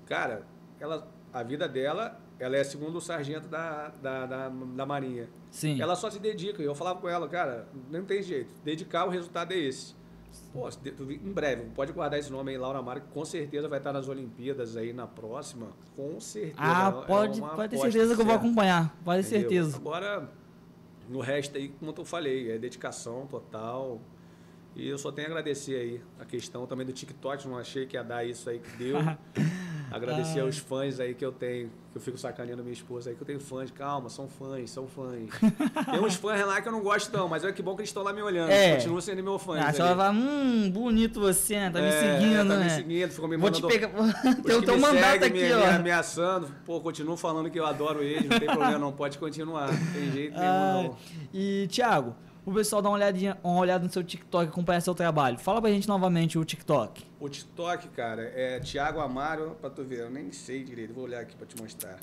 Cara, 0.06 0.46
ela, 0.78 1.08
a 1.32 1.42
vida 1.42 1.66
dela, 1.66 2.20
ela 2.44 2.56
é 2.56 2.62
segundo 2.64 3.00
sargento 3.00 3.48
da, 3.48 3.88
da, 4.02 4.26
da, 4.26 4.48
da 4.48 4.86
Marinha. 4.86 5.28
sim. 5.50 5.80
Ela 5.80 5.96
só 5.96 6.10
se 6.10 6.18
dedica. 6.18 6.62
Eu 6.62 6.74
falava 6.74 7.00
com 7.00 7.08
ela, 7.08 7.28
cara, 7.28 7.66
não 7.90 8.04
tem 8.04 8.22
jeito. 8.22 8.52
Dedicar, 8.62 9.06
o 9.06 9.10
resultado 9.10 9.52
é 9.52 9.56
esse. 9.58 9.94
Pô, 10.52 10.68
em 10.68 11.32
breve, 11.32 11.70
pode 11.74 11.92
guardar 11.92 12.18
esse 12.18 12.30
nome 12.30 12.50
aí, 12.50 12.58
Laura 12.58 12.82
Mara, 12.82 13.00
que 13.00 13.06
com 13.08 13.24
certeza 13.24 13.68
vai 13.68 13.78
estar 13.78 13.92
nas 13.92 14.08
Olimpíadas 14.08 14.76
aí 14.76 14.92
na 14.92 15.06
próxima. 15.06 15.68
Com 15.96 16.18
certeza. 16.20 16.54
Ah, 16.58 17.02
É 17.02 17.06
pode, 17.06 17.40
uma 17.40 17.50
pode 17.54 17.70
ter 17.70 17.78
certeza 17.78 18.14
que 18.16 18.20
eu 18.20 18.24
vou 18.24 18.34
certa, 18.34 18.46
acompanhar. 18.46 18.96
Pode 19.04 19.22
ter 19.22 19.38
entendeu? 19.38 19.50
certeza. 19.64 19.76
Agora, 19.76 20.28
no 21.08 21.20
resto 21.20 21.56
aí, 21.56 21.68
como 21.68 21.94
eu 21.96 22.04
falei, 22.04 22.50
é 22.50 22.58
dedicação 22.58 23.26
total. 23.26 24.00
E 24.74 24.88
eu 24.88 24.98
só 24.98 25.12
tenho 25.12 25.28
a 25.28 25.30
agradecer 25.30 25.76
aí 25.76 26.00
a 26.18 26.24
questão 26.24 26.66
também 26.66 26.84
do 26.84 26.92
TikTok, 26.92 27.46
não 27.46 27.56
achei 27.56 27.86
que 27.86 27.96
ia 27.96 28.02
dar 28.02 28.24
isso 28.24 28.50
aí 28.50 28.58
que 28.58 28.76
deu. 28.76 28.96
agradecer 29.94 30.40
Ah. 30.40 30.42
aos 30.44 30.58
fãs 30.58 30.98
aí 31.00 31.14
que 31.14 31.24
eu 31.24 31.30
tenho, 31.32 31.68
que 31.92 31.96
eu 31.98 32.00
fico 32.00 32.18
sacaneando 32.18 32.62
minha 32.62 32.72
esposa 32.72 33.10
aí, 33.10 33.16
que 33.16 33.22
eu 33.22 33.26
tenho 33.26 33.38
fãs, 33.40 33.70
calma, 33.70 34.08
são 34.08 34.28
fãs, 34.28 34.70
são 34.70 34.86
fãs. 34.88 35.28
Tem 35.90 36.00
uns 36.00 36.14
fãs 36.16 36.44
lá 36.46 36.60
que 36.60 36.68
eu 36.68 36.72
não 36.72 36.80
gosto 36.82 37.16
não, 37.16 37.28
mas 37.28 37.44
é 37.44 37.52
que 37.52 37.62
bom 37.62 37.74
que 37.74 37.82
eles 37.82 37.90
estão 37.90 38.02
lá 38.02 38.12
me 38.12 38.20
olhando, 38.22 38.50
É. 38.50 38.74
continuam 38.74 39.00
sendo 39.00 39.22
meus 39.22 39.42
fãs. 39.42 39.78
Ah, 39.80 39.84
ali. 39.86 39.94
vai 39.94 40.10
hum, 40.10 40.70
bonito 40.70 41.20
você, 41.20 41.54
né? 41.54 41.70
Tá 41.70 41.80
me 41.80 41.86
É, 41.86 41.90
seguindo, 42.18 42.48
tá 42.48 42.56
né? 42.56 42.64
me 42.64 42.70
seguindo, 42.70 43.10
ficou 43.10 43.28
me 43.28 43.36
Vou 43.36 43.50
te 43.50 43.62
mandando... 43.62 43.80
pegar. 43.80 44.34
Tem 44.42 44.56
o 44.56 44.62
teu 44.62 44.78
mandato 44.78 45.24
aqui, 45.24 45.42
me, 45.42 45.52
ó. 45.52 45.58
Me 45.58 45.64
ameaçando, 45.76 46.48
pô, 46.66 46.80
continuo 46.80 47.16
falando 47.16 47.48
que 47.50 47.58
eu 47.60 47.66
adoro 47.66 48.02
eles, 48.02 48.28
não 48.28 48.38
tem 48.38 48.48
problema 48.48 48.78
não, 48.78 48.92
pode 48.92 49.18
continuar, 49.18 49.68
não 49.72 49.92
tem 49.92 50.10
jeito 50.12 50.38
nenhum 50.38 50.44
Ah, 50.52 50.82
não. 50.84 50.96
e, 51.32 51.66
Thiago, 51.70 52.14
o 52.46 52.52
pessoal 52.52 52.82
dá 52.82 52.88
uma 52.90 52.96
olhadinha, 52.96 53.38
uma 53.42 53.58
olhada 53.58 53.84
no 53.84 53.90
seu 53.92 54.04
TikTok, 54.04 54.48
acompanhar 54.48 54.80
seu 54.80 54.94
trabalho. 54.94 55.38
Fala 55.38 55.60
pra 55.60 55.70
gente 55.70 55.88
novamente 55.88 56.38
o 56.38 56.44
TikTok. 56.44 57.04
O 57.18 57.28
TikTok, 57.28 57.88
cara, 57.88 58.22
é 58.34 58.60
Thiago 58.60 59.00
Amaro, 59.00 59.56
pra 59.60 59.70
tu 59.70 59.82
ver, 59.84 60.00
eu 60.00 60.10
nem 60.10 60.30
sei 60.32 60.62
direito, 60.62 60.92
vou 60.92 61.04
olhar 61.04 61.20
aqui 61.20 61.34
pra 61.36 61.46
te 61.46 61.56
mostrar. 61.60 61.98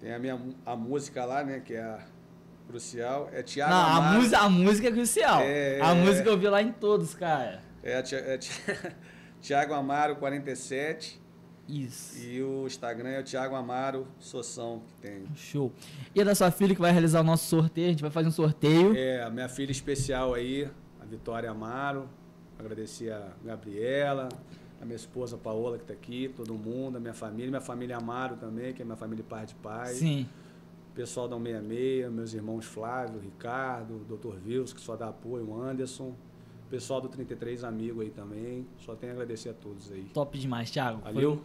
Tem 0.00 0.12
a 0.12 0.18
minha 0.18 0.40
a 0.66 0.74
música 0.76 1.24
lá, 1.24 1.44
né, 1.44 1.60
que 1.60 1.74
é 1.74 1.82
a 1.82 2.00
crucial, 2.68 3.28
é 3.32 3.42
Thiago 3.42 3.70
Não, 3.72 3.78
a, 3.80 3.96
Amaro. 3.96 4.16
música, 4.18 4.38
a 4.38 4.48
música 4.48 4.88
é 4.88 4.92
crucial. 4.92 5.40
É, 5.40 5.80
a 5.80 5.90
é. 5.90 5.94
música 5.94 6.28
eu 6.28 6.38
vi 6.38 6.48
lá 6.48 6.62
em 6.62 6.72
todos, 6.72 7.14
cara. 7.14 7.60
É, 7.82 7.94
a 7.96 7.98
é 7.98 8.38
Thi- 8.38 8.94
Thiago 9.40 9.74
Amaro 9.74 10.16
47 10.16 11.21
Isso. 11.72 12.22
e 12.22 12.42
o 12.42 12.66
Instagram 12.66 13.08
é 13.08 13.20
o 13.20 13.24
Thiago 13.24 13.54
Amaro 13.54 14.06
Soção 14.20 14.82
que 14.86 15.08
tem. 15.08 15.24
Show. 15.34 15.72
E 16.14 16.20
a 16.20 16.24
da 16.24 16.34
sua 16.34 16.50
filha 16.50 16.74
que 16.74 16.80
vai 16.80 16.92
realizar 16.92 17.20
o 17.20 17.24
nosso 17.24 17.46
sorteio, 17.46 17.86
a 17.86 17.90
gente 17.90 18.02
vai 18.02 18.10
fazer 18.10 18.28
um 18.28 18.32
sorteio. 18.32 18.94
É, 18.94 19.22
a 19.22 19.30
minha 19.30 19.48
filha 19.48 19.72
especial 19.72 20.34
aí, 20.34 20.68
a 21.00 21.04
Vitória 21.06 21.50
Amaro. 21.50 22.08
Agradecer 22.58 23.10
a 23.10 23.32
Gabriela, 23.42 24.28
a 24.80 24.84
minha 24.84 24.96
esposa 24.96 25.38
Paola 25.38 25.78
que 25.78 25.84
está 25.84 25.94
aqui, 25.94 26.30
todo 26.36 26.54
mundo, 26.54 26.96
a 26.96 27.00
minha 27.00 27.14
família, 27.14 27.48
minha 27.48 27.60
família 27.60 27.96
Amaro 27.96 28.36
também, 28.36 28.74
que 28.74 28.82
é 28.82 28.84
minha 28.84 28.96
família 28.96 29.24
pai 29.26 29.46
de 29.46 29.54
pai. 29.54 29.94
Sim. 29.94 30.28
O 30.90 30.94
pessoal 30.94 31.26
da 31.26 31.36
166, 31.36 32.12
meus 32.12 32.34
irmãos 32.34 32.66
Flávio, 32.66 33.18
Ricardo, 33.18 34.04
Dr. 34.04 34.36
Vils, 34.44 34.74
que 34.74 34.80
só 34.80 34.94
dá 34.94 35.08
apoio, 35.08 35.48
o 35.48 35.58
Anderson. 35.58 36.14
O 36.66 36.70
pessoal 36.70 37.00
do 37.00 37.08
33 37.08 37.64
Amigo 37.64 38.02
aí 38.02 38.10
também. 38.10 38.66
Só 38.78 38.94
tenho 38.94 39.12
a 39.12 39.14
agradecer 39.14 39.48
a 39.48 39.54
todos 39.54 39.90
aí. 39.90 40.10
Top 40.12 40.38
demais, 40.38 40.70
Thiago. 40.70 41.00
Foi 41.00 41.12
Valeu? 41.12 41.42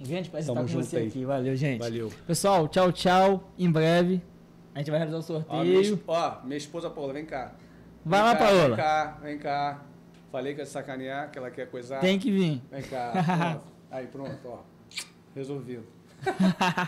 Um 0.00 0.04
grande 0.06 0.30
prazer 0.30 0.54
Tamo 0.54 0.66
estar 0.66 0.78
com 0.78 0.84
você 0.84 0.96
aí. 0.98 1.06
aqui. 1.08 1.24
Valeu, 1.24 1.56
gente. 1.56 1.78
Valeu. 1.80 2.12
Pessoal, 2.26 2.68
tchau, 2.68 2.92
tchau. 2.92 3.52
Em 3.58 3.70
breve 3.70 4.22
a 4.74 4.78
gente 4.78 4.90
vai 4.92 5.00
realizar 5.00 5.18
o 5.34 5.44
Ó, 5.48 5.62
minha, 5.64 5.74
sorteio. 5.84 6.04
ó, 6.06 6.40
minha 6.44 6.56
esposa 6.56 6.88
Paola, 6.88 7.12
vem 7.12 7.24
cá. 7.26 7.52
Vai 8.04 8.20
Vem 8.20 8.28
lá, 8.28 8.36
cá, 8.36 8.44
Paola. 8.44 8.68
Vem 8.68 8.76
cá, 8.76 9.18
vem 9.22 9.38
cá. 9.38 9.82
Falei 10.30 10.54
que 10.54 10.60
ia 10.60 10.66
sacanear, 10.66 11.30
que 11.32 11.38
ela 11.38 11.50
quer 11.50 11.68
coisar. 11.68 11.98
Tem 12.00 12.18
que 12.18 12.30
vir. 12.30 12.62
Vem 12.70 12.82
cá. 12.82 13.60
Aí, 13.90 14.06
pronto, 14.06 14.38
ó. 14.44 14.58
Resolvido. 15.34 15.84